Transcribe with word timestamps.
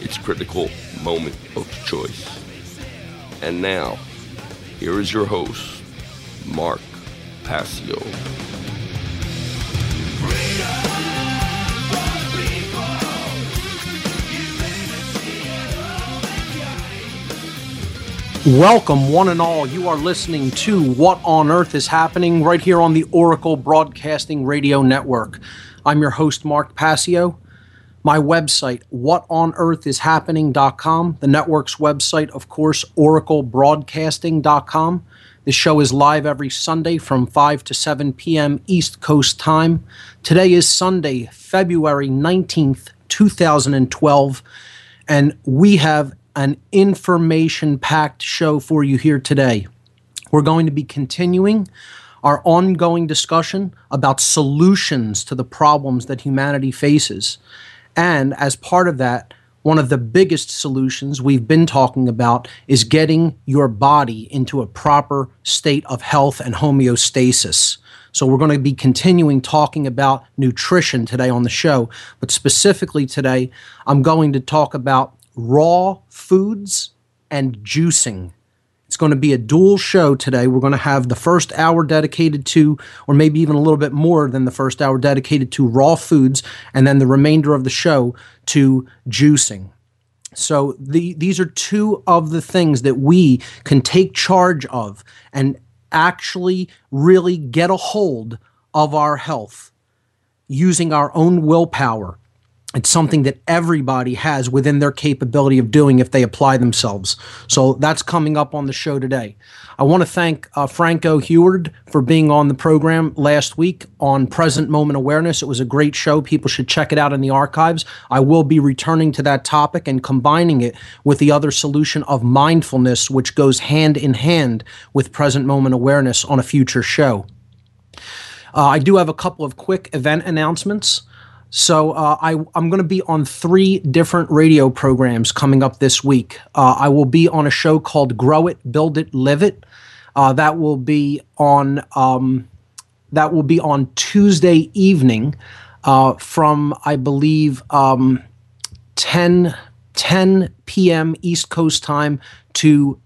its 0.00 0.18
critical 0.18 0.70
moment 1.02 1.36
of 1.56 1.70
choice. 1.84 2.40
And 3.42 3.60
now, 3.60 3.98
here 4.78 5.00
is 5.00 5.12
your 5.12 5.26
host, 5.26 5.82
Mark 6.46 6.80
Passio. 7.44 8.02
Welcome, 18.46 19.10
one 19.10 19.30
and 19.30 19.40
all. 19.40 19.66
You 19.66 19.88
are 19.88 19.96
listening 19.96 20.50
to 20.50 20.92
What 20.92 21.18
on 21.24 21.50
Earth 21.50 21.74
is 21.74 21.86
Happening 21.86 22.44
right 22.44 22.60
here 22.60 22.78
on 22.78 22.92
the 22.92 23.04
Oracle 23.10 23.56
Broadcasting 23.56 24.44
Radio 24.44 24.82
Network. 24.82 25.40
I'm 25.86 26.02
your 26.02 26.10
host, 26.10 26.44
Mark 26.44 26.74
Passio. 26.74 27.38
My 28.06 28.18
website, 28.18 28.82
whatonearthishappening.com. 28.94 31.16
The 31.20 31.26
network's 31.26 31.76
website, 31.76 32.28
of 32.30 32.50
course, 32.50 32.84
oraclebroadcasting.com. 32.98 35.06
The 35.44 35.52
show 35.52 35.80
is 35.80 35.90
live 35.90 36.26
every 36.26 36.50
Sunday 36.50 36.98
from 36.98 37.26
5 37.26 37.64
to 37.64 37.72
7 37.72 38.12
p.m. 38.12 38.60
East 38.66 39.00
Coast 39.00 39.40
time. 39.40 39.82
Today 40.22 40.52
is 40.52 40.68
Sunday, 40.68 41.30
February 41.32 42.10
19th, 42.10 42.90
2012, 43.08 44.42
and 45.08 45.38
we 45.46 45.78
have 45.78 46.12
an 46.36 46.58
information 46.72 47.78
packed 47.78 48.22
show 48.22 48.60
for 48.60 48.84
you 48.84 48.98
here 48.98 49.18
today. 49.18 49.66
We're 50.30 50.42
going 50.42 50.66
to 50.66 50.72
be 50.72 50.84
continuing 50.84 51.68
our 52.22 52.42
ongoing 52.44 53.06
discussion 53.06 53.72
about 53.90 54.20
solutions 54.20 55.24
to 55.24 55.34
the 55.34 55.44
problems 55.44 56.04
that 56.06 56.22
humanity 56.22 56.70
faces. 56.70 57.36
And 57.96 58.34
as 58.34 58.56
part 58.56 58.88
of 58.88 58.98
that, 58.98 59.34
one 59.62 59.78
of 59.78 59.88
the 59.88 59.98
biggest 59.98 60.50
solutions 60.50 61.22
we've 61.22 61.48
been 61.48 61.64
talking 61.64 62.06
about 62.06 62.48
is 62.68 62.84
getting 62.84 63.38
your 63.46 63.66
body 63.66 64.32
into 64.32 64.60
a 64.60 64.66
proper 64.66 65.30
state 65.42 65.84
of 65.86 66.02
health 66.02 66.38
and 66.38 66.54
homeostasis. 66.54 67.78
So, 68.12 68.26
we're 68.26 68.38
going 68.38 68.52
to 68.52 68.58
be 68.58 68.74
continuing 68.74 69.40
talking 69.40 69.86
about 69.86 70.24
nutrition 70.36 71.06
today 71.06 71.30
on 71.30 71.42
the 71.42 71.50
show, 71.50 71.88
but 72.20 72.30
specifically 72.30 73.06
today, 73.06 73.50
I'm 73.86 74.02
going 74.02 74.32
to 74.34 74.40
talk 74.40 74.74
about 74.74 75.16
raw 75.34 75.98
foods 76.10 76.90
and 77.30 77.58
juicing. 77.58 78.32
It's 78.86 78.96
going 78.96 79.10
to 79.10 79.16
be 79.16 79.32
a 79.32 79.38
dual 79.38 79.78
show 79.78 80.14
today. 80.14 80.46
We're 80.46 80.60
going 80.60 80.72
to 80.72 80.76
have 80.76 81.08
the 81.08 81.16
first 81.16 81.52
hour 81.54 81.84
dedicated 81.84 82.46
to, 82.46 82.78
or 83.08 83.14
maybe 83.14 83.40
even 83.40 83.56
a 83.56 83.60
little 83.60 83.78
bit 83.78 83.92
more 83.92 84.28
than 84.30 84.44
the 84.44 84.50
first 84.50 84.80
hour 84.80 84.98
dedicated 84.98 85.50
to 85.52 85.66
raw 85.66 85.94
foods, 85.94 86.42
and 86.72 86.86
then 86.86 86.98
the 86.98 87.06
remainder 87.06 87.54
of 87.54 87.64
the 87.64 87.70
show 87.70 88.14
to 88.46 88.86
juicing. 89.08 89.70
So 90.34 90.76
the, 90.78 91.14
these 91.14 91.40
are 91.40 91.46
two 91.46 92.02
of 92.06 92.30
the 92.30 92.42
things 92.42 92.82
that 92.82 92.98
we 92.98 93.40
can 93.64 93.80
take 93.80 94.14
charge 94.14 94.66
of 94.66 95.02
and 95.32 95.58
actually 95.92 96.68
really 96.90 97.36
get 97.36 97.70
a 97.70 97.76
hold 97.76 98.38
of 98.74 98.94
our 98.94 99.16
health 99.16 99.70
using 100.48 100.92
our 100.92 101.14
own 101.16 101.42
willpower. 101.42 102.18
It's 102.74 102.90
something 102.90 103.22
that 103.22 103.38
everybody 103.46 104.14
has 104.14 104.50
within 104.50 104.80
their 104.80 104.90
capability 104.90 105.58
of 105.58 105.70
doing 105.70 106.00
if 106.00 106.10
they 106.10 106.24
apply 106.24 106.56
themselves. 106.56 107.16
So 107.46 107.74
that's 107.74 108.02
coming 108.02 108.36
up 108.36 108.52
on 108.52 108.66
the 108.66 108.72
show 108.72 108.98
today. 108.98 109.36
I 109.78 109.84
want 109.84 110.02
to 110.02 110.08
thank 110.08 110.48
uh, 110.54 110.66
Franco 110.66 111.18
Heward 111.18 111.72
for 111.90 112.02
being 112.02 112.30
on 112.30 112.48
the 112.48 112.54
program 112.54 113.12
last 113.16 113.56
week 113.56 113.86
on 114.00 114.26
Present 114.26 114.70
Moment 114.70 114.96
Awareness. 114.96 115.40
It 115.40 115.46
was 115.46 115.60
a 115.60 115.64
great 115.64 115.94
show. 115.94 116.20
People 116.20 116.48
should 116.48 116.68
check 116.68 116.92
it 116.92 116.98
out 116.98 117.12
in 117.12 117.20
the 117.20 117.30
archives. 117.30 117.84
I 118.10 118.20
will 118.20 118.44
be 118.44 118.58
returning 118.58 119.12
to 119.12 119.22
that 119.22 119.44
topic 119.44 119.86
and 119.86 120.02
combining 120.02 120.60
it 120.60 120.76
with 121.04 121.18
the 121.18 121.30
other 121.30 121.50
solution 121.50 122.02
of 122.04 122.22
mindfulness, 122.22 123.08
which 123.08 123.34
goes 123.34 123.60
hand 123.60 123.96
in 123.96 124.14
hand 124.14 124.64
with 124.92 125.12
Present 125.12 125.46
Moment 125.46 125.74
Awareness 125.74 126.24
on 126.24 126.38
a 126.38 126.44
future 126.44 126.82
show. 126.82 127.26
Uh, 128.54 128.66
I 128.66 128.78
do 128.78 128.96
have 128.96 129.08
a 129.08 129.14
couple 129.14 129.44
of 129.44 129.56
quick 129.56 129.90
event 129.92 130.24
announcements. 130.24 131.02
So 131.56 131.92
uh, 131.92 132.16
I, 132.20 132.32
I'm 132.32 132.68
going 132.68 132.78
to 132.78 132.82
be 132.82 133.00
on 133.02 133.24
three 133.24 133.78
different 133.78 134.28
radio 134.28 134.70
programs 134.70 135.30
coming 135.30 135.62
up 135.62 135.78
this 135.78 136.02
week. 136.02 136.40
Uh, 136.56 136.74
I 136.76 136.88
will 136.88 137.04
be 137.04 137.28
on 137.28 137.46
a 137.46 137.50
show 137.50 137.78
called 137.78 138.16
Grow 138.16 138.48
It, 138.48 138.72
Build 138.72 138.98
It, 138.98 139.14
Live 139.14 139.40
It. 139.40 139.64
Uh, 140.16 140.32
that 140.32 140.58
will 140.58 140.76
be 140.76 141.20
on 141.38 141.80
um, 141.94 142.48
that 143.12 143.32
will 143.32 143.44
be 143.44 143.60
on 143.60 143.88
Tuesday 143.94 144.68
evening 144.74 145.36
uh, 145.84 146.14
from 146.14 146.74
I 146.84 146.96
believe 146.96 147.62
um, 147.70 148.20
10 148.96 149.54
10 149.92 150.52
p.m. 150.66 151.14
East 151.22 151.50
Coast 151.50 151.84
time 151.84 152.20
to 152.54 152.98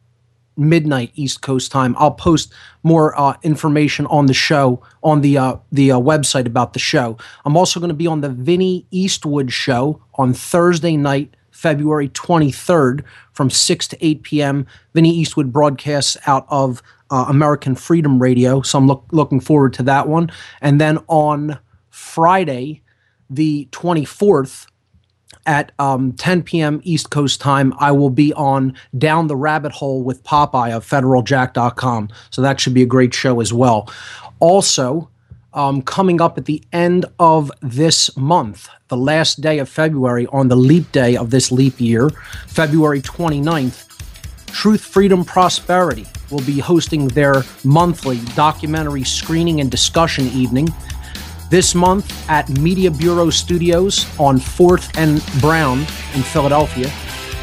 midnight 0.59 1.13
East 1.15 1.41
Coast 1.41 1.71
time. 1.73 1.95
I'll 1.99 2.11
post 2.11 2.53
more 2.83 3.19
uh, 3.19 3.37
information 3.43 4.07
on 4.07 4.27
the 4.27 4.35
show 4.35 4.83
on 5.03 5.21
the 5.21 5.39
uh, 5.39 5.57
the 5.73 5.93
uh, 5.93 5.99
website 5.99 6.47
about 6.47 6.73
the 6.73 6.79
show. 6.79 7.17
I'm 7.45 7.57
also 7.57 7.81
going 7.81 7.89
to 7.89 7.95
be 7.95 8.07
on 8.07 8.21
the 8.21 8.29
Vinny 8.29 8.87
Eastwood 8.91 9.53
show 9.53 10.03
on 10.15 10.35
Thursday 10.35 10.97
night, 10.97 11.35
February 11.51 12.09
23rd, 12.09 13.05
from 13.33 13.51
6 13.51 13.89
to 13.89 14.07
8 14.07 14.23
p.m. 14.23 14.67
Vinny 14.95 15.15
Eastwood 15.15 15.53
broadcasts 15.53 16.17
out 16.27 16.47
of 16.49 16.83
uh, 17.11 17.27
American 17.29 17.75
Freedom 17.75 18.21
Radio, 18.21 18.61
so 18.63 18.79
I'm 18.79 18.87
look, 18.87 19.05
looking 19.13 19.41
forward 19.41 19.73
to 19.75 19.83
that 19.85 20.09
one. 20.09 20.31
And 20.61 20.81
then 20.81 20.99
on 21.07 21.59
Friday, 21.89 22.83
the 23.31 23.69
24th, 23.73 24.67
at 25.49 25.73
um, 25.79 26.13
10 26.13 26.43
p.m. 26.43 26.81
East 26.85 27.11
Coast 27.11 27.41
time, 27.41 27.73
I 27.81 27.91
will 27.91 28.11
be 28.11 28.35
on 28.35 28.75
Down 28.97 29.29
the 29.29 29.35
Rabbit 29.35 29.73
Hole 29.73 30.03
with 30.03 30.23
Popeye 30.23 30.77
of 30.77 30.87
federaljack.com. 30.87 32.11
So 32.29 32.43
that 32.43 32.61
should 32.61 32.75
be 32.75 32.83
a 32.83 32.87
great 32.87 33.15
show 33.15 33.41
as 33.41 33.51
well. 33.51 33.91
Also, 34.41 35.09
um, 35.55 35.81
coming 35.81 36.21
up 36.21 36.37
at 36.37 36.45
the 36.45 36.63
end 36.71 37.07
of 37.19 37.51
this 37.63 38.15
month, 38.15 38.69
the 38.89 38.97
last 38.99 39.41
day 39.41 39.59
of 39.59 39.71
February, 39.71 40.27
on 40.27 40.49
the 40.49 40.57
leap 40.57 40.93
day 40.93 41.17
of 41.17 41.31
this 41.31 41.51
leap 41.51 41.81
year, 41.81 42.11
February 42.47 43.01
29th, 43.01 43.87
Truth, 44.49 44.83
Freedom, 44.83 45.25
Prosperity 45.25 46.07
will 46.31 46.43
be 46.43 46.59
hosting 46.59 47.09
their 47.09 47.43
monthly 47.65 48.19
documentary 48.35 49.05
screening 49.05 49.61
and 49.61 49.71
discussion 49.71 50.27
evening 50.29 50.69
this 51.51 51.75
month 51.75 52.29
at 52.29 52.49
Media 52.61 52.91
Bureau 52.91 53.31
Studios 53.31 54.07
on 54.19 54.39
4th 54.39 54.97
and 54.99 55.23
Brown 55.41 55.79
in 56.15 56.23
Philadelphia. 56.23 56.93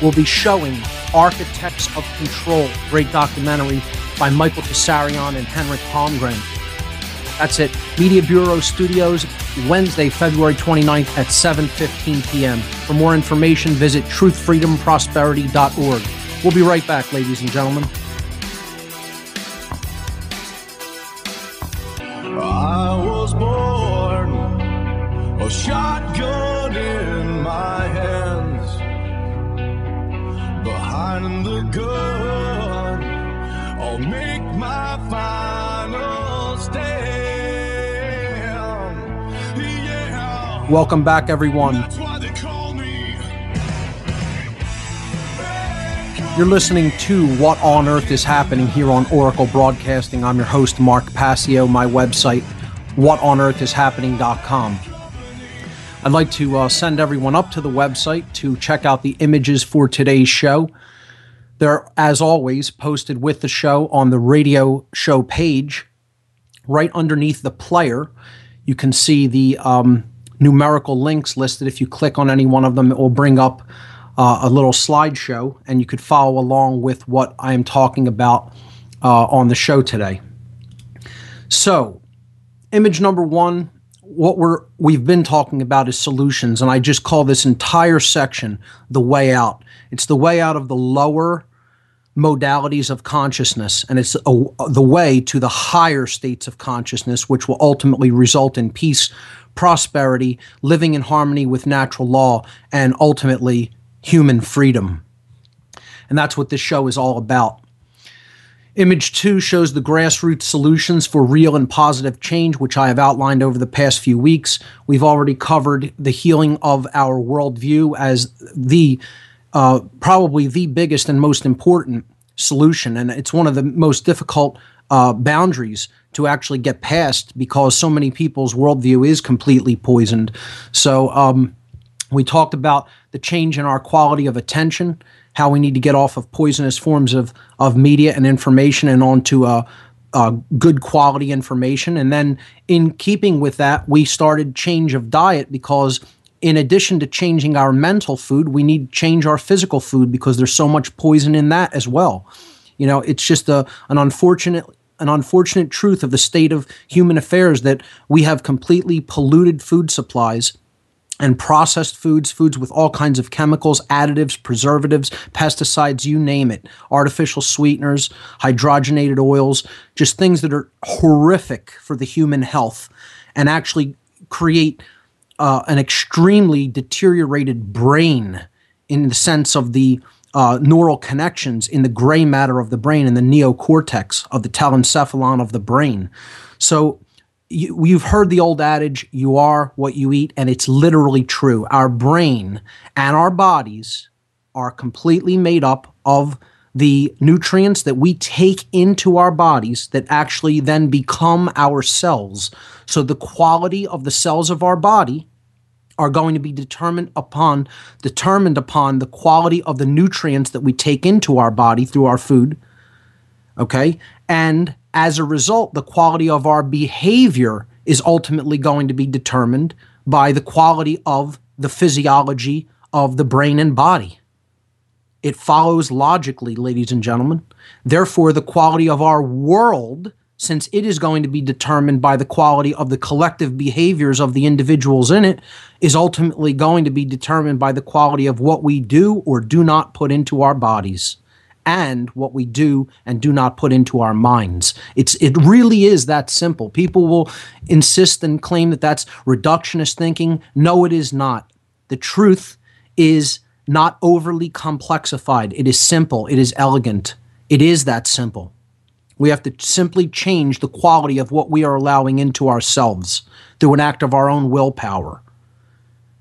We'll 0.01 0.11
be 0.11 0.25
showing 0.25 0.77
Architects 1.13 1.87
of 1.95 2.05
Control, 2.17 2.67
great 2.89 3.11
documentary 3.11 3.81
by 4.19 4.29
Michael 4.29 4.63
Tsarion 4.63 5.35
and 5.35 5.45
Henrik 5.45 5.79
Palmgren. 5.91 6.37
That's 7.37 7.59
it. 7.59 7.71
Media 7.99 8.21
Bureau 8.21 8.59
Studios, 8.59 9.25
Wednesday, 9.67 10.09
February 10.09 10.53
29th 10.55 11.17
at 11.17 11.27
7.15 11.27 12.31
p.m. 12.31 12.59
For 12.59 12.93
more 12.93 13.13
information, 13.13 13.73
visit 13.73 14.03
truthfreedomprosperity.org. 14.05 16.01
We'll 16.43 16.53
be 16.53 16.61
right 16.61 16.85
back, 16.87 17.11
ladies 17.11 17.41
and 17.41 17.51
gentlemen. 17.51 17.83
I 22.37 23.03
was 23.05 23.33
born 23.33 23.44
a 25.45 25.49
shotgun 25.49 26.75
in 26.75 27.41
my 27.43 27.87
hands. 27.87 28.71
Behind 30.63 31.45
the 31.45 31.61
gun, 31.71 33.03
I'll 33.79 33.99
make 33.99 34.41
my 34.55 34.97
final 35.07 36.57
stand. 36.57 36.81
Yeah. 39.55 40.67
Welcome 40.71 41.03
back, 41.03 41.29
everyone. 41.29 41.75
You're 46.35 46.47
listening 46.47 46.89
to 47.01 47.27
What 47.37 47.61
on 47.61 47.87
Earth 47.87 48.09
is 48.09 48.23
Happening 48.23 48.65
here 48.67 48.89
on 48.89 49.05
Oracle 49.11 49.45
Broadcasting. 49.45 50.23
I'm 50.23 50.37
your 50.37 50.47
host, 50.47 50.79
Mark 50.79 51.13
Passio. 51.13 51.67
My 51.67 51.85
website, 51.85 52.41
whatonearthishappening.com. 52.95 54.94
I'd 56.05 56.11
like 56.11 56.29
to 56.33 56.57
uh, 56.57 56.69
send 56.69 56.99
everyone 56.99 57.33
up 57.33 57.49
to 57.51 57.61
the 57.61 57.69
website 57.69 58.31
to 58.33 58.55
check 58.57 58.85
out 58.85 59.01
the 59.01 59.15
images 59.17 59.63
for 59.63 59.89
today's 59.89 60.29
show. 60.29 60.69
They're, 61.57 61.87
as 61.97 62.21
always, 62.21 62.69
posted 62.69 63.23
with 63.23 63.41
the 63.41 63.47
show 63.47 63.87
on 63.87 64.11
the 64.11 64.19
radio 64.19 64.85
show 64.93 65.23
page. 65.23 65.87
Right 66.67 66.91
underneath 66.93 67.41
the 67.41 67.49
player, 67.49 68.11
you 68.65 68.75
can 68.75 68.93
see 68.93 69.25
the 69.25 69.57
um, 69.57 70.03
numerical 70.39 71.01
links 71.01 71.37
listed. 71.37 71.67
If 71.67 71.81
you 71.81 71.87
click 71.87 72.19
on 72.19 72.29
any 72.29 72.45
one 72.45 72.65
of 72.65 72.75
them, 72.75 72.91
it 72.91 72.99
will 72.99 73.09
bring 73.09 73.39
up 73.39 73.67
uh, 74.15 74.41
a 74.43 74.49
little 74.49 74.73
slideshow, 74.73 75.59
and 75.65 75.79
you 75.79 75.87
could 75.87 76.01
follow 76.01 76.37
along 76.37 76.83
with 76.83 77.07
what 77.07 77.33
I 77.39 77.53
am 77.53 77.63
talking 77.63 78.07
about 78.07 78.53
uh, 79.01 79.25
on 79.25 79.47
the 79.47 79.55
show 79.55 79.81
today. 79.81 80.21
So, 81.49 81.99
image 82.71 83.01
number 83.01 83.23
one, 83.23 83.71
what 84.15 84.37
we're 84.37 84.61
we've 84.77 85.05
been 85.05 85.23
talking 85.23 85.61
about 85.61 85.87
is 85.89 85.97
solutions, 85.97 86.61
and 86.61 86.71
I 86.71 86.79
just 86.79 87.03
call 87.03 87.23
this 87.23 87.45
entire 87.45 87.99
section 87.99 88.59
the 88.89 89.01
way 89.01 89.33
out. 89.33 89.63
It's 89.91 90.05
the 90.05 90.15
way 90.15 90.41
out 90.41 90.55
of 90.55 90.67
the 90.67 90.75
lower 90.75 91.45
modalities 92.17 92.89
of 92.89 93.03
consciousness, 93.03 93.85
and 93.89 93.99
it's 93.99 94.15
a, 94.15 94.45
the 94.69 94.81
way 94.81 95.19
to 95.21 95.39
the 95.39 95.49
higher 95.49 96.07
states 96.07 96.47
of 96.47 96.57
consciousness, 96.57 97.27
which 97.27 97.47
will 97.47 97.57
ultimately 97.59 98.09
result 98.09 98.57
in 98.57 98.71
peace, 98.71 99.11
prosperity, 99.53 100.39
living 100.61 100.93
in 100.93 101.01
harmony 101.01 101.45
with 101.45 101.67
natural 101.67 102.07
law, 102.07 102.45
and 102.71 102.95
ultimately 102.99 103.71
human 104.01 104.39
freedom. 104.39 105.03
And 106.09 106.17
that's 106.17 106.37
what 106.37 106.49
this 106.49 106.61
show 106.61 106.87
is 106.87 106.97
all 106.97 107.17
about. 107.17 107.59
Image 108.75 109.13
two 109.13 109.39
shows 109.39 109.71
the 109.71 109.81
grassroots 109.81 110.41
solutions 110.41 111.07
for 111.07 111.23
real 111.23 111.55
and 111.55 111.69
positive 111.69 112.19
change, 112.19 112.57
which 112.57 112.75
I 112.75 112.89
have 112.89 112.99
outlined 112.99 113.41
over 113.41 113.57
the 113.57 113.65
past 113.65 114.01
few 114.01 114.17
weeks. 114.17 114.59
We've 114.85 115.03
already 115.03 115.33
covered 115.33 115.93
the 115.97 116.11
healing 116.11 116.57
of 116.61 116.85
our 116.93 117.17
worldview 117.17 117.97
as 117.97 118.33
the 118.53 118.99
uh, 119.53 119.79
probably 120.01 120.47
the 120.47 120.67
biggest 120.67 121.07
and 121.07 121.21
most 121.21 121.45
important 121.45 122.05
solution. 122.35 122.97
And 122.97 123.09
it's 123.11 123.31
one 123.31 123.47
of 123.47 123.55
the 123.55 123.63
most 123.63 124.05
difficult 124.05 124.57
uh, 124.89 125.13
boundaries 125.13 125.87
to 126.11 126.27
actually 126.27 126.59
get 126.59 126.81
past 126.81 127.37
because 127.37 127.77
so 127.77 127.89
many 127.89 128.11
people's 128.11 128.53
worldview 128.53 129.07
is 129.07 129.21
completely 129.21 129.77
poisoned. 129.77 130.31
So, 130.73 131.09
um, 131.11 131.55
we 132.11 132.23
talked 132.23 132.53
about 132.53 132.87
the 133.11 133.19
change 133.19 133.57
in 133.57 133.65
our 133.65 133.79
quality 133.79 134.27
of 134.27 134.37
attention, 134.37 135.01
how 135.35 135.49
we 135.49 135.59
need 135.59 135.73
to 135.73 135.79
get 135.79 135.95
off 135.95 136.17
of 136.17 136.31
poisonous 136.31 136.77
forms 136.77 137.13
of, 137.13 137.33
of 137.59 137.77
media 137.77 138.13
and 138.15 138.25
information 138.25 138.89
and 138.89 139.03
onto 139.03 139.45
a, 139.45 139.65
a 140.13 140.31
good 140.57 140.81
quality 140.81 141.31
information. 141.31 141.97
And 141.97 142.11
then, 142.11 142.39
in 142.67 142.91
keeping 142.91 143.39
with 143.39 143.57
that, 143.57 143.87
we 143.87 144.05
started 144.05 144.55
change 144.55 144.93
of 144.93 145.09
diet 145.09 145.51
because 145.51 145.99
in 146.41 146.57
addition 146.57 146.99
to 146.99 147.07
changing 147.07 147.57
our 147.57 147.73
mental 147.73 148.17
food, 148.17 148.49
we 148.49 148.63
need 148.63 148.89
to 148.89 148.95
change 148.95 149.25
our 149.25 149.37
physical 149.37 149.79
food 149.79 150.11
because 150.11 150.37
there's 150.37 150.53
so 150.53 150.67
much 150.67 150.95
poison 150.97 151.35
in 151.35 151.49
that 151.49 151.73
as 151.73 151.87
well. 151.87 152.27
You 152.77 152.87
know, 152.87 153.01
it's 153.01 153.23
just 153.23 153.49
a 153.49 153.65
an 153.89 153.97
unfortunate 153.97 154.65
an 154.99 155.09
unfortunate 155.09 155.69
truth 155.69 156.03
of 156.03 156.11
the 156.11 156.17
state 156.17 156.53
of 156.53 156.67
human 156.87 157.17
affairs 157.17 157.63
that 157.63 157.83
we 158.07 158.23
have 158.23 158.43
completely 158.43 159.01
polluted 159.01 159.61
food 159.61 159.91
supplies 159.91 160.57
and 161.19 161.39
processed 161.39 161.95
foods, 161.95 162.31
foods 162.31 162.57
with 162.57 162.71
all 162.71 162.89
kinds 162.89 163.19
of 163.19 163.31
chemicals, 163.31 163.79
additives, 163.87 164.41
preservatives, 164.41 165.09
pesticides, 165.31 166.05
you 166.05 166.19
name 166.19 166.51
it, 166.51 166.67
artificial 166.91 167.41
sweeteners, 167.41 168.09
hydrogenated 168.41 169.17
oils, 169.17 169.65
just 169.95 170.17
things 170.17 170.41
that 170.41 170.53
are 170.53 170.69
horrific 170.83 171.71
for 171.81 171.95
the 171.95 172.05
human 172.05 172.41
health 172.41 172.89
and 173.35 173.47
actually 173.47 173.95
create 174.29 174.83
uh, 175.39 175.63
an 175.67 175.77
extremely 175.77 176.67
deteriorated 176.67 177.71
brain 177.71 178.47
in 178.89 179.07
the 179.07 179.15
sense 179.15 179.55
of 179.55 179.73
the 179.73 179.99
uh, 180.33 180.59
neural 180.61 180.97
connections 180.97 181.67
in 181.67 181.81
the 181.81 181.89
gray 181.89 182.25
matter 182.25 182.59
of 182.59 182.69
the 182.69 182.77
brain 182.77 183.07
and 183.07 183.15
the 183.15 183.21
neocortex 183.21 184.27
of 184.31 184.43
the 184.43 184.49
telencephalon 184.49 185.41
of 185.41 185.53
the 185.53 185.59
brain. 185.59 186.09
So 186.57 186.99
you, 187.49 187.85
you've 187.85 188.03
heard 188.03 188.29
the 188.29 188.39
old 188.39 188.61
adage, 188.61 189.07
you 189.11 189.37
are 189.37 189.71
what 189.75 189.95
you 189.95 190.11
eat, 190.11 190.33
and 190.35 190.49
it's 190.49 190.67
literally 190.67 191.23
true. 191.23 191.67
Our 191.69 191.89
brain 191.89 192.61
and 192.95 193.15
our 193.15 193.31
bodies 193.31 194.09
are 194.53 194.71
completely 194.71 195.37
made 195.37 195.63
up 195.63 195.93
of 196.05 196.37
the 196.73 197.15
nutrients 197.19 197.83
that 197.83 197.95
we 197.95 198.13
take 198.15 198.65
into 198.71 199.17
our 199.17 199.31
bodies 199.31 199.87
that 199.87 200.05
actually 200.09 200.59
then 200.59 200.87
become 200.87 201.51
our 201.55 201.81
cells. 201.81 202.51
So 202.85 203.01
the 203.01 203.15
quality 203.15 203.87
of 203.87 204.03
the 204.03 204.11
cells 204.11 204.49
of 204.49 204.61
our 204.61 204.75
body 204.75 205.27
are 205.97 206.09
going 206.09 206.33
to 206.33 206.39
be 206.41 206.51
determined 206.51 207.11
upon 207.15 207.69
determined 208.01 208.57
upon 208.57 208.99
the 208.99 209.05
quality 209.05 209.63
of 209.63 209.77
the 209.77 209.85
nutrients 209.85 210.49
that 210.49 210.59
we 210.59 210.73
take 210.73 211.05
into 211.05 211.37
our 211.37 211.51
body 211.51 211.85
through 211.85 212.05
our 212.05 212.17
food. 212.17 212.57
Okay? 213.57 213.97
And 214.27 214.75
as 214.95 215.19
a 215.19 215.23
result, 215.25 215.73
the 215.73 215.83
quality 215.83 216.29
of 216.29 216.47
our 216.47 216.63
behavior 216.63 217.67
is 217.85 218.01
ultimately 218.05 218.57
going 218.57 218.87
to 218.87 218.93
be 218.93 219.05
determined 219.05 219.75
by 220.07 220.31
the 220.31 220.41
quality 220.41 221.01
of 221.05 221.37
the 221.57 221.69
physiology 221.69 222.67
of 222.93 223.17
the 223.17 223.25
brain 223.25 223.59
and 223.59 223.75
body. 223.75 224.19
It 225.21 225.35
follows 225.35 225.91
logically, 225.91 226.55
ladies 226.55 226.91
and 226.91 227.03
gentlemen. 227.03 227.45
Therefore, 227.83 228.31
the 228.31 228.41
quality 228.41 228.87
of 228.87 229.01
our 229.01 229.21
world, 229.21 230.13
since 230.37 230.69
it 230.71 230.85
is 230.85 230.97
going 230.97 231.23
to 231.23 231.29
be 231.29 231.41
determined 231.41 232.01
by 232.01 232.15
the 232.15 232.25
quality 232.25 232.73
of 232.73 232.89
the 232.89 232.97
collective 232.97 233.57
behaviors 233.57 234.21
of 234.21 234.33
the 234.33 234.45
individuals 234.45 235.11
in 235.11 235.25
it, 235.25 235.41
is 235.81 235.95
ultimately 235.95 236.53
going 236.53 236.85
to 236.85 236.91
be 236.91 237.03
determined 237.03 237.59
by 237.59 237.73
the 237.73 237.81
quality 237.81 238.27
of 238.27 238.39
what 238.39 238.63
we 238.63 238.79
do 238.79 239.15
or 239.25 239.41
do 239.41 239.63
not 239.63 239.93
put 239.93 240.11
into 240.11 240.41
our 240.41 240.55
bodies 240.55 241.17
and 241.65 242.09
what 242.11 242.33
we 242.33 242.45
do 242.45 242.87
and 243.05 243.21
do 243.21 243.33
not 243.33 243.57
put 243.57 243.73
into 243.73 244.01
our 244.01 244.13
minds. 244.13 244.73
It's 244.95 245.15
it 245.15 245.35
really 245.37 245.85
is 245.85 246.05
that 246.05 246.29
simple. 246.29 246.69
People 246.69 247.07
will 247.07 247.29
insist 247.67 248.23
and 248.23 248.41
claim 248.41 248.69
that 248.69 248.81
that's 248.81 249.05
reductionist 249.25 249.95
thinking. 249.95 250.41
No, 250.53 250.85
it 250.85 250.93
is 250.93 251.11
not. 251.11 251.51
The 251.87 251.97
truth 251.97 252.57
is 252.97 253.39
not 253.67 253.97
overly 254.01 254.49
complexified. 254.49 255.53
It 255.55 255.67
is 255.67 255.79
simple, 255.79 256.27
it 256.27 256.37
is 256.37 256.53
elegant. 256.57 257.15
It 257.49 257.61
is 257.61 257.85
that 257.85 258.07
simple. 258.07 258.53
We 259.17 259.29
have 259.29 259.43
to 259.43 259.53
simply 259.59 260.07
change 260.07 260.59
the 260.59 260.67
quality 260.67 261.19
of 261.19 261.31
what 261.31 261.49
we 261.49 261.63
are 261.63 261.75
allowing 261.75 262.19
into 262.19 262.49
ourselves 262.49 263.23
through 263.59 263.73
an 263.75 263.79
act 263.79 264.03
of 264.03 264.13
our 264.13 264.29
own 264.29 264.49
willpower. 264.49 265.21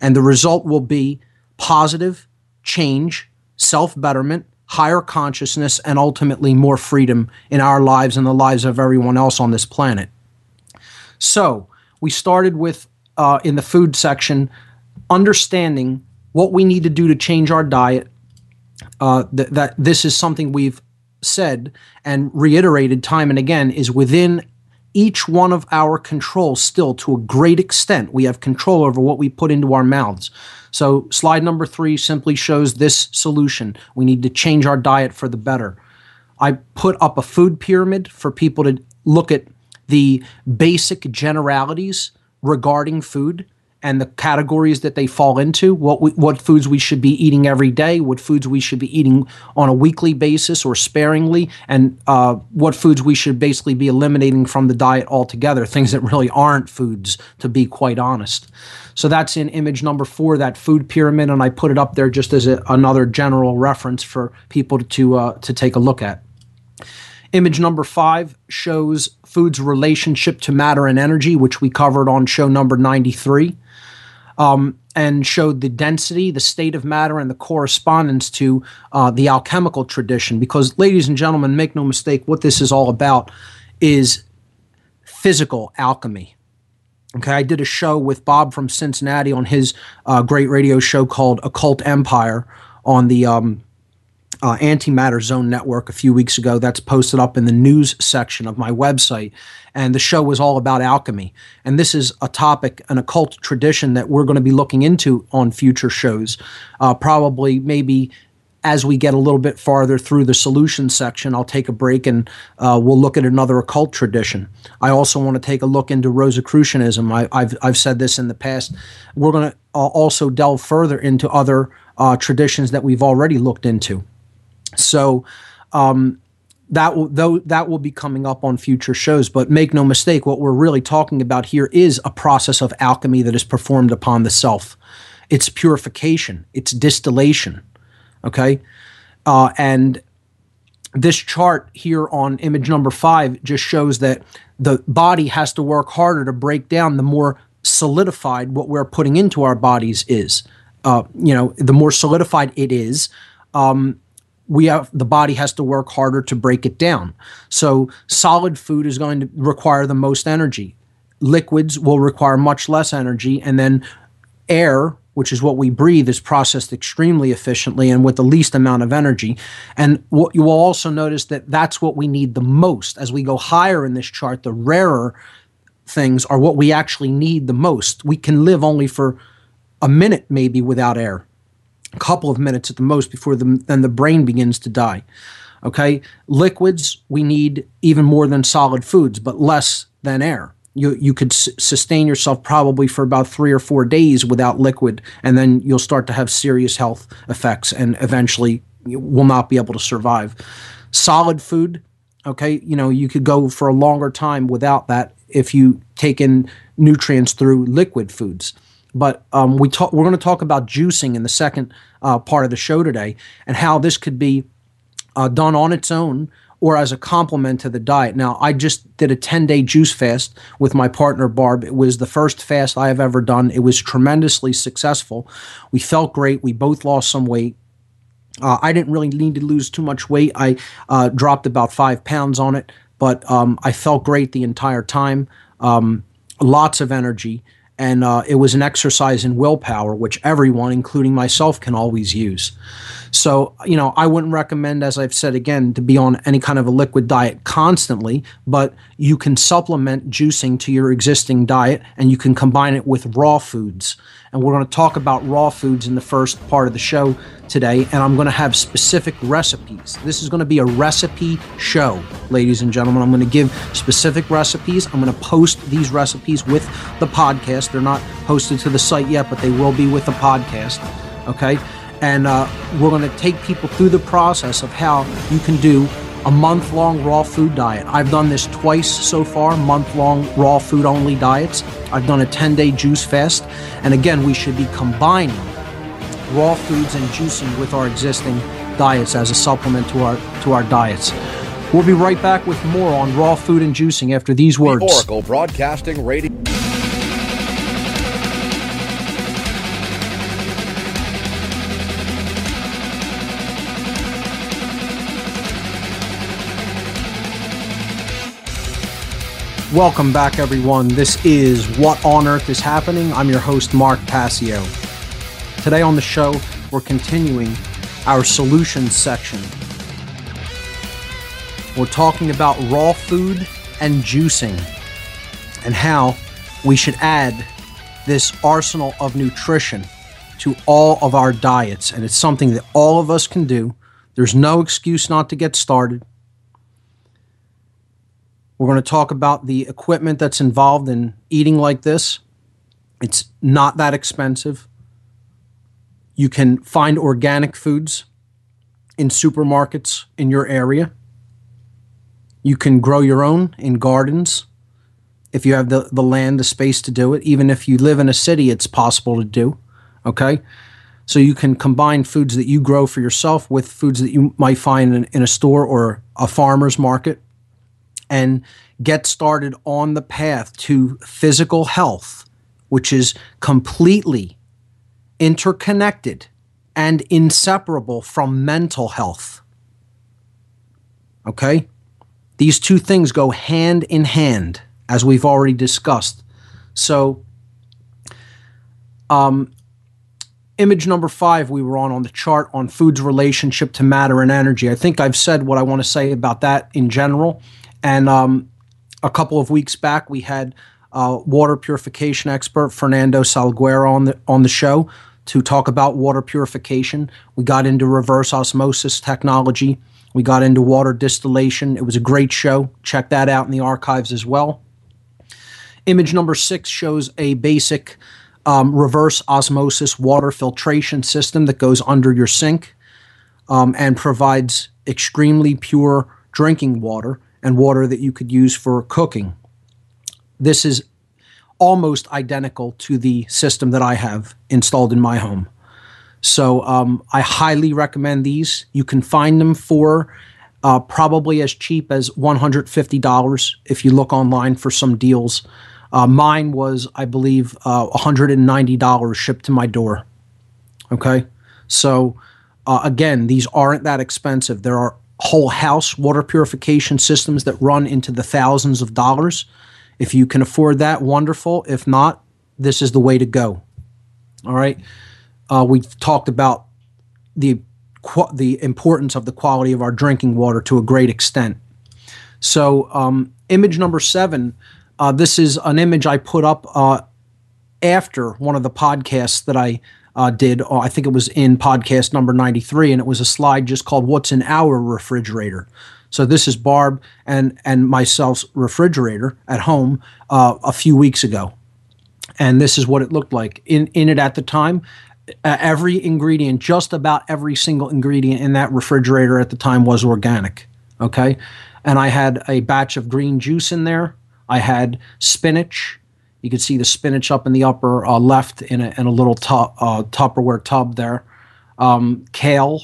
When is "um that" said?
125.73-126.97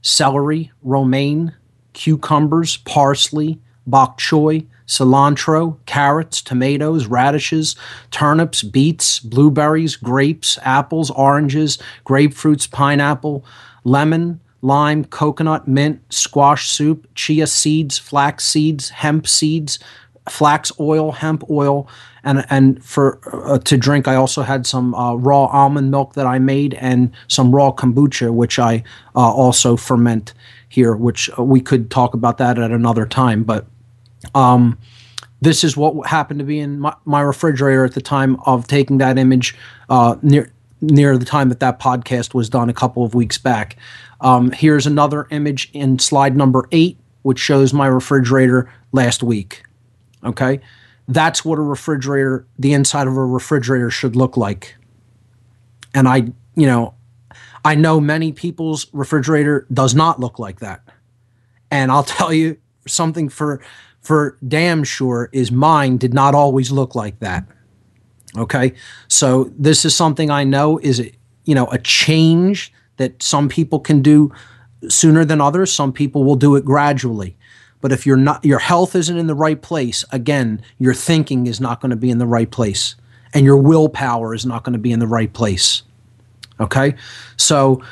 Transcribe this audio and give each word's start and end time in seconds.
celery, 0.00 0.72
romaine, 0.82 1.54
cucumbers, 1.92 2.78
parsley, 2.78 3.60
bok 3.86 4.16
choy, 4.18 4.66
cilantro, 4.86 5.76
carrots, 5.84 6.40
tomatoes, 6.40 7.04
radishes, 7.04 7.76
turnips, 8.10 8.62
beets, 8.62 9.18
blueberries, 9.18 9.96
grapes, 9.96 10.58
apples, 10.62 11.10
oranges, 11.10 11.76
grapefruits, 12.06 12.70
pineapple, 12.70 13.44
lemon, 13.84 14.40
lime, 14.62 15.04
coconut, 15.04 15.68
mint, 15.68 16.00
squash 16.08 16.70
soup, 16.70 17.06
chia 17.14 17.46
seeds, 17.46 17.98
flax 17.98 18.46
seeds, 18.46 18.88
hemp 18.88 19.26
seeds, 19.26 19.78
flax 20.30 20.72
oil, 20.80 21.12
hemp 21.12 21.44
oil, 21.50 21.86
and 22.24 22.44
and 22.50 22.82
for 22.84 23.20
uh, 23.32 23.58
to 23.58 23.76
drink, 23.76 24.08
I 24.08 24.14
also 24.14 24.42
had 24.42 24.66
some 24.66 24.94
uh, 24.94 25.14
raw 25.14 25.46
almond 25.46 25.90
milk 25.90 26.14
that 26.14 26.26
I 26.26 26.38
made 26.38 26.74
and 26.74 27.12
some 27.28 27.54
raw 27.54 27.72
kombucha, 27.72 28.32
which 28.32 28.58
I 28.58 28.82
uh, 29.16 29.32
also 29.32 29.76
ferment 29.76 30.34
here, 30.68 30.94
which 30.94 31.30
uh, 31.38 31.42
we 31.42 31.60
could 31.60 31.90
talk 31.90 32.14
about 32.14 32.38
that 32.38 32.58
at 32.58 32.70
another 32.70 33.06
time. 33.06 33.44
But 33.44 33.66
um, 34.34 34.78
this 35.40 35.64
is 35.64 35.76
what 35.76 36.06
happened 36.06 36.38
to 36.40 36.44
be 36.44 36.58
in 36.58 36.80
my, 36.80 36.94
my, 37.04 37.20
refrigerator 37.20 37.84
at 37.84 37.94
the 37.94 38.02
time 38.02 38.36
of 38.46 38.66
taking 38.66 38.98
that 38.98 39.18
image 39.18 39.56
uh, 39.88 40.16
near 40.22 40.52
near 40.80 41.18
the 41.18 41.24
time 41.24 41.48
that 41.50 41.60
that 41.60 41.78
podcast 41.78 42.32
was 42.34 42.48
done 42.48 42.70
a 42.70 42.74
couple 42.74 43.04
of 43.04 43.14
weeks 43.14 43.36
back. 43.38 43.76
Um, 44.20 44.50
here's 44.50 44.86
another 44.86 45.26
image 45.30 45.70
in 45.72 45.98
slide 45.98 46.36
number 46.36 46.68
eight, 46.72 46.98
which 47.22 47.38
shows 47.38 47.72
my 47.72 47.86
refrigerator 47.86 48.70
last 48.92 49.22
week. 49.22 49.62
Okay, 50.24 50.60
that's 51.10 51.44
what 51.44 51.58
a 51.58 51.62
refrigerator, 51.62 52.46
the 52.58 52.72
inside 52.72 53.06
of 53.06 53.16
a 53.16 53.24
refrigerator 53.24 53.90
should 53.90 54.16
look 54.16 54.36
like. 54.36 54.76
And 55.92 56.06
I, 56.08 56.32
you 56.54 56.66
know, 56.66 56.94
I 57.64 57.74
know 57.74 58.00
many 58.00 58.32
people's 58.32 58.86
refrigerator 58.92 59.66
does 59.72 59.94
not 59.94 60.20
look 60.20 60.38
like 60.38 60.60
that. 60.60 60.82
And 61.70 61.90
I'll 61.90 62.04
tell 62.18 62.32
you 62.32 62.56
something 62.86 63.28
for 63.28 63.60
for 64.00 64.38
damn 64.46 64.82
sure 64.82 65.28
is 65.32 65.52
mine 65.52 65.98
did 65.98 66.14
not 66.14 66.34
always 66.34 66.70
look 66.70 66.94
like 66.94 67.18
that. 67.18 67.44
Okay? 68.38 68.72
So 69.08 69.52
this 69.58 69.84
is 69.84 69.94
something 69.94 70.30
I 70.30 70.44
know 70.44 70.78
is 70.78 71.00
it, 71.00 71.16
you 71.44 71.54
know 71.54 71.66
a 71.66 71.78
change 71.78 72.72
that 72.96 73.22
some 73.22 73.48
people 73.48 73.80
can 73.80 74.00
do 74.00 74.32
sooner 74.88 75.24
than 75.24 75.40
others. 75.40 75.72
Some 75.72 75.92
people 75.92 76.24
will 76.24 76.36
do 76.36 76.56
it 76.56 76.64
gradually. 76.64 77.36
But 77.80 77.92
if 77.92 78.06
you're 78.06 78.16
not 78.16 78.44
your 78.44 78.58
health 78.58 78.94
isn't 78.94 79.16
in 79.16 79.26
the 79.26 79.34
right 79.34 79.60
place, 79.60 80.04
again, 80.10 80.62
your 80.78 80.94
thinking 80.94 81.46
is 81.46 81.60
not 81.60 81.80
going 81.80 81.90
to 81.90 81.96
be 81.96 82.10
in 82.10 82.18
the 82.18 82.26
right 82.26 82.50
place 82.50 82.94
and 83.32 83.44
your 83.44 83.56
willpower 83.56 84.34
is 84.34 84.44
not 84.44 84.64
going 84.64 84.72
to 84.72 84.78
be 84.78 84.92
in 84.92 84.98
the 84.98 85.06
right 85.06 85.32
place. 85.32 85.82
Okay? 86.58 86.94
So 87.36 87.82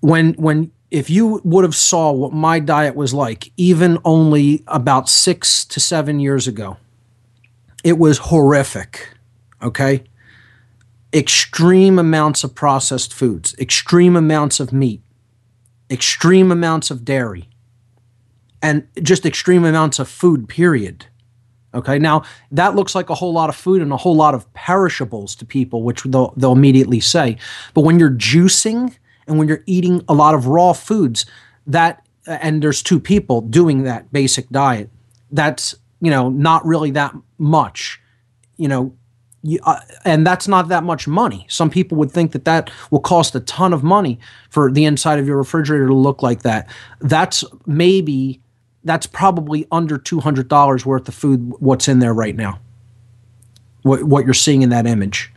when 0.00 0.34
when 0.34 0.70
if 0.90 1.10
you 1.10 1.40
would 1.44 1.64
have 1.64 1.74
saw 1.74 2.12
what 2.12 2.32
my 2.32 2.60
diet 2.60 2.94
was 2.94 3.12
like 3.12 3.50
even 3.56 3.98
only 4.04 4.62
about 4.68 5.08
6 5.08 5.64
to 5.64 5.80
7 5.80 6.20
years 6.20 6.46
ago, 6.46 6.76
it 7.82 7.98
was 7.98 8.18
horrific. 8.18 9.08
Okay? 9.62 10.04
Extreme 11.12 11.98
amounts 11.98 12.44
of 12.44 12.54
processed 12.54 13.12
foods, 13.14 13.54
extreme 13.58 14.14
amounts 14.14 14.60
of 14.60 14.72
meat, 14.72 15.00
extreme 15.90 16.52
amounts 16.52 16.90
of 16.90 17.04
dairy, 17.04 17.48
and 18.64 18.88
just 19.02 19.26
extreme 19.26 19.62
amounts 19.66 19.98
of 19.98 20.08
food, 20.08 20.48
period. 20.48 21.04
Okay, 21.74 21.98
now 21.98 22.22
that 22.50 22.74
looks 22.74 22.94
like 22.94 23.10
a 23.10 23.14
whole 23.14 23.32
lot 23.32 23.50
of 23.50 23.56
food 23.56 23.82
and 23.82 23.92
a 23.92 23.96
whole 23.98 24.16
lot 24.16 24.34
of 24.34 24.50
perishables 24.54 25.36
to 25.36 25.44
people, 25.44 25.82
which 25.82 26.02
they'll, 26.04 26.32
they'll 26.36 26.52
immediately 26.52 27.00
say. 27.00 27.36
But 27.74 27.82
when 27.82 27.98
you're 27.98 28.12
juicing 28.12 28.96
and 29.26 29.38
when 29.38 29.48
you're 29.48 29.64
eating 29.66 30.02
a 30.08 30.14
lot 30.14 30.34
of 30.34 30.46
raw 30.46 30.72
foods, 30.72 31.26
that 31.66 32.06
and 32.26 32.62
there's 32.62 32.82
two 32.82 32.98
people 32.98 33.42
doing 33.42 33.82
that 33.82 34.10
basic 34.12 34.48
diet, 34.48 34.88
that's 35.30 35.74
you 36.00 36.10
know 36.10 36.30
not 36.30 36.64
really 36.64 36.90
that 36.92 37.14
much, 37.36 38.00
you 38.56 38.68
know, 38.68 38.96
you, 39.42 39.58
uh, 39.64 39.80
and 40.06 40.26
that's 40.26 40.48
not 40.48 40.68
that 40.68 40.84
much 40.84 41.06
money. 41.06 41.44
Some 41.50 41.68
people 41.68 41.98
would 41.98 42.10
think 42.10 42.32
that 42.32 42.46
that 42.46 42.70
will 42.90 43.00
cost 43.00 43.34
a 43.34 43.40
ton 43.40 43.74
of 43.74 43.82
money 43.82 44.18
for 44.48 44.72
the 44.72 44.86
inside 44.86 45.18
of 45.18 45.26
your 45.26 45.36
refrigerator 45.36 45.86
to 45.86 45.94
look 45.94 46.22
like 46.22 46.42
that. 46.42 46.70
That's 47.00 47.44
maybe 47.66 48.40
that's 48.84 49.06
probably 49.06 49.66
under 49.72 49.98
$200 49.98 50.84
worth 50.84 51.08
of 51.08 51.14
food 51.14 51.52
what's 51.58 51.88
in 51.88 51.98
there 51.98 52.14
right 52.14 52.36
now. 52.36 52.60
What, 53.82 54.04
what 54.04 54.24
you're 54.24 54.34
seeing 54.34 54.62
in 54.62 54.70
that 54.70 54.86
image. 54.86 55.32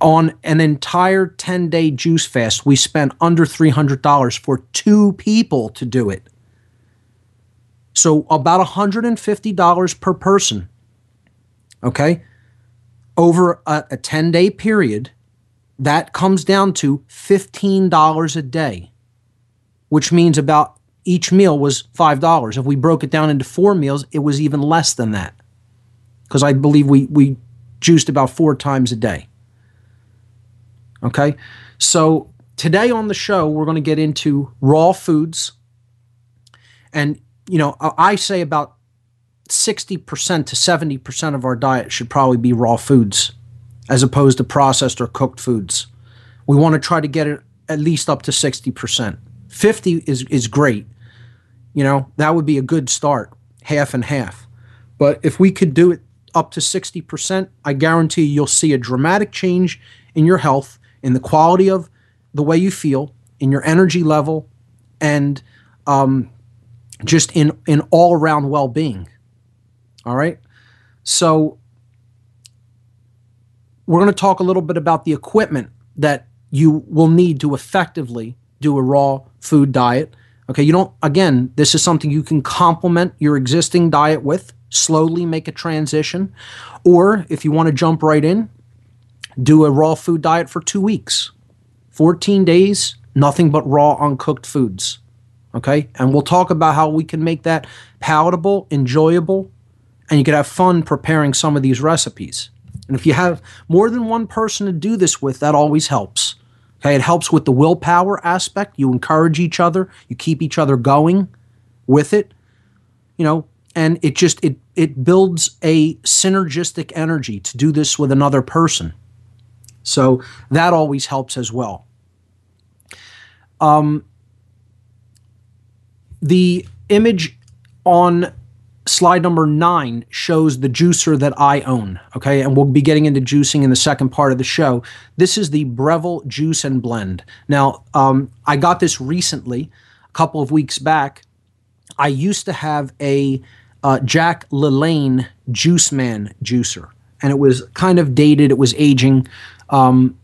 On 0.00 0.34
an 0.42 0.60
entire 0.60 1.26
10 1.26 1.70
day 1.70 1.90
juice 1.90 2.26
fast 2.26 2.66
we 2.66 2.76
spent 2.76 3.12
under 3.20 3.44
$300 3.44 4.38
for 4.38 4.58
two 4.72 5.12
people 5.14 5.68
to 5.70 5.86
do 5.86 6.10
it. 6.10 6.22
So 7.94 8.26
about 8.28 8.66
$150 8.66 10.00
per 10.00 10.14
person 10.14 10.68
okay? 11.84 12.22
Over 13.16 13.62
a, 13.66 13.84
a 13.92 13.96
10 13.96 14.32
day 14.32 14.50
period, 14.50 15.10
that 15.78 16.12
comes 16.12 16.44
down 16.44 16.72
to 16.74 17.04
$15 17.08 18.36
a 18.36 18.42
day, 18.42 18.92
which 19.88 20.10
means 20.10 20.38
about 20.38 20.78
each 21.04 21.32
meal 21.32 21.58
was 21.58 21.84
$5. 21.94 22.56
If 22.56 22.64
we 22.64 22.76
broke 22.76 23.04
it 23.04 23.10
down 23.10 23.30
into 23.30 23.44
four 23.44 23.74
meals, 23.74 24.04
it 24.12 24.20
was 24.20 24.40
even 24.40 24.62
less 24.62 24.94
than 24.94 25.10
that. 25.12 25.34
Because 26.24 26.42
I 26.42 26.52
believe 26.52 26.86
we, 26.86 27.06
we 27.06 27.36
juiced 27.80 28.08
about 28.08 28.30
four 28.30 28.54
times 28.54 28.92
a 28.92 28.96
day. 28.96 29.28
Okay? 31.02 31.36
So 31.78 32.30
today 32.56 32.90
on 32.90 33.08
the 33.08 33.14
show, 33.14 33.48
we're 33.48 33.66
going 33.66 33.74
to 33.76 33.80
get 33.80 33.98
into 33.98 34.52
raw 34.60 34.92
foods. 34.92 35.52
And, 36.92 37.20
you 37.46 37.58
know, 37.58 37.76
I 37.80 38.16
say 38.16 38.40
about 38.40 38.76
60% 39.48 40.46
to 40.46 40.56
70% 40.56 41.34
of 41.34 41.44
our 41.44 41.56
diet 41.56 41.92
should 41.92 42.08
probably 42.08 42.38
be 42.38 42.52
raw 42.52 42.76
foods 42.76 43.32
as 43.90 44.02
opposed 44.02 44.38
to 44.38 44.44
processed 44.44 45.00
or 45.00 45.06
cooked 45.06 45.38
foods. 45.38 45.88
We 46.46 46.56
want 46.56 46.72
to 46.74 46.78
try 46.78 47.00
to 47.00 47.08
get 47.08 47.26
it 47.26 47.40
at 47.68 47.78
least 47.78 48.08
up 48.08 48.22
to 48.22 48.30
60%. 48.30 49.18
50 49.48 50.04
is, 50.06 50.22
is 50.30 50.48
great. 50.48 50.86
You 51.74 51.84
know, 51.84 52.10
that 52.16 52.34
would 52.34 52.46
be 52.46 52.56
a 52.56 52.62
good 52.62 52.88
start, 52.88 53.32
half 53.64 53.92
and 53.92 54.04
half. 54.04 54.46
But 54.96 55.20
if 55.22 55.38
we 55.38 55.50
could 55.50 55.74
do 55.74 55.92
it 55.92 56.00
up 56.34 56.50
to 56.52 56.60
60%, 56.60 57.48
I 57.64 57.72
guarantee 57.72 58.24
you'll 58.24 58.46
see 58.46 58.72
a 58.72 58.78
dramatic 58.78 59.32
change 59.32 59.80
in 60.14 60.24
your 60.24 60.38
health, 60.38 60.78
in 61.02 61.12
the 61.12 61.20
quality 61.20 61.68
of 61.68 61.90
the 62.32 62.42
way 62.42 62.56
you 62.56 62.70
feel, 62.70 63.14
in 63.38 63.52
your 63.52 63.64
energy 63.64 64.02
level, 64.02 64.48
and 65.00 65.42
um, 65.86 66.30
just 67.04 67.34
in, 67.36 67.58
in 67.66 67.82
all 67.90 68.14
around 68.14 68.48
well 68.48 68.68
being. 68.68 69.08
All 70.06 70.16
right. 70.16 70.38
So, 71.02 71.58
we're 73.86 74.00
going 74.00 74.10
to 74.10 74.18
talk 74.18 74.40
a 74.40 74.42
little 74.42 74.62
bit 74.62 74.76
about 74.76 75.04
the 75.04 75.12
equipment 75.12 75.70
that 75.96 76.26
you 76.50 76.84
will 76.86 77.08
need 77.08 77.40
to 77.40 77.54
effectively 77.54 78.36
do 78.60 78.78
a 78.78 78.82
raw 78.82 79.20
food 79.40 79.72
diet. 79.72 80.14
Okay, 80.50 80.62
you 80.62 80.72
don't, 80.72 80.92
again, 81.02 81.52
this 81.56 81.74
is 81.74 81.82
something 81.82 82.10
you 82.10 82.22
can 82.22 82.42
complement 82.42 83.14
your 83.18 83.36
existing 83.36 83.88
diet 83.90 84.22
with, 84.22 84.52
slowly 84.68 85.24
make 85.24 85.48
a 85.48 85.52
transition. 85.52 86.34
Or 86.84 87.24
if 87.30 87.44
you 87.44 87.50
want 87.50 87.68
to 87.68 87.72
jump 87.72 88.02
right 88.02 88.24
in, 88.24 88.50
do 89.42 89.64
a 89.64 89.70
raw 89.70 89.94
food 89.94 90.20
diet 90.20 90.50
for 90.50 90.60
two 90.60 90.80
weeks, 90.80 91.30
14 91.90 92.44
days, 92.44 92.96
nothing 93.14 93.50
but 93.50 93.66
raw, 93.68 93.96
uncooked 93.96 94.46
foods. 94.46 94.98
Okay, 95.54 95.88
and 95.94 96.12
we'll 96.12 96.22
talk 96.22 96.50
about 96.50 96.74
how 96.74 96.88
we 96.88 97.04
can 97.04 97.22
make 97.22 97.44
that 97.44 97.66
palatable, 98.00 98.66
enjoyable, 98.72 99.52
and 100.10 100.18
you 100.18 100.24
can 100.24 100.34
have 100.34 100.48
fun 100.48 100.82
preparing 100.82 101.32
some 101.32 101.56
of 101.56 101.62
these 101.62 101.80
recipes. 101.80 102.50
And 102.88 102.96
if 102.96 103.06
you 103.06 103.12
have 103.14 103.40
more 103.68 103.88
than 103.88 104.06
one 104.06 104.26
person 104.26 104.66
to 104.66 104.72
do 104.72 104.96
this 104.96 105.22
with, 105.22 105.38
that 105.38 105.54
always 105.54 105.88
helps. 105.88 106.34
Okay, 106.84 106.94
it 106.94 107.00
helps 107.00 107.32
with 107.32 107.46
the 107.46 107.52
willpower 107.52 108.24
aspect. 108.26 108.74
You 108.76 108.92
encourage 108.92 109.40
each 109.40 109.58
other, 109.58 109.88
you 110.08 110.16
keep 110.16 110.42
each 110.42 110.58
other 110.58 110.76
going 110.76 111.28
with 111.86 112.12
it. 112.12 112.34
You 113.16 113.24
know, 113.24 113.46
and 113.74 113.98
it 114.02 114.16
just 114.16 114.44
it 114.44 114.58
it 114.76 115.02
builds 115.02 115.56
a 115.62 115.94
synergistic 115.96 116.92
energy 116.94 117.40
to 117.40 117.56
do 117.56 117.72
this 117.72 117.98
with 117.98 118.12
another 118.12 118.42
person. 118.42 118.92
So 119.82 120.22
that 120.50 120.72
always 120.72 121.06
helps 121.06 121.36
as 121.36 121.52
well. 121.52 121.86
Um, 123.60 124.04
the 126.20 126.66
image 126.88 127.38
on 127.84 128.32
slide 128.86 129.22
number 129.22 129.46
nine 129.46 130.04
shows 130.10 130.60
the 130.60 130.68
juicer 130.68 131.18
that 131.18 131.38
I 131.38 131.62
own. 131.62 132.00
Okay, 132.16 132.42
and 132.42 132.56
we'll 132.56 132.66
be 132.66 132.82
getting 132.82 133.06
into 133.06 133.20
juicing 133.20 133.62
in 133.62 133.70
the 133.70 133.76
second 133.76 134.10
part 134.10 134.32
of 134.32 134.38
the 134.38 134.44
show. 134.44 134.82
This 135.16 135.38
is 135.38 135.50
the 135.50 135.64
Breville 135.64 136.22
Juice 136.26 136.64
and 136.64 136.82
Blend. 136.82 137.24
Now, 137.48 137.84
um, 137.94 138.30
I 138.46 138.56
got 138.56 138.80
this 138.80 139.00
recently, 139.00 139.70
a 140.08 140.12
couple 140.12 140.40
of 140.40 140.50
weeks 140.50 140.78
back. 140.78 141.22
I 141.98 142.08
used 142.08 142.44
to 142.46 142.52
have 142.52 142.92
a 143.00 143.40
uh, 143.82 144.00
Jack 144.00 144.48
LaLanne 144.50 145.26
Juice 145.50 145.92
Man 145.92 146.34
juicer, 146.42 146.90
and 147.22 147.30
it 147.30 147.38
was 147.38 147.62
kind 147.74 147.98
of 147.98 148.14
dated. 148.14 148.50
It 148.50 148.58
was 148.58 148.74
aging. 148.76 149.28
Um, 149.70 150.18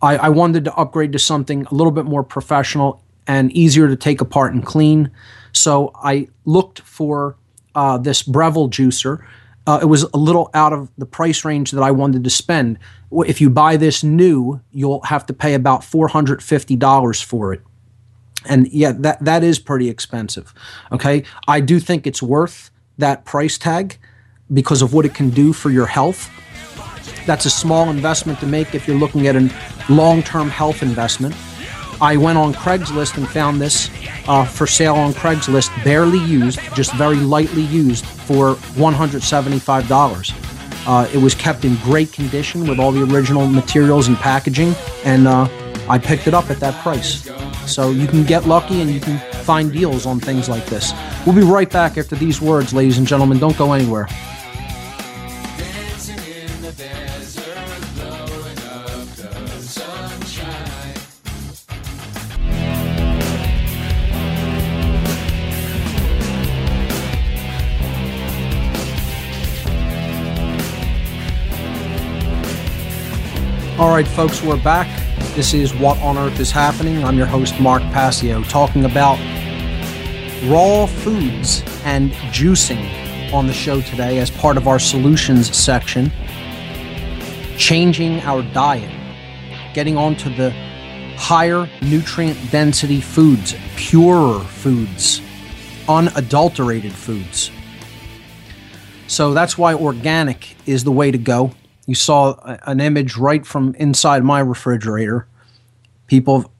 I, 0.00 0.16
I 0.16 0.28
wanted 0.28 0.64
to 0.64 0.74
upgrade 0.74 1.12
to 1.12 1.18
something 1.18 1.66
a 1.66 1.74
little 1.74 1.90
bit 1.90 2.04
more 2.04 2.22
professional 2.22 3.02
and 3.26 3.52
easier 3.52 3.88
to 3.88 3.96
take 3.96 4.20
apart 4.20 4.54
and 4.54 4.64
clean. 4.64 5.10
So 5.52 5.90
I 5.94 6.28
looked 6.44 6.80
for 6.80 7.36
uh, 7.78 7.96
this 7.96 8.24
Breville 8.24 8.68
juicer. 8.68 9.24
Uh, 9.64 9.78
it 9.80 9.84
was 9.84 10.02
a 10.02 10.16
little 10.16 10.50
out 10.52 10.72
of 10.72 10.90
the 10.98 11.06
price 11.06 11.44
range 11.44 11.70
that 11.70 11.82
I 11.82 11.92
wanted 11.92 12.24
to 12.24 12.30
spend. 12.30 12.76
If 13.12 13.40
you 13.40 13.50
buy 13.50 13.76
this 13.76 14.02
new, 14.02 14.60
you'll 14.72 15.02
have 15.02 15.26
to 15.26 15.32
pay 15.32 15.54
about 15.54 15.82
$450 15.82 17.24
for 17.24 17.52
it. 17.52 17.62
And 18.48 18.66
yeah, 18.72 18.92
that, 18.98 19.24
that 19.24 19.44
is 19.44 19.60
pretty 19.60 19.88
expensive. 19.88 20.52
Okay. 20.90 21.22
I 21.46 21.60
do 21.60 21.78
think 21.78 22.06
it's 22.06 22.22
worth 22.22 22.70
that 22.96 23.24
price 23.24 23.56
tag 23.58 23.98
because 24.52 24.82
of 24.82 24.92
what 24.92 25.04
it 25.04 25.14
can 25.14 25.30
do 25.30 25.52
for 25.52 25.70
your 25.70 25.86
health. 25.86 26.30
That's 27.26 27.44
a 27.44 27.50
small 27.50 27.90
investment 27.90 28.40
to 28.40 28.46
make 28.46 28.74
if 28.74 28.88
you're 28.88 28.98
looking 28.98 29.28
at 29.28 29.36
a 29.36 29.50
long 29.88 30.22
term 30.24 30.48
health 30.48 30.82
investment. 30.82 31.36
I 32.00 32.16
went 32.16 32.38
on 32.38 32.54
Craigslist 32.54 33.16
and 33.16 33.28
found 33.28 33.60
this 33.60 33.90
uh, 34.28 34.44
for 34.44 34.66
sale 34.66 34.94
on 34.94 35.12
Craigslist, 35.12 35.72
barely 35.84 36.20
used, 36.20 36.60
just 36.74 36.92
very 36.94 37.16
lightly 37.16 37.62
used 37.62 38.04
for 38.06 38.54
$175. 38.76 40.34
Uh, 40.86 41.08
it 41.12 41.18
was 41.18 41.34
kept 41.34 41.64
in 41.64 41.74
great 41.76 42.12
condition 42.12 42.66
with 42.66 42.78
all 42.78 42.92
the 42.92 43.02
original 43.02 43.46
materials 43.46 44.08
and 44.08 44.16
packaging, 44.16 44.74
and 45.04 45.26
uh, 45.26 45.48
I 45.88 45.98
picked 45.98 46.26
it 46.28 46.34
up 46.34 46.50
at 46.50 46.60
that 46.60 46.80
price. 46.82 47.28
So 47.66 47.90
you 47.90 48.06
can 48.06 48.24
get 48.24 48.46
lucky 48.46 48.80
and 48.80 48.90
you 48.90 49.00
can 49.00 49.18
find 49.42 49.72
deals 49.72 50.06
on 50.06 50.20
things 50.20 50.48
like 50.48 50.66
this. 50.66 50.92
We'll 51.26 51.34
be 51.34 51.42
right 51.42 51.68
back 51.68 51.98
after 51.98 52.16
these 52.16 52.40
words, 52.40 52.72
ladies 52.72 52.98
and 52.98 53.06
gentlemen. 53.06 53.38
Don't 53.38 53.56
go 53.58 53.72
anywhere. 53.72 54.08
All 73.78 73.90
right, 73.90 74.08
folks, 74.08 74.42
we're 74.42 74.60
back. 74.60 74.88
This 75.36 75.54
is 75.54 75.72
What 75.72 75.98
on 75.98 76.18
Earth 76.18 76.40
is 76.40 76.50
Happening. 76.50 77.04
I'm 77.04 77.16
your 77.16 77.28
host, 77.28 77.60
Mark 77.60 77.80
Passio, 77.92 78.42
talking 78.42 78.84
about 78.84 79.20
raw 80.50 80.86
foods 80.86 81.62
and 81.84 82.10
juicing 82.32 83.32
on 83.32 83.46
the 83.46 83.52
show 83.52 83.80
today 83.80 84.18
as 84.18 84.30
part 84.32 84.56
of 84.56 84.66
our 84.66 84.80
solutions 84.80 85.56
section. 85.56 86.10
Changing 87.56 88.18
our 88.22 88.42
diet, 88.52 88.90
getting 89.74 89.96
onto 89.96 90.34
the 90.34 90.50
higher 91.16 91.70
nutrient 91.80 92.50
density 92.50 93.00
foods, 93.00 93.54
purer 93.76 94.40
foods, 94.40 95.22
unadulterated 95.88 96.92
foods. 96.92 97.52
So 99.06 99.32
that's 99.34 99.56
why 99.56 99.74
organic 99.74 100.56
is 100.66 100.82
the 100.82 100.90
way 100.90 101.12
to 101.12 101.18
go 101.18 101.52
you 101.88 101.94
saw 101.94 102.34
an 102.66 102.80
image 102.80 103.16
right 103.16 103.46
from 103.46 103.74
inside 103.76 104.22
my 104.22 104.40
refrigerator. 104.40 105.26
People 106.06 106.42
have 106.42 106.50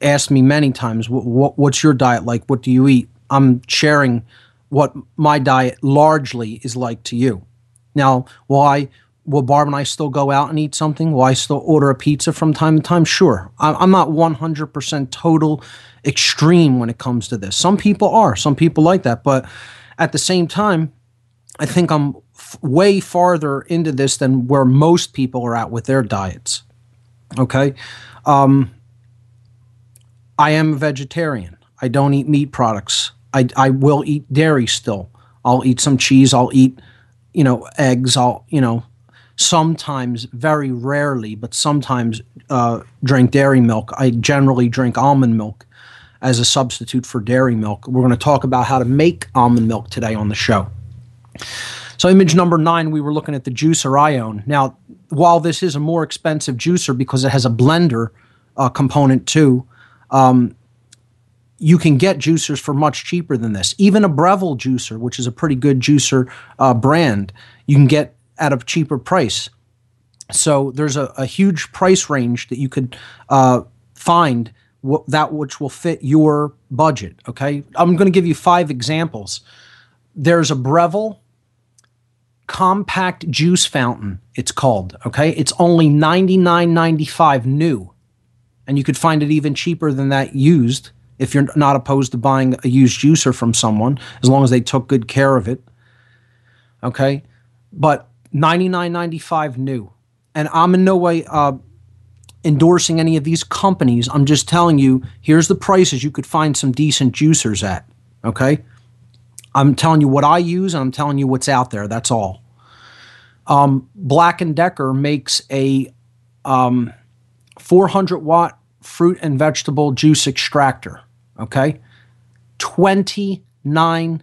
asked 0.00 0.30
me 0.30 0.42
many 0.42 0.70
times, 0.70 1.08
"What's 1.10 1.82
your 1.82 1.92
diet 1.92 2.24
like? 2.24 2.44
What 2.46 2.62
do 2.62 2.70
you 2.70 2.86
eat?" 2.86 3.08
I'm 3.28 3.62
sharing 3.66 4.22
what 4.68 4.94
my 5.16 5.40
diet 5.40 5.82
largely 5.82 6.60
is 6.62 6.76
like 6.76 7.02
to 7.04 7.16
you. 7.16 7.42
Now, 7.96 8.26
I, 8.48 8.88
will 9.24 9.42
Barb 9.42 9.66
and 9.66 9.74
I 9.74 9.82
still 9.82 10.08
go 10.08 10.30
out 10.30 10.50
and 10.50 10.58
eat 10.58 10.72
something? 10.72 11.10
Will 11.10 11.22
I 11.22 11.34
still 11.34 11.62
order 11.64 11.90
a 11.90 11.94
pizza 11.96 12.32
from 12.32 12.54
time 12.54 12.76
to 12.76 12.82
time? 12.82 13.04
Sure. 13.04 13.50
I'm 13.58 13.90
not 13.90 14.10
100% 14.10 15.10
total 15.10 15.64
extreme 16.04 16.78
when 16.78 16.90
it 16.90 16.98
comes 16.98 17.26
to 17.28 17.36
this. 17.36 17.56
Some 17.56 17.76
people 17.76 18.08
are. 18.08 18.36
Some 18.36 18.54
people 18.54 18.84
like 18.84 19.02
that, 19.02 19.24
but 19.24 19.46
at 19.98 20.12
the 20.12 20.18
same 20.18 20.46
time, 20.46 20.92
I 21.58 21.66
think 21.66 21.90
I'm 21.90 22.14
way 22.62 23.00
farther 23.00 23.62
into 23.62 23.92
this 23.92 24.16
than 24.16 24.46
where 24.46 24.64
most 24.64 25.12
people 25.12 25.44
are 25.44 25.56
at 25.56 25.70
with 25.70 25.84
their 25.84 26.02
diets. 26.02 26.62
Okay. 27.38 27.74
Um, 28.24 28.74
I 30.38 30.50
am 30.50 30.74
a 30.74 30.76
vegetarian. 30.76 31.56
I 31.80 31.88
don't 31.88 32.14
eat 32.14 32.28
meat 32.28 32.52
products. 32.52 33.12
I, 33.32 33.48
I 33.56 33.70
will 33.70 34.02
eat 34.06 34.30
dairy 34.32 34.66
still. 34.66 35.10
I'll 35.44 35.64
eat 35.64 35.80
some 35.80 35.98
cheese. 35.98 36.34
I'll 36.34 36.50
eat, 36.52 36.78
you 37.32 37.44
know, 37.44 37.68
eggs. 37.78 38.16
I'll, 38.16 38.44
you 38.48 38.60
know, 38.60 38.84
sometimes, 39.36 40.24
very 40.24 40.72
rarely, 40.72 41.34
but 41.34 41.54
sometimes 41.54 42.22
uh, 42.50 42.80
drink 43.04 43.30
dairy 43.30 43.60
milk. 43.60 43.92
I 43.96 44.10
generally 44.10 44.68
drink 44.68 44.96
almond 44.96 45.36
milk 45.36 45.66
as 46.22 46.38
a 46.38 46.44
substitute 46.44 47.04
for 47.06 47.20
dairy 47.20 47.54
milk. 47.54 47.86
We're 47.86 48.00
going 48.00 48.10
to 48.10 48.16
talk 48.16 48.44
about 48.44 48.66
how 48.66 48.78
to 48.78 48.84
make 48.84 49.28
almond 49.34 49.68
milk 49.68 49.90
today 49.90 50.14
on 50.14 50.28
the 50.28 50.34
show. 50.34 50.68
So, 51.98 52.08
image 52.08 52.34
number 52.34 52.58
nine, 52.58 52.90
we 52.90 53.00
were 53.00 53.12
looking 53.12 53.34
at 53.34 53.44
the 53.44 53.50
juicer 53.50 53.98
I 54.00 54.18
own. 54.18 54.42
Now, 54.46 54.76
while 55.08 55.40
this 55.40 55.62
is 55.62 55.76
a 55.76 55.80
more 55.80 56.02
expensive 56.02 56.56
juicer 56.56 56.96
because 56.96 57.24
it 57.24 57.30
has 57.30 57.46
a 57.46 57.50
blender 57.50 58.08
uh, 58.56 58.68
component 58.68 59.26
too, 59.26 59.66
um, 60.10 60.56
you 61.58 61.78
can 61.78 61.96
get 61.96 62.18
juicers 62.18 62.60
for 62.60 62.74
much 62.74 63.04
cheaper 63.04 63.36
than 63.36 63.52
this. 63.52 63.74
Even 63.78 64.04
a 64.04 64.08
Breville 64.08 64.56
juicer, 64.56 64.98
which 64.98 65.18
is 65.18 65.26
a 65.26 65.32
pretty 65.32 65.54
good 65.54 65.80
juicer 65.80 66.30
uh, 66.58 66.74
brand, 66.74 67.32
you 67.66 67.76
can 67.76 67.86
get 67.86 68.14
at 68.38 68.52
a 68.52 68.58
cheaper 68.58 68.98
price. 68.98 69.48
So 70.32 70.72
there's 70.72 70.96
a, 70.96 71.06
a 71.16 71.24
huge 71.24 71.72
price 71.72 72.10
range 72.10 72.48
that 72.48 72.58
you 72.58 72.68
could 72.68 72.96
uh, 73.28 73.62
find 73.94 74.52
w- 74.82 75.04
that 75.08 75.32
which 75.32 75.60
will 75.60 75.70
fit 75.70 76.02
your 76.02 76.52
budget. 76.70 77.16
Okay, 77.28 77.62
I'm 77.76 77.96
going 77.96 78.06
to 78.06 78.12
give 78.12 78.26
you 78.26 78.34
five 78.34 78.70
examples. 78.70 79.40
There's 80.14 80.50
a 80.50 80.56
Breville 80.56 81.20
compact 82.56 83.30
juice 83.30 83.66
fountain. 83.66 84.18
It's 84.34 84.50
called. 84.50 84.96
Okay, 85.04 85.28
it's 85.32 85.52
only 85.58 85.90
$99.95 85.90 87.44
new, 87.44 87.92
and 88.66 88.78
you 88.78 88.82
could 88.82 88.96
find 88.96 89.22
it 89.22 89.30
even 89.30 89.54
cheaper 89.54 89.92
than 89.92 90.08
that 90.08 90.34
used 90.34 90.88
if 91.18 91.34
you're 91.34 91.48
not 91.54 91.76
opposed 91.76 92.12
to 92.12 92.16
buying 92.16 92.56
a 92.64 92.68
used 92.68 92.98
juicer 92.98 93.34
from 93.34 93.52
someone, 93.52 93.98
as 94.22 94.30
long 94.30 94.42
as 94.42 94.48
they 94.48 94.62
took 94.62 94.88
good 94.88 95.06
care 95.06 95.36
of 95.36 95.48
it. 95.48 95.62
Okay, 96.82 97.24
but 97.74 98.08
$99.95 98.34 99.58
new, 99.58 99.92
and 100.34 100.48
I'm 100.50 100.72
in 100.72 100.82
no 100.82 100.96
way 100.96 101.26
uh, 101.26 101.52
endorsing 102.42 102.98
any 102.98 103.18
of 103.18 103.24
these 103.24 103.44
companies. 103.44 104.08
I'm 104.08 104.24
just 104.24 104.48
telling 104.48 104.78
you, 104.78 105.02
here's 105.20 105.48
the 105.48 105.56
prices 105.56 106.02
you 106.02 106.10
could 106.10 106.24
find 106.24 106.56
some 106.56 106.72
decent 106.72 107.14
juicers 107.14 107.62
at. 107.62 107.86
Okay, 108.24 108.64
I'm 109.54 109.74
telling 109.74 110.00
you 110.00 110.08
what 110.08 110.24
I 110.24 110.38
use, 110.38 110.72
and 110.72 110.80
I'm 110.80 110.90
telling 110.90 111.18
you 111.18 111.26
what's 111.26 111.50
out 111.50 111.68
there. 111.68 111.86
That's 111.86 112.10
all. 112.10 112.45
Um, 113.46 113.88
Black 113.94 114.40
and 114.40 114.54
Decker 114.54 114.92
makes 114.92 115.42
a 115.50 115.92
um, 116.44 116.92
400 117.58 118.18
watt 118.18 118.58
fruit 118.86 119.18
and 119.20 119.38
vegetable 119.38 119.92
juice 119.92 120.26
extractor. 120.26 121.00
Okay, 121.38 121.80
twenty 122.58 123.44
nine 123.64 124.22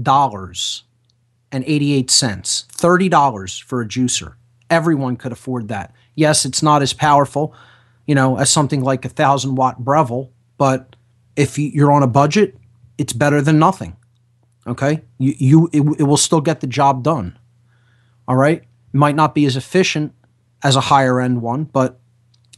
dollars 0.00 0.84
and 1.50 1.64
eighty 1.66 1.92
eight 1.92 2.10
cents. 2.10 2.66
Thirty 2.70 3.08
dollars 3.08 3.58
for 3.58 3.80
a 3.80 3.86
juicer. 3.88 4.34
Everyone 4.70 5.16
could 5.16 5.32
afford 5.32 5.68
that. 5.68 5.92
Yes, 6.14 6.44
it's 6.44 6.62
not 6.62 6.82
as 6.82 6.92
powerful, 6.92 7.54
you 8.06 8.14
know, 8.14 8.36
as 8.38 8.50
something 8.50 8.82
like 8.82 9.04
a 9.04 9.08
thousand 9.08 9.56
watt 9.56 9.84
Breville, 9.84 10.30
but 10.56 10.94
if 11.34 11.58
you're 11.58 11.90
on 11.90 12.02
a 12.02 12.06
budget, 12.06 12.56
it's 12.98 13.12
better 13.12 13.40
than 13.40 13.58
nothing. 13.58 13.96
Okay, 14.66 15.02
you 15.18 15.34
you 15.38 15.70
it, 15.72 16.00
it 16.00 16.04
will 16.04 16.16
still 16.16 16.40
get 16.40 16.60
the 16.60 16.66
job 16.68 17.02
done. 17.02 17.36
All 18.28 18.36
right, 18.36 18.62
might 18.92 19.16
not 19.16 19.34
be 19.34 19.46
as 19.46 19.56
efficient 19.56 20.14
as 20.62 20.76
a 20.76 20.80
higher 20.80 21.20
end 21.20 21.42
one, 21.42 21.64
but 21.64 21.98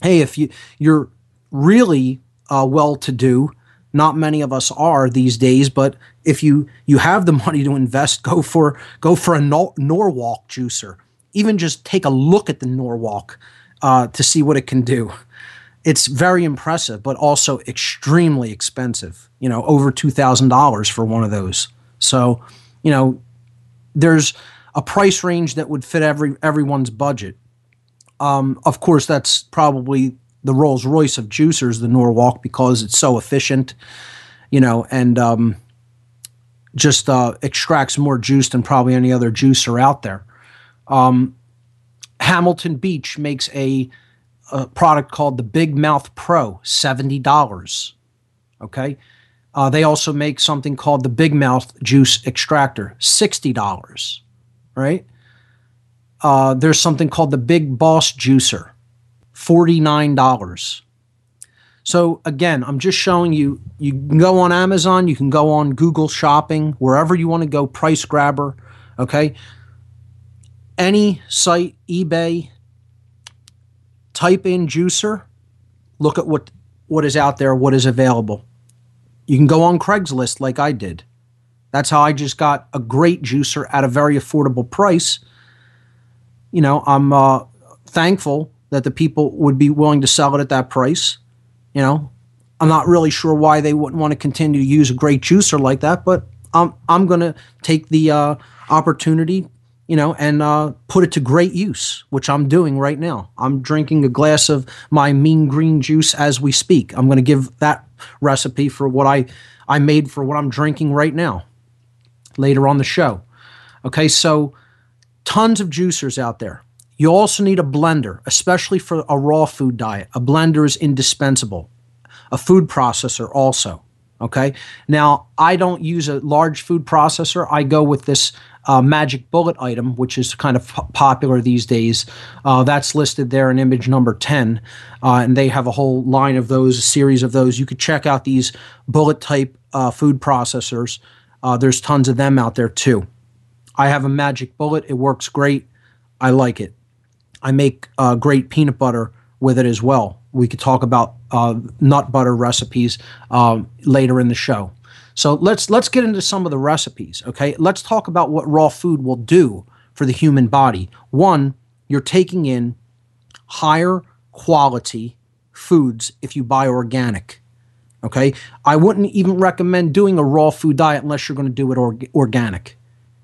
hey, 0.03 0.21
if 0.21 0.37
you 0.37 0.49
you're 0.79 1.09
really 1.51 2.21
uh, 2.51 2.67
well 2.69 2.97
to 2.97 3.13
do, 3.13 3.51
not 3.93 4.17
many 4.17 4.41
of 4.43 4.53
us 4.53 4.71
are 4.73 5.09
these 5.09 5.39
days, 5.39 5.71
but 5.71 5.97
if 6.25 6.43
you 6.43 6.69
you 6.85 6.99
have 6.99 7.27
the 7.27 7.33
money 7.47 7.65
to 7.65 7.77
invest, 7.77 8.23
go 8.23 8.43
for 8.43 8.79
go 9.01 9.15
for 9.17 9.35
a 9.35 9.41
Nor- 9.41 9.75
Norwalk 9.79 10.49
juicer. 10.49 10.97
Even 11.33 11.59
just 11.59 11.85
take 11.85 12.05
a 12.05 12.11
look 12.11 12.49
at 12.49 12.61
the 12.61 12.67
Norwalk 12.67 13.39
uh, 13.83 14.07
to 14.09 14.23
see 14.23 14.43
what 14.43 14.57
it 14.57 14.67
can 14.67 14.83
do. 14.83 15.13
It's 15.85 16.07
very 16.07 16.45
impressive, 16.45 17.03
but 17.03 17.17
also 17.17 17.59
extremely 17.61 18.53
expensive. 18.53 19.29
You 19.41 19.49
know, 19.49 19.65
over 19.65 19.91
two 19.91 20.11
thousand 20.11 20.49
dollars 20.49 20.89
for 20.89 21.05
one 21.05 21.25
of 21.25 21.31
those. 21.31 21.69
So, 21.99 22.43
you 22.83 22.91
know, 22.91 23.23
there's 23.95 24.35
a 24.75 24.83
price 24.83 25.23
range 25.23 25.55
that 25.55 25.69
would 25.69 25.85
fit 25.85 26.03
every 26.03 26.37
everyone's 26.43 26.91
budget. 26.91 27.37
Um, 28.21 28.61
of 28.65 28.81
course, 28.81 29.07
that's 29.07 29.43
probably 29.43 30.17
the 30.43 30.55
Rolls 30.55 30.85
Royce 30.85 31.19
of 31.19 31.29
juicers, 31.29 31.81
the 31.81 31.89
Norwalk, 31.89 32.43
because 32.43 32.83
it's 32.83 32.99
so 32.99 33.19
efficient, 33.19 33.75
you 34.51 34.61
know, 34.61 34.87
and 34.91 35.19
um, 35.19 35.57
just 36.75 37.09
uh, 37.09 37.35
extracts 37.43 37.97
more 37.99 38.19
juice 38.19 38.51
than 38.51 38.63
probably 38.63 38.95
any 38.95 39.13
other 39.13 39.31
juicer 39.31 39.81
out 39.81 40.03
there. 40.03 40.25
Um, 40.89 41.35
Hamilton 42.21 42.77
Beach 42.77 43.19
makes 43.19 43.49
a, 43.55 43.89
a, 44.53 44.67
product 44.67 45.11
called 45.11 45.39
the 45.39 45.43
Big 45.43 45.77
Mouth 45.77 46.15
Pro, 46.15 46.61
seventy 46.63 47.19
dollars. 47.19 47.95
Okay, 48.61 48.97
uh, 49.55 49.71
they 49.71 49.83
also 49.83 50.13
make 50.13 50.41
something 50.41 50.77
called 50.77 51.05
the 51.05 51.09
Big 51.09 51.35
Mouth 51.35 51.73
Juice 51.83 52.25
Extractor, 52.27 52.97
sixty 52.99 53.53
dollars. 53.53 54.23
Right. 54.75 55.07
Uh, 56.21 56.55
there's 56.55 56.81
something 56.81 57.09
called 57.09 57.31
the 57.31 57.39
Big 57.39 57.79
Boss 57.79 58.13
Juicer, 58.13 58.71
$49. 59.35 60.83
So 61.85 62.23
again, 62.25 62.65
I'm 62.65 62.79
just 62.79 62.99
showing 62.99 63.35
you 63.35 63.61
you 63.79 63.93
can 63.93 64.19
go 64.19 64.39
on 64.39 64.51
Amazon, 64.53 65.07
you 65.07 65.15
can 65.15 65.29
go 65.29 65.51
on 65.51 65.75
Google 65.75 66.09
Shopping, 66.09 66.73
wherever 66.79 67.15
you 67.15 67.29
want 67.29 67.43
to 67.43 67.49
go, 67.49 67.67
price 67.67 68.07
grabber, 68.07 68.57
okay? 68.99 69.35
Any 70.79 71.21
site, 71.29 71.77
eBay, 71.89 72.49
type 74.15 74.47
in 74.47 74.67
juicer, 74.67 75.25
look 75.99 76.19
at 76.19 76.27
what 76.27 76.51
what 76.87 77.05
is 77.05 77.17
out 77.17 77.37
there, 77.37 77.55
what 77.55 77.75
is 77.75 77.85
available. 77.85 78.47
You 79.27 79.37
can 79.37 79.47
go 79.47 79.63
on 79.63 79.79
Craigslist 79.79 80.41
like 80.41 80.59
I 80.59 80.73
did. 80.73 81.05
That's 81.75 81.91
how 81.91 82.03
I 82.03 82.13
just 82.13 82.39
got 82.39 82.69
a 82.73 82.79
great 82.79 83.21
juicer 83.23 83.67
at 83.73 83.83
a 83.83 83.89
very 83.89 84.17
affordable 84.17 84.71
price. 84.71 85.19
You 86.53 86.61
know, 86.61 86.85
I'm 86.87 87.13
uh, 87.13 87.47
thankful 87.85 88.53
that 88.71 88.85
the 88.85 88.93
people 88.93 89.37
would 89.39 89.59
be 89.59 89.71
willing 89.71 90.01
to 90.01 90.07
sell 90.07 90.37
it 90.37 90.41
at 90.41 90.51
that 90.51 90.71
price. 90.71 91.19
You 91.73 91.83
know, 91.83 92.13
I'm 92.61 92.69
not 92.69 92.87
really 92.87 93.11
sure 93.11 93.35
why 93.35 93.61
they 93.61 93.75
wouldn't 93.75 94.01
want 94.01 94.13
to 94.13 94.17
continue 94.17 94.61
to 94.61 94.65
use 94.65 94.89
a 94.89 94.95
great 94.95 95.21
juicer 95.21 95.59
like 95.59 95.81
that, 95.81 96.05
but 96.05 96.29
I'm 96.53 96.75
I'm 96.89 97.09
to 97.09 97.35
take 97.63 97.89
the 97.89 98.09
uh, 98.13 98.37
opportunity, 98.71 99.49
you 99.89 99.97
know, 99.97 100.15
and 100.15 100.43
uh, 100.43 100.75
put 100.87 101.03
it 101.03 101.11
to 101.11 101.21
great 101.21 101.55
use, 101.55 102.05
which 102.11 102.31
I'm 102.31 102.47
doing 102.47 102.79
right 102.79 103.01
now. 103.01 103.31
I'm 103.37 103.63
drinking 103.63 104.05
a 104.05 104.09
glass 104.09 104.49
of 104.49 104.65
my 104.93 105.13
mean 105.13 105.49
green 105.49 105.81
juice 105.81 106.15
as 106.15 106.41
we 106.41 106.53
speak. 106.53 106.97
I'm 106.97 107.09
to 107.17 107.21
give 107.21 107.59
that 107.59 107.85
recipe 108.21 108.69
for 108.69 108.87
what 108.87 109.09
I 109.09 109.27
I 109.67 109.81
made 109.81 110.09
for 110.09 110.23
what 110.23 110.37
I'm 110.37 110.51
drinking 110.51 110.93
right 110.93 111.13
now. 111.13 111.47
Later 112.39 112.69
on 112.69 112.79
the 112.79 112.85
show. 112.85 113.23
Okay, 113.85 114.09
so 114.09 114.55
tons 115.25 115.61
of 115.61 115.69
juicers 115.71 116.19
out 116.19 116.39
there. 116.39 116.63
You 116.97 117.09
also 117.09 117.43
need 117.43 117.59
a 117.59 117.65
blender, 117.65 118.21
especially 118.27 118.79
for 118.79 119.05
a 119.09 119.19
raw 119.19 119.47
food 119.47 119.77
diet. 119.77 120.09
A 120.15 120.21
blender 120.21 120.65
is 120.65 120.77
indispensable. 120.77 121.71
A 122.31 122.39
food 122.39 122.69
processor 122.69 123.29
also. 123.33 123.83
Okay. 124.21 124.55
Now, 124.87 125.27
I 125.37 125.57
don't 125.57 125.83
use 125.83 126.09
a 126.09 126.21
large 126.21 126.63
food 126.63 126.85
processor. 126.85 127.47
I 127.51 127.65
go 127.65 127.83
with 127.83 128.07
this 128.07 128.33
uh, 128.67 128.81
Magic 128.81 129.31
Bullet 129.31 129.57
item, 129.59 129.97
which 129.97 130.17
is 130.17 130.35
kind 130.35 130.57
of 130.57 130.67
popular 130.93 131.41
these 131.41 131.67
days. 131.67 132.07
Uh, 132.45 132.63
that's 132.63 132.95
listed 132.95 133.31
there 133.31 133.51
in 133.51 133.59
image 133.59 133.89
number 133.89 134.15
10. 134.15 134.61
Uh, 135.03 135.17
and 135.17 135.37
they 135.37 135.49
have 135.49 135.67
a 135.67 135.73
whole 135.73 136.03
line 136.05 136.37
of 136.37 136.49
those, 136.49 136.79
a 136.79 136.83
series 136.83 137.23
of 137.23 137.33
those. 137.33 137.59
You 137.59 137.67
could 137.67 137.79
check 137.79 138.07
out 138.07 138.25
these 138.25 138.53
bullet 138.89 139.21
type 139.21 139.59
uh, 139.73 139.91
food 139.91 140.21
processors. 140.21 141.01
Uh, 141.45 141.59
there's 141.59 141.79
tons 141.81 142.09
of 142.09 142.17
them 142.17 142.39
out 142.39 142.55
there 142.55 142.71
too. 142.71 143.07
I 143.77 143.89
have 143.89 144.05
a 144.05 144.09
Magic 144.09 144.57
Bullet. 144.57 144.85
It 144.89 144.95
works 144.95 145.29
great. 145.29 145.69
I 146.19 146.31
like 146.31 146.59
it. 146.59 146.75
I 147.43 147.53
make 147.53 147.89
uh, 147.99 148.15
great 148.15 148.49
peanut 148.49 148.79
butter 148.79 149.13
with 149.41 149.59
it 149.59 149.67
as 149.67 149.83
well. 149.83 150.23
We 150.33 150.49
could 150.49 150.59
talk 150.59 150.83
about 150.83 151.17
uh, 151.31 151.57
nut 151.81 152.11
butter 152.11 152.35
recipes 152.35 152.97
um, 153.31 153.69
later 153.85 154.19
in 154.21 154.29
the 154.29 154.35
show. 154.35 154.73
So 155.15 155.35
let's 155.35 155.69
let's 155.69 155.91
get 155.91 156.03
into 156.03 156.23
some 156.23 156.47
of 156.47 156.51
the 156.51 156.59
recipes. 156.59 157.23
Okay, 157.27 157.55
let's 157.59 157.83
talk 157.83 158.09
about 158.09 158.31
what 158.31 158.49
raw 158.49 158.71
food 158.71 159.05
will 159.05 159.17
do 159.17 159.67
for 159.93 160.07
the 160.07 160.13
human 160.13 160.49
body. 160.49 160.89
One, 161.11 161.55
you're 161.89 162.01
taking 162.01 162.47
in 162.47 162.75
higher 163.47 164.03
quality 164.33 165.19
foods 165.53 166.13
if 166.23 166.35
you 166.35 166.43
buy 166.43 166.67
organic. 166.67 167.43
Okay, 168.05 168.35
I 168.65 168.77
wouldn't 168.77 169.11
even 169.13 169.39
recommend 169.39 169.95
doing 169.95 170.19
a 170.19 170.23
raw 170.23 170.51
food 170.51 170.77
diet 170.77 171.03
unless 171.03 171.29
you're 171.29 171.37
going 171.37 171.49
to 171.49 171.53
do 171.53 171.73
it 171.73 171.79
org- 171.79 172.11
organic. 172.15 172.77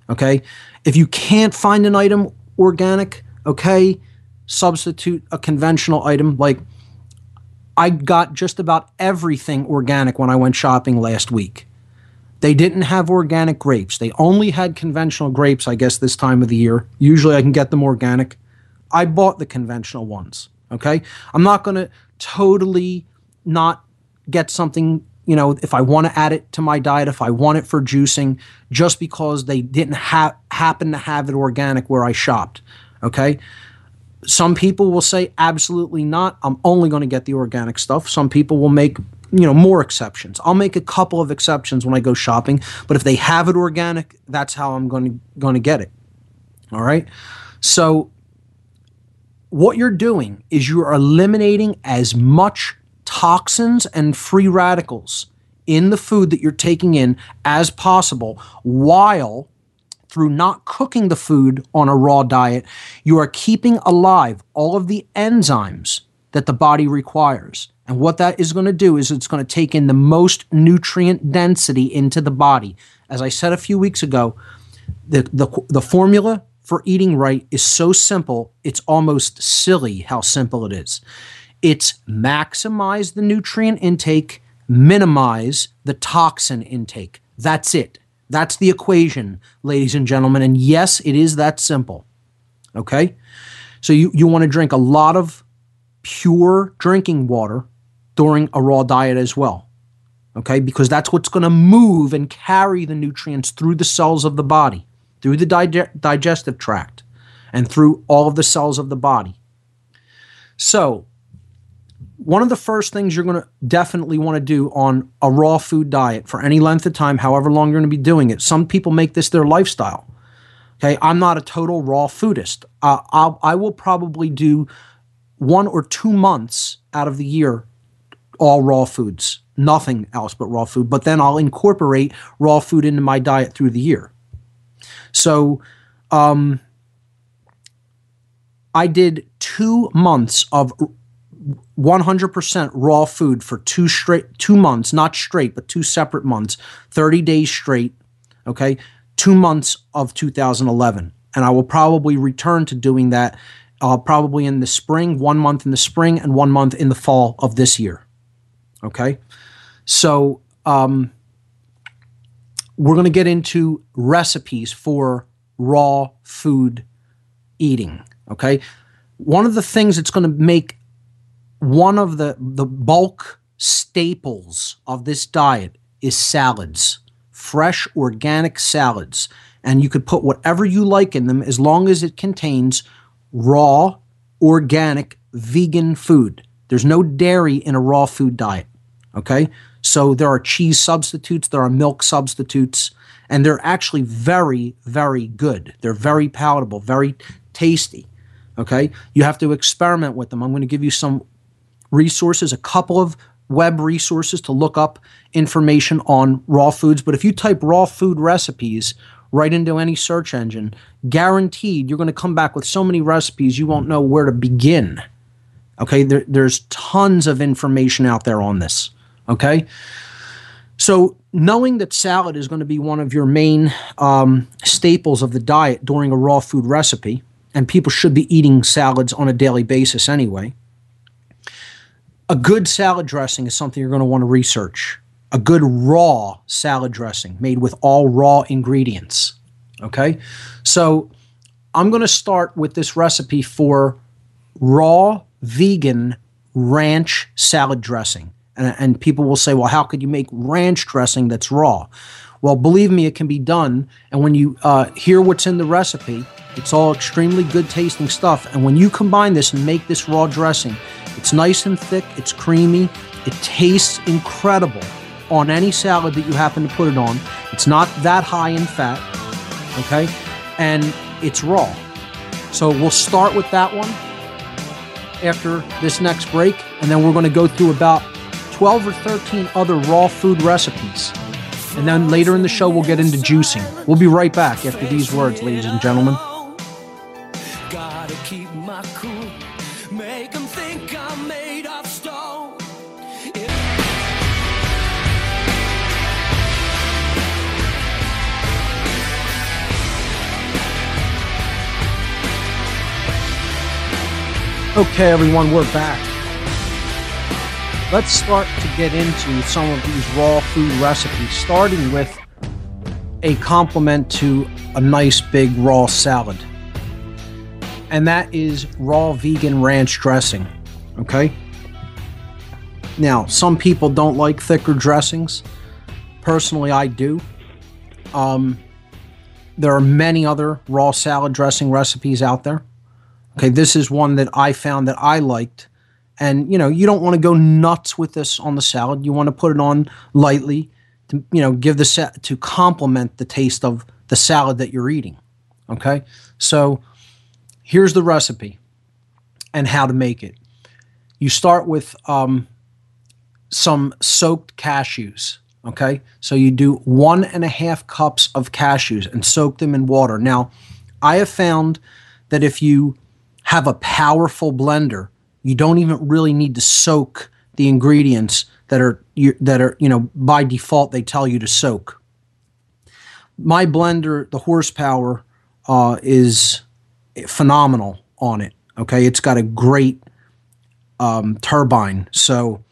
Okay, 0.09 0.43
if 0.85 0.97
you 0.97 1.07
can't 1.07 1.55
find 1.55 1.87
an 1.87 1.95
item 1.95 2.31
organic, 2.59 3.23
okay, 3.47 4.01
substitute 4.47 5.23
a 5.31 5.39
conventional 5.39 6.03
item. 6.05 6.37
Like 6.37 6.59
I 7.77 7.91
got 7.91 8.35
just 8.35 8.59
about 8.59 8.91
everything 8.99 9.67
organic 9.67 10.19
when 10.19 10.29
I 10.31 10.37
went 10.37 10.57
shopping 10.57 11.01
last 11.01 11.31
week. 11.31 11.67
They 12.41 12.55
didn't 12.55 12.83
have 12.83 13.11
organic 13.11 13.59
grapes. 13.59 13.99
They 13.99 14.13
only 14.19 14.51
had 14.51 14.75
conventional 14.75 15.31
grapes, 15.31 15.69
I 15.69 15.75
guess, 15.75 15.99
this 15.99 16.17
time 16.17 16.43
of 16.43 16.49
the 16.49 16.57
year. 16.57 16.87
Usually 16.99 17.37
I 17.37 17.43
can 17.43 17.53
get 17.53 17.71
them 17.71 17.83
organic. 17.83 18.37
I 18.91 19.05
bought 19.05 19.39
the 19.39 19.47
conventional 19.47 20.07
ones. 20.07 20.49
Okay. 20.73 21.03
I'm 21.35 21.43
not 21.43 21.65
going 21.65 21.77
to 21.77 21.91
totally 22.19 23.07
not 23.45 23.85
get 24.31 24.51
something, 24.51 25.05
you 25.27 25.37
know, 25.37 25.53
if 25.63 25.75
I 25.75 25.81
want 25.81 26.07
to 26.07 26.19
add 26.19 26.33
it 26.33 26.51
to 26.53 26.63
my 26.63 26.79
diet, 26.79 27.09
if 27.09 27.23
I 27.23 27.31
want 27.31 27.59
it 27.59 27.67
for 27.67 27.83
juicing, 27.83 28.39
just 28.71 29.01
because 29.01 29.45
they 29.45 29.63
didn't 29.63 29.95
ha- 29.95 30.37
happen 30.51 30.93
to 30.93 30.99
have 30.99 31.29
it 31.29 31.35
organic 31.35 31.89
where 31.91 32.05
I 32.05 32.13
shopped. 32.13 32.63
Okay 33.03 33.39
some 34.27 34.55
people 34.55 34.91
will 34.91 35.01
say 35.01 35.33
absolutely 35.39 36.05
not. 36.05 36.39
I'm 36.43 36.59
only 36.65 36.89
going 36.89 37.01
to 37.01 37.07
get 37.07 37.25
the 37.25 37.35
organic 37.35 37.79
stuff. 37.79 38.09
Some 38.09 38.29
people 38.29 38.59
will 38.59 38.69
make 38.69 38.99
you 39.33 39.41
know 39.41 39.55
more 39.55 39.81
exceptions. 39.81 40.41
I'll 40.45 40.55
make 40.55 40.77
a 40.77 40.81
couple 40.81 41.21
of 41.21 41.31
exceptions 41.31 41.87
when 41.87 41.95
I 41.95 42.01
go 42.01 42.15
shopping, 42.15 42.61
but 42.87 42.97
if 42.97 43.05
they 43.05 43.15
have 43.17 43.49
it 43.49 43.57
organic, 43.57 44.17
that's 44.29 44.55
how 44.55 44.73
I'm 44.73 44.89
going 44.89 45.05
to 45.05 45.21
going 45.39 45.55
to 45.55 45.61
get 45.61 45.81
it. 45.81 45.91
All 46.73 46.83
right? 46.83 47.09
So 47.61 48.11
what 49.51 49.77
you're 49.77 49.91
doing 49.91 50.45
is 50.51 50.69
you're 50.69 50.93
eliminating 50.93 51.81
as 51.85 52.15
much 52.15 52.77
toxins 53.11 53.87
and 53.87 54.17
free 54.17 54.47
radicals 54.47 55.27
in 55.67 55.91
the 55.91 55.97
food 55.97 56.31
that 56.31 56.41
you're 56.41 56.53
taking 56.53 56.95
in 56.95 57.17
as 57.45 57.69
possible 57.69 58.41
while 58.63 59.49
through 60.09 60.31
not 60.31 60.65
cooking 60.65 61.09
the 61.09 61.17
food 61.17 61.67
on 61.75 61.89
a 61.89 61.97
raw 61.97 62.23
diet, 62.23 62.65
you 63.03 63.19
are 63.19 63.27
keeping 63.27 63.79
alive 63.79 64.45
all 64.55 64.77
of 64.77 64.87
the 64.87 65.05
enzymes 65.17 66.03
that 66.31 66.47
the 66.47 66.53
body 66.53 66.87
requires. 66.87 67.73
And 67.89 67.99
what 67.99 68.17
that 68.19 68.39
is 68.39 68.53
going 68.53 68.67
to 68.67 68.73
do 68.73 68.97
is 68.97 69.11
it's 69.11 69.27
going 69.27 69.45
to 69.45 69.55
take 69.55 69.75
in 69.75 69.89
the 69.89 69.93
most 69.93 70.45
nutrient 70.53 71.33
density 71.33 71.93
into 71.93 72.21
the 72.21 72.31
body. 72.31 72.77
As 73.09 73.21
I 73.21 73.29
said 73.29 73.53
a 73.53 73.57
few 73.57 73.77
weeks 73.77 74.05
ago, 74.05 74.37
the, 75.09 75.29
the, 75.33 75.49
the 75.69 75.83
formula 75.83 76.45
for 76.63 76.83
eating 76.85 77.17
right 77.17 77.45
is 77.51 77.63
so 77.63 77.93
simple, 77.93 78.53
it's 78.63 78.81
almost 78.87 79.43
silly 79.43 79.99
how 79.99 80.21
simple 80.21 80.65
it 80.65 80.73
is. 80.73 81.01
It's 81.63 81.95
maximize 82.09 83.15
the 83.15 83.23
nutrient 83.23 83.83
intake, 83.83 84.43
minimize 84.69 85.69
the 85.85 85.95
toxin 85.95 86.63
intake. 86.63 87.21
That's 87.37 87.75
it. 87.75 87.99
That's 88.31 88.57
the 88.57 88.71
equation, 88.71 89.41
ladies 89.63 89.95
and 89.95 90.07
gentlemen. 90.07 90.43
And 90.43 90.57
yes, 90.57 91.01
it 91.01 91.17
is 91.17 91.37
that 91.37 91.59
simple. 91.59 92.07
Okay? 92.75 93.17
So 93.81 93.93
you, 93.93 94.11
you 94.15 94.27
want 94.27 94.43
to 94.43 94.49
drink 94.49 94.73
a 94.73 94.77
lot 94.77 95.17
of 95.17 95.43
pure 96.03 96.75
drinking 96.79 97.27
water 97.27 97.65
during 98.15 98.49
a 98.55 98.63
raw 98.63 98.83
diet 98.85 99.17
as 99.17 99.37
well. 99.37 99.69
Okay? 100.37 100.61
Because 100.61 100.89
that's 100.89 101.13
what's 101.13 101.29
going 101.29 101.43
to 101.43 101.51
move 101.51 102.13
and 102.13 102.31
carry 102.31 102.85
the 102.85 102.95
nutrients 102.95 103.51
through 103.51 103.75
the 103.75 103.85
cells 103.85 104.25
of 104.25 104.37
the 104.37 104.45
body, 104.45 104.87
through 105.21 105.37
the 105.37 105.47
dig- 105.47 106.01
digestive 106.01 106.57
tract, 106.57 107.03
and 107.53 107.69
through 107.69 108.05
all 108.07 108.29
of 108.29 108.37
the 108.37 108.43
cells 108.45 108.79
of 108.79 108.91
the 108.91 108.97
body. 108.97 109.35
So, 110.57 111.07
one 112.25 112.43
of 112.43 112.51
the 112.51 112.57
first 112.57 112.93
things 112.93 113.17
you're 113.17 113.25
going 113.25 113.41
to 113.41 113.49
definitely 113.67 114.19
want 114.19 114.37
to 114.37 114.41
do 114.41 114.71
on 114.71 115.11
a 115.23 115.31
raw 115.31 115.57
food 115.57 115.89
diet 115.89 116.29
for 116.29 116.43
any 116.43 116.61
length 116.61 116.85
of 116.85 116.93
time, 116.93 117.19
however 117.19 117.51
long 117.51 117.71
you're 117.71 117.81
going 117.81 117.91
to 117.91 117.97
be 117.97 118.03
doing 118.03 118.29
it. 118.31 118.43
Some 118.43 118.67
people 118.67 118.93
make 118.93 119.15
this 119.15 119.31
their 119.31 119.45
lifestyle. 119.45 120.07
Okay, 120.77 120.99
I'm 121.01 121.19
not 121.19 121.39
a 121.39 121.41
total 121.41 121.83
raw 121.83 122.07
foodist. 122.07 122.65
Uh, 122.83 122.99
I'll, 123.11 123.39
I 123.43 123.55
will 123.55 123.73
probably 123.73 124.29
do 124.29 124.67
one 125.37 125.67
or 125.67 125.83
two 125.83 126.13
months 126.13 126.79
out 126.93 127.09
of 127.09 127.17
the 127.17 127.25
year 127.25 127.67
all 128.39 128.63
raw 128.63 128.85
foods, 128.87 129.41
nothing 129.57 130.07
else 130.13 130.35
but 130.35 130.47
raw 130.47 130.65
food. 130.65 130.89
But 130.89 131.05
then 131.05 131.21
I'll 131.21 131.39
incorporate 131.39 132.13
raw 132.39 132.61
food 132.61 132.85
into 132.85 133.03
my 133.03 133.19
diet 133.19 133.53
through 133.53 133.71
the 133.71 133.81
year. 133.81 134.13
So, 135.13 135.61
um, 136.11 136.61
I 138.75 138.87
did 138.87 139.27
two 139.41 139.91
months 139.93 140.47
of 140.53 140.73
100% 141.81 142.71
raw 142.75 143.05
food 143.07 143.43
for 143.43 143.59
two 143.59 143.89
straight 143.89 144.39
two 144.39 144.57
months 144.57 144.93
not 144.93 145.17
straight 145.17 145.55
but 145.55 145.67
two 145.67 145.83
separate 145.83 146.25
months 146.25 146.59
30 146.91 147.23
days 147.23 147.51
straight 147.51 147.95
okay? 148.47 148.77
2 149.17 149.35
months 149.35 149.79
of 149.95 150.13
2011 150.15 151.13
and 151.35 151.45
I 151.45 151.51
will 151.51 151.65
probably 151.65 152.17
return 152.17 152.67
to 152.67 152.75
doing 152.75 153.11
that 153.11 153.39
uh, 153.81 153.97
probably 153.97 154.45
in 154.45 154.61
the 154.61 154.67
spring 154.67 155.19
one 155.19 155.39
month 155.39 155.65
in 155.65 155.71
the 155.71 155.77
spring 155.77 156.19
and 156.19 156.35
one 156.35 156.51
month 156.51 156.75
in 156.75 156.91
the 156.91 156.95
fall 156.95 157.35
of 157.39 157.57
this 157.57 157.81
year 157.81 158.07
okay? 158.85 159.19
So 159.87 160.43
um, 160.67 161.13
we're 162.77 162.95
going 162.95 163.05
to 163.05 163.11
get 163.11 163.27
into 163.27 163.83
recipes 163.95 164.71
for 164.71 165.27
raw 165.57 166.11
food 166.25 166.85
eating 167.59 168.03
okay? 168.31 168.61
One 169.17 169.47
of 169.47 169.55
the 169.55 169.63
things 169.63 169.97
that's 169.97 170.11
going 170.11 170.25
to 170.25 170.43
make 170.43 170.77
one 171.61 171.99
of 171.99 172.17
the, 172.17 172.37
the 172.39 172.67
bulk 172.67 173.41
staples 173.57 174.77
of 174.87 175.05
this 175.05 175.27
diet 175.27 175.77
is 176.01 176.17
salads, 176.17 177.01
fresh 177.31 177.87
organic 177.95 178.59
salads. 178.59 179.29
And 179.63 179.83
you 179.83 179.91
could 179.91 180.07
put 180.07 180.25
whatever 180.25 180.65
you 180.65 180.85
like 180.85 181.15
in 181.15 181.27
them 181.27 181.43
as 181.43 181.61
long 181.61 181.89
as 181.89 182.03
it 182.03 182.17
contains 182.17 182.83
raw, 183.33 183.99
organic, 184.41 185.19
vegan 185.35 185.95
food. 185.95 186.47
There's 186.69 186.85
no 186.85 187.03
dairy 187.03 187.57
in 187.57 187.75
a 187.75 187.81
raw 187.81 188.07
food 188.07 188.37
diet. 188.39 188.67
Okay? 189.15 189.49
So 189.83 190.15
there 190.15 190.29
are 190.29 190.41
cheese 190.41 190.81
substitutes, 190.81 191.49
there 191.49 191.63
are 191.63 191.71
milk 191.71 192.03
substitutes, 192.03 192.91
and 193.29 193.45
they're 193.45 193.65
actually 193.65 194.03
very, 194.03 194.77
very 194.85 195.27
good. 195.27 195.75
They're 195.83 195.93
very 195.93 196.29
palatable, 196.29 196.81
very 196.81 197.17
tasty. 197.53 198.07
Okay? 198.57 198.91
You 199.15 199.25
have 199.25 199.39
to 199.39 199.53
experiment 199.53 200.17
with 200.17 200.31
them. 200.31 200.43
I'm 200.43 200.53
going 200.53 200.63
to 200.63 200.67
give 200.67 200.85
you 200.85 200.91
some 200.91 201.25
resources, 201.91 202.53
a 202.53 202.57
couple 202.57 203.01
of 203.01 203.17
web 203.51 203.81
resources 203.81 204.41
to 204.41 204.53
look 204.53 204.79
up 204.79 204.99
information 205.35 206.01
on 206.07 206.43
raw 206.47 206.71
foods. 206.71 207.03
But 207.03 207.15
if 207.15 207.25
you 207.25 207.33
type 207.33 207.59
raw 207.63 207.85
food 207.85 208.19
recipes 208.19 208.95
right 209.33 209.53
into 209.53 209.79
any 209.79 209.95
search 209.95 210.33
engine, 210.33 210.75
guaranteed 211.09 211.91
you're 211.91 211.99
going 211.99 212.07
to 212.07 212.13
come 212.13 212.35
back 212.35 212.55
with 212.55 212.65
so 212.65 212.83
many 212.83 213.01
recipes 213.01 213.59
you 213.59 213.67
won't 213.67 213.89
know 213.89 214.01
where 214.01 214.25
to 214.25 214.33
begin. 214.33 215.03
Okay, 215.81 216.03
there, 216.03 216.25
there's 216.27 216.61
tons 216.71 217.27
of 217.27 217.41
information 217.41 218.07
out 218.07 218.25
there 218.25 218.41
on 218.41 218.61
this. 218.61 218.91
Okay, 219.29 219.67
so 220.77 221.17
knowing 221.33 221.79
that 221.79 221.93
salad 221.93 222.37
is 222.37 222.49
going 222.49 222.59
to 222.59 222.65
be 222.65 222.79
one 222.79 223.01
of 223.01 223.15
your 223.15 223.27
main 223.27 223.73
um, 223.99 224.49
staples 224.65 225.23
of 225.23 225.33
the 225.33 225.41
diet 225.41 225.85
during 225.85 226.11
a 226.11 226.17
raw 226.17 226.41
food 226.41 226.67
recipe, 226.67 227.23
and 227.55 227.67
people 227.69 227.91
should 227.91 228.15
be 228.15 228.35
eating 228.35 228.63
salads 228.63 229.13
on 229.13 229.29
a 229.29 229.33
daily 229.33 229.63
basis 229.63 230.09
anyway 230.09 230.55
a 232.31 232.37
good 232.37 232.69
salad 232.69 233.07
dressing 233.07 233.49
is 233.49 233.57
something 233.57 233.81
you're 233.81 233.91
going 233.91 233.99
to 233.99 234.07
want 234.07 234.23
to 234.23 234.27
research. 234.27 235.01
A 235.33 235.39
good 235.39 235.63
raw 235.65 236.39
salad 236.47 236.93
dressing 236.93 237.37
made 237.41 237.59
with 237.59 237.75
all 237.81 238.09
raw 238.09 238.43
ingredients. 238.49 239.35
Okay? 239.83 240.19
So 240.63 241.11
I'm 241.75 241.91
going 241.91 242.03
to 242.03 242.09
start 242.09 242.57
with 242.57 242.75
this 242.75 242.97
recipe 242.97 243.43
for 243.43 243.99
raw 244.61 245.23
vegan 245.43 246.17
ranch 246.55 247.29
salad 247.35 247.81
dressing. 247.81 248.33
And, 248.57 248.77
and 248.79 249.01
people 249.01 249.25
will 249.25 249.37
say, 249.37 249.53
well, 249.53 249.69
how 249.69 249.83
could 249.83 250.01
you 250.01 250.09
make 250.09 250.29
ranch 250.31 250.87
dressing 250.87 251.27
that's 251.27 251.51
raw? 251.51 251.89
Well, 252.43 252.55
believe 252.55 252.93
me, 252.93 253.07
it 253.07 253.17
can 253.17 253.27
be 253.27 253.41
done. 253.41 253.89
And 254.13 254.23
when 254.23 254.37
you 254.37 254.57
uh, 254.63 254.85
hear 254.93 255.21
what's 255.21 255.49
in 255.49 255.59
the 255.59 255.65
recipe, 255.65 256.25
it's 256.57 256.73
all 256.73 256.93
extremely 256.95 257.43
good 257.45 257.69
tasting 257.69 258.09
stuff. 258.09 258.53
And 258.55 258.65
when 258.65 258.77
you 258.77 258.89
combine 258.89 259.35
this 259.35 259.53
and 259.53 259.67
make 259.67 259.87
this 259.89 260.09
raw 260.09 260.27
dressing, 260.27 260.77
it's 261.31 261.37
nice 261.37 261.65
and 261.65 261.79
thick, 261.79 262.05
it's 262.17 262.33
creamy, 262.33 262.89
it 263.25 263.33
tastes 263.35 264.01
incredible 264.09 264.81
on 265.31 265.49
any 265.49 265.71
salad 265.71 266.13
that 266.15 266.27
you 266.27 266.33
happen 266.33 266.67
to 266.67 266.75
put 266.75 266.89
it 266.89 266.99
on. 266.99 267.17
It's 267.53 267.69
not 267.69 267.87
that 268.03 268.25
high 268.25 268.49
in 268.49 268.65
fat, 268.65 268.99
okay? 269.79 270.13
And 270.59 270.93
it's 271.23 271.45
raw. 271.45 271.73
So 272.51 272.71
we'll 272.71 272.91
start 272.91 273.37
with 273.37 273.49
that 273.53 273.73
one 273.73 273.89
after 275.25 275.59
this 275.81 276.01
next 276.01 276.29
break, 276.33 276.57
and 276.83 276.91
then 276.91 277.05
we're 277.05 277.13
going 277.13 277.23
to 277.23 277.31
go 277.31 277.47
through 277.47 277.71
about 277.71 278.03
12 278.51 278.89
or 278.89 278.93
13 278.93 279.49
other 279.55 279.77
raw 279.77 280.09
food 280.09 280.43
recipes. 280.43 281.13
And 281.77 281.87
then 281.87 282.09
later 282.09 282.35
in 282.35 282.43
the 282.43 282.49
show, 282.49 282.69
we'll 282.69 282.83
get 282.83 282.99
into 282.99 283.19
juicing. 283.19 283.87
We'll 283.87 283.97
be 283.97 284.09
right 284.09 284.33
back 284.33 284.67
after 284.67 284.85
these 284.89 285.13
words, 285.13 285.45
ladies 285.45 285.67
and 285.67 285.81
gentlemen. 285.81 286.17
Okay, 304.77 305.11
everyone, 305.11 305.51
we're 305.51 305.65
back. 305.73 305.99
Let's 307.93 308.13
start 308.13 308.47
to 308.61 308.69
get 308.77 308.95
into 308.95 309.43
some 309.43 309.69
of 309.69 309.83
these 309.85 310.09
raw 310.15 310.39
food 310.39 310.71
recipes, 310.75 311.31
starting 311.33 311.91
with 311.91 312.17
a 313.25 313.35
complement 313.37 314.09
to 314.13 314.49
a 314.77 314.81
nice 314.81 315.21
big 315.21 315.51
raw 315.59 315.87
salad. 315.87 316.39
And 317.91 318.07
that 318.07 318.33
is 318.33 318.69
raw 318.79 319.13
vegan 319.13 319.61
ranch 319.61 319.99
dressing. 319.99 320.47
Okay? 321.01 321.33
Now, 322.97 323.27
some 323.27 323.57
people 323.57 323.89
don't 323.89 324.17
like 324.17 324.41
thicker 324.41 324.73
dressings. 324.73 325.43
Personally, 326.21 326.71
I 326.71 326.87
do. 326.87 327.21
Um, 328.15 328.57
there 329.59 329.75
are 329.75 329.81
many 329.81 330.25
other 330.25 330.61
raw 330.69 330.93
salad 330.93 331.33
dressing 331.33 331.73
recipes 331.73 332.23
out 332.23 332.45
there. 332.45 332.63
Okay, 333.41 333.49
this 333.49 333.75
is 333.75 333.91
one 333.91 334.17
that 334.17 334.29
I 334.35 334.53
found 334.53 334.87
that 334.87 334.97
I 334.99 335.19
liked. 335.19 335.69
And 336.19 336.53
you 336.53 336.59
know, 336.59 336.69
you 336.69 336.85
don't 336.85 337.01
want 337.01 337.15
to 337.15 337.21
go 337.21 337.33
nuts 337.33 337.97
with 337.97 338.13
this 338.13 338.39
on 338.39 338.55
the 338.55 338.61
salad. 338.61 339.07
You 339.07 339.15
want 339.15 339.29
to 339.29 339.33
put 339.33 339.51
it 339.57 339.59
on 339.59 339.91
lightly 340.13 340.71
to 341.09 341.25
you 341.33 341.41
know 341.41 341.53
give 341.53 341.79
the 341.79 341.87
sa- 341.87 342.11
to 342.21 342.37
complement 342.37 343.17
the 343.17 343.25
taste 343.25 343.65
of 343.65 343.87
the 344.09 344.17
salad 344.17 344.59
that 344.59 344.75
you're 344.75 344.91
eating. 344.91 345.17
Okay, 345.71 346.03
so 346.37 346.83
here's 347.63 347.95
the 347.95 348.03
recipe 348.03 348.59
and 349.55 349.67
how 349.67 349.87
to 349.87 349.95
make 349.95 350.23
it. 350.23 350.35
You 351.19 351.31
start 351.31 351.67
with 351.67 351.97
um, 352.07 352.47
some 353.49 353.95
soaked 354.03 354.55
cashews. 354.59 355.39
Okay, 355.65 356.03
so 356.21 356.35
you 356.35 356.51
do 356.51 356.75
one 356.85 357.25
and 357.25 357.43
a 357.43 357.49
half 357.49 357.87
cups 357.87 358.29
of 358.35 358.53
cashews 358.53 359.11
and 359.11 359.25
soak 359.25 359.57
them 359.57 359.75
in 359.75 359.87
water. 359.87 360.19
Now, 360.19 360.51
I 361.01 361.17
have 361.17 361.31
found 361.31 361.79
that 362.29 362.45
if 362.45 362.61
you 362.61 362.99
have 363.51 363.67
a 363.67 363.75
powerful 363.75 364.53
blender, 364.53 365.09
you 365.43 365.57
don't 365.57 365.79
even 365.79 366.07
really 366.07 366.33
need 366.33 366.55
to 366.55 366.61
soak 366.61 367.33
the 367.57 367.67
ingredients 367.69 368.45
that 368.69 368.81
are 368.81 369.03
that 369.41 369.61
are 369.61 369.77
you 369.81 369.89
know 369.89 370.09
by 370.15 370.45
default 370.45 370.93
they 370.93 371.03
tell 371.03 371.27
you 371.27 371.37
to 371.41 371.49
soak. 371.49 372.01
My 373.37 373.67
blender, 373.67 374.31
the 374.31 374.39
horsepower 374.39 375.25
uh, 375.67 375.97
is 376.01 376.63
phenomenal 377.27 377.99
on 378.19 378.41
it. 378.41 378.53
Okay, 378.79 379.05
it's 379.05 379.19
got 379.19 379.37
a 379.37 379.43
great 379.43 380.01
um, 381.01 381.37
turbine, 381.39 382.09
so 382.13 382.63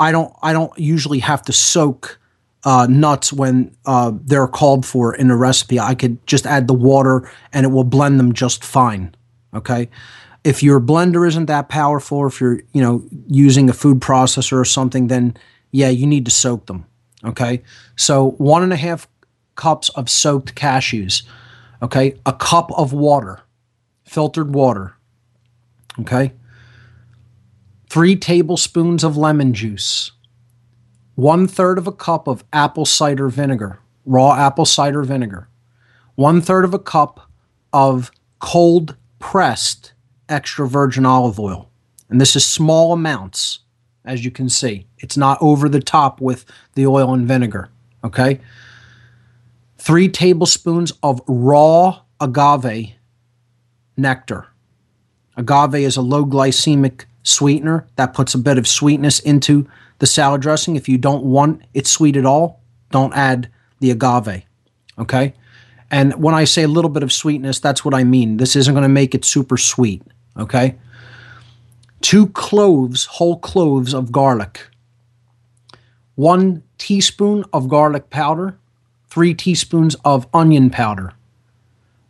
I 0.00 0.10
don't 0.10 0.34
I 0.42 0.52
don't 0.52 0.76
usually 0.76 1.20
have 1.20 1.42
to 1.42 1.52
soak 1.52 2.18
uh, 2.66 2.84
nuts 2.90 3.32
when 3.32 3.74
uh, 3.86 4.10
they're 4.24 4.48
called 4.48 4.84
for 4.84 5.14
in 5.14 5.30
a 5.30 5.36
recipe. 5.36 5.78
I 5.78 5.94
could 5.94 6.24
just 6.26 6.46
add 6.46 6.66
the 6.66 6.74
water 6.74 7.30
and 7.52 7.64
it 7.64 7.68
will 7.68 7.84
blend 7.84 8.18
them 8.18 8.32
just 8.32 8.64
fine. 8.64 9.14
Okay. 9.54 9.88
If 10.42 10.64
your 10.64 10.80
blender 10.80 11.26
isn't 11.26 11.46
that 11.46 11.68
powerful, 11.68 12.26
if 12.26 12.40
you're 12.40 12.60
you 12.72 12.82
know 12.82 13.04
using 13.28 13.70
a 13.70 13.72
food 13.72 14.00
processor 14.00 14.58
or 14.58 14.64
something, 14.64 15.06
then 15.06 15.36
yeah, 15.70 15.88
you 15.88 16.08
need 16.08 16.24
to 16.24 16.32
soak 16.32 16.66
them. 16.66 16.86
Okay. 17.24 17.62
So 17.94 18.32
one 18.32 18.64
and 18.64 18.72
a 18.72 18.76
half 18.76 19.06
cups 19.54 19.88
of 19.90 20.10
soaked 20.10 20.56
cashews. 20.56 21.22
Okay. 21.80 22.18
A 22.26 22.32
cup 22.32 22.72
of 22.72 22.92
water, 22.92 23.42
filtered 24.04 24.54
water. 24.54 24.96
Okay. 26.00 26.32
Three 27.88 28.16
tablespoons 28.16 29.04
of 29.04 29.16
lemon 29.16 29.54
juice 29.54 30.10
one 31.16 31.48
third 31.48 31.78
of 31.78 31.86
a 31.86 31.92
cup 31.92 32.28
of 32.28 32.44
apple 32.52 32.86
cider 32.86 33.28
vinegar, 33.28 33.80
raw 34.04 34.34
apple 34.34 34.66
cider 34.66 35.02
vinegar, 35.02 35.48
one 36.14 36.40
third 36.40 36.64
of 36.64 36.72
a 36.72 36.78
cup 36.78 37.28
of 37.72 38.12
cold 38.38 38.96
pressed 39.18 39.92
extra 40.28 40.68
virgin 40.68 41.04
olive 41.04 41.40
oil. 41.40 41.68
And 42.08 42.20
this 42.20 42.36
is 42.36 42.44
small 42.44 42.92
amounts, 42.92 43.60
as 44.04 44.24
you 44.24 44.30
can 44.30 44.48
see. 44.48 44.86
It's 44.98 45.16
not 45.16 45.38
over 45.40 45.68
the 45.68 45.80
top 45.80 46.20
with 46.20 46.44
the 46.74 46.86
oil 46.86 47.12
and 47.12 47.26
vinegar. 47.26 47.70
Okay. 48.04 48.40
Three 49.78 50.08
tablespoons 50.08 50.92
of 51.02 51.20
raw 51.26 52.02
agave 52.20 52.92
nectar. 53.96 54.48
Agave 55.36 55.74
is 55.74 55.96
a 55.96 56.02
low 56.02 56.24
glycemic 56.24 57.04
sweetener 57.22 57.86
that 57.96 58.14
puts 58.14 58.34
a 58.34 58.38
bit 58.38 58.58
of 58.58 58.68
sweetness 58.68 59.18
into 59.20 59.68
the 59.98 60.06
salad 60.06 60.42
dressing. 60.42 60.76
If 60.76 60.88
you 60.88 60.98
don't 60.98 61.24
want 61.24 61.62
it 61.74 61.86
sweet 61.86 62.16
at 62.16 62.26
all, 62.26 62.60
don't 62.90 63.14
add 63.14 63.50
the 63.80 63.90
agave. 63.90 64.44
Okay? 64.98 65.34
And 65.90 66.14
when 66.14 66.34
I 66.34 66.44
say 66.44 66.62
a 66.62 66.68
little 66.68 66.90
bit 66.90 67.02
of 67.02 67.12
sweetness, 67.12 67.60
that's 67.60 67.84
what 67.84 67.94
I 67.94 68.04
mean. 68.04 68.38
This 68.38 68.56
isn't 68.56 68.74
going 68.74 68.82
to 68.82 68.88
make 68.88 69.14
it 69.14 69.24
super 69.24 69.56
sweet. 69.56 70.02
Okay? 70.36 70.76
Two 72.00 72.28
cloves, 72.28 73.04
whole 73.04 73.38
cloves 73.38 73.94
of 73.94 74.12
garlic. 74.12 74.68
One 76.14 76.62
teaspoon 76.78 77.44
of 77.52 77.68
garlic 77.68 78.10
powder. 78.10 78.58
Three 79.08 79.34
teaspoons 79.34 79.96
of 80.04 80.26
onion 80.34 80.70
powder. 80.70 81.12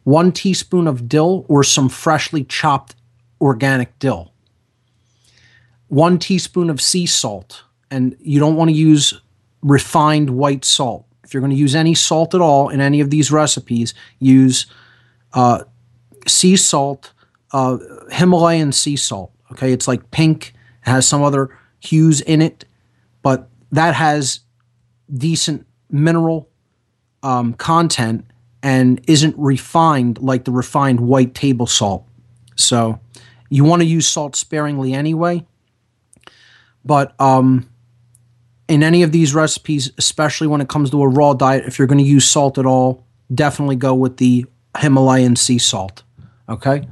One 0.04 0.32
teaspoon 0.32 0.88
of 0.88 1.08
dill 1.08 1.44
or 1.48 1.62
some 1.62 1.88
freshly 1.88 2.44
chopped 2.44 2.94
organic 3.40 3.98
dill. 3.98 4.32
One 5.88 6.18
teaspoon 6.18 6.70
of 6.70 6.80
sea 6.80 7.06
salt 7.06 7.62
and 7.90 8.16
you 8.20 8.40
don't 8.40 8.56
want 8.56 8.70
to 8.70 8.76
use 8.76 9.20
refined 9.62 10.30
white 10.30 10.64
salt. 10.64 11.06
If 11.24 11.34
you're 11.34 11.40
going 11.40 11.50
to 11.50 11.56
use 11.56 11.74
any 11.74 11.94
salt 11.94 12.34
at 12.34 12.40
all 12.40 12.68
in 12.68 12.80
any 12.80 13.00
of 13.00 13.10
these 13.10 13.32
recipes, 13.32 13.94
use 14.18 14.66
uh, 15.32 15.64
sea 16.26 16.56
salt, 16.56 17.12
uh, 17.52 17.78
Himalayan 18.10 18.72
sea 18.72 18.96
salt. 18.96 19.32
Okay, 19.52 19.72
it's 19.72 19.88
like 19.88 20.10
pink, 20.10 20.54
it 20.86 20.90
has 20.90 21.06
some 21.06 21.22
other 21.22 21.56
hues 21.80 22.20
in 22.20 22.42
it, 22.42 22.64
but 23.22 23.48
that 23.72 23.94
has 23.94 24.40
decent 25.12 25.66
mineral 25.90 26.48
um, 27.22 27.54
content 27.54 28.24
and 28.62 29.00
isn't 29.08 29.34
refined 29.38 30.18
like 30.18 30.44
the 30.44 30.52
refined 30.52 31.00
white 31.00 31.34
table 31.34 31.66
salt. 31.66 32.04
So 32.56 33.00
you 33.48 33.64
want 33.64 33.82
to 33.82 33.86
use 33.86 34.06
salt 34.06 34.34
sparingly 34.36 34.92
anyway. 34.92 35.44
But 36.84 37.20
um, 37.20 37.68
in 38.68 38.82
any 38.82 39.02
of 39.02 39.12
these 39.12 39.34
recipes, 39.34 39.92
especially 39.98 40.46
when 40.46 40.60
it 40.60 40.68
comes 40.68 40.90
to 40.90 41.02
a 41.02 41.08
raw 41.08 41.34
diet, 41.34 41.64
if 41.66 41.78
you're 41.78 41.88
going 41.88 41.98
to 41.98 42.04
use 42.04 42.28
salt 42.28 42.58
at 42.58 42.66
all, 42.66 43.04
definitely 43.34 43.76
go 43.76 43.94
with 43.94 44.16
the 44.16 44.46
Himalayan 44.78 45.36
sea 45.36 45.58
salt. 45.58 46.02
Okay. 46.48 46.86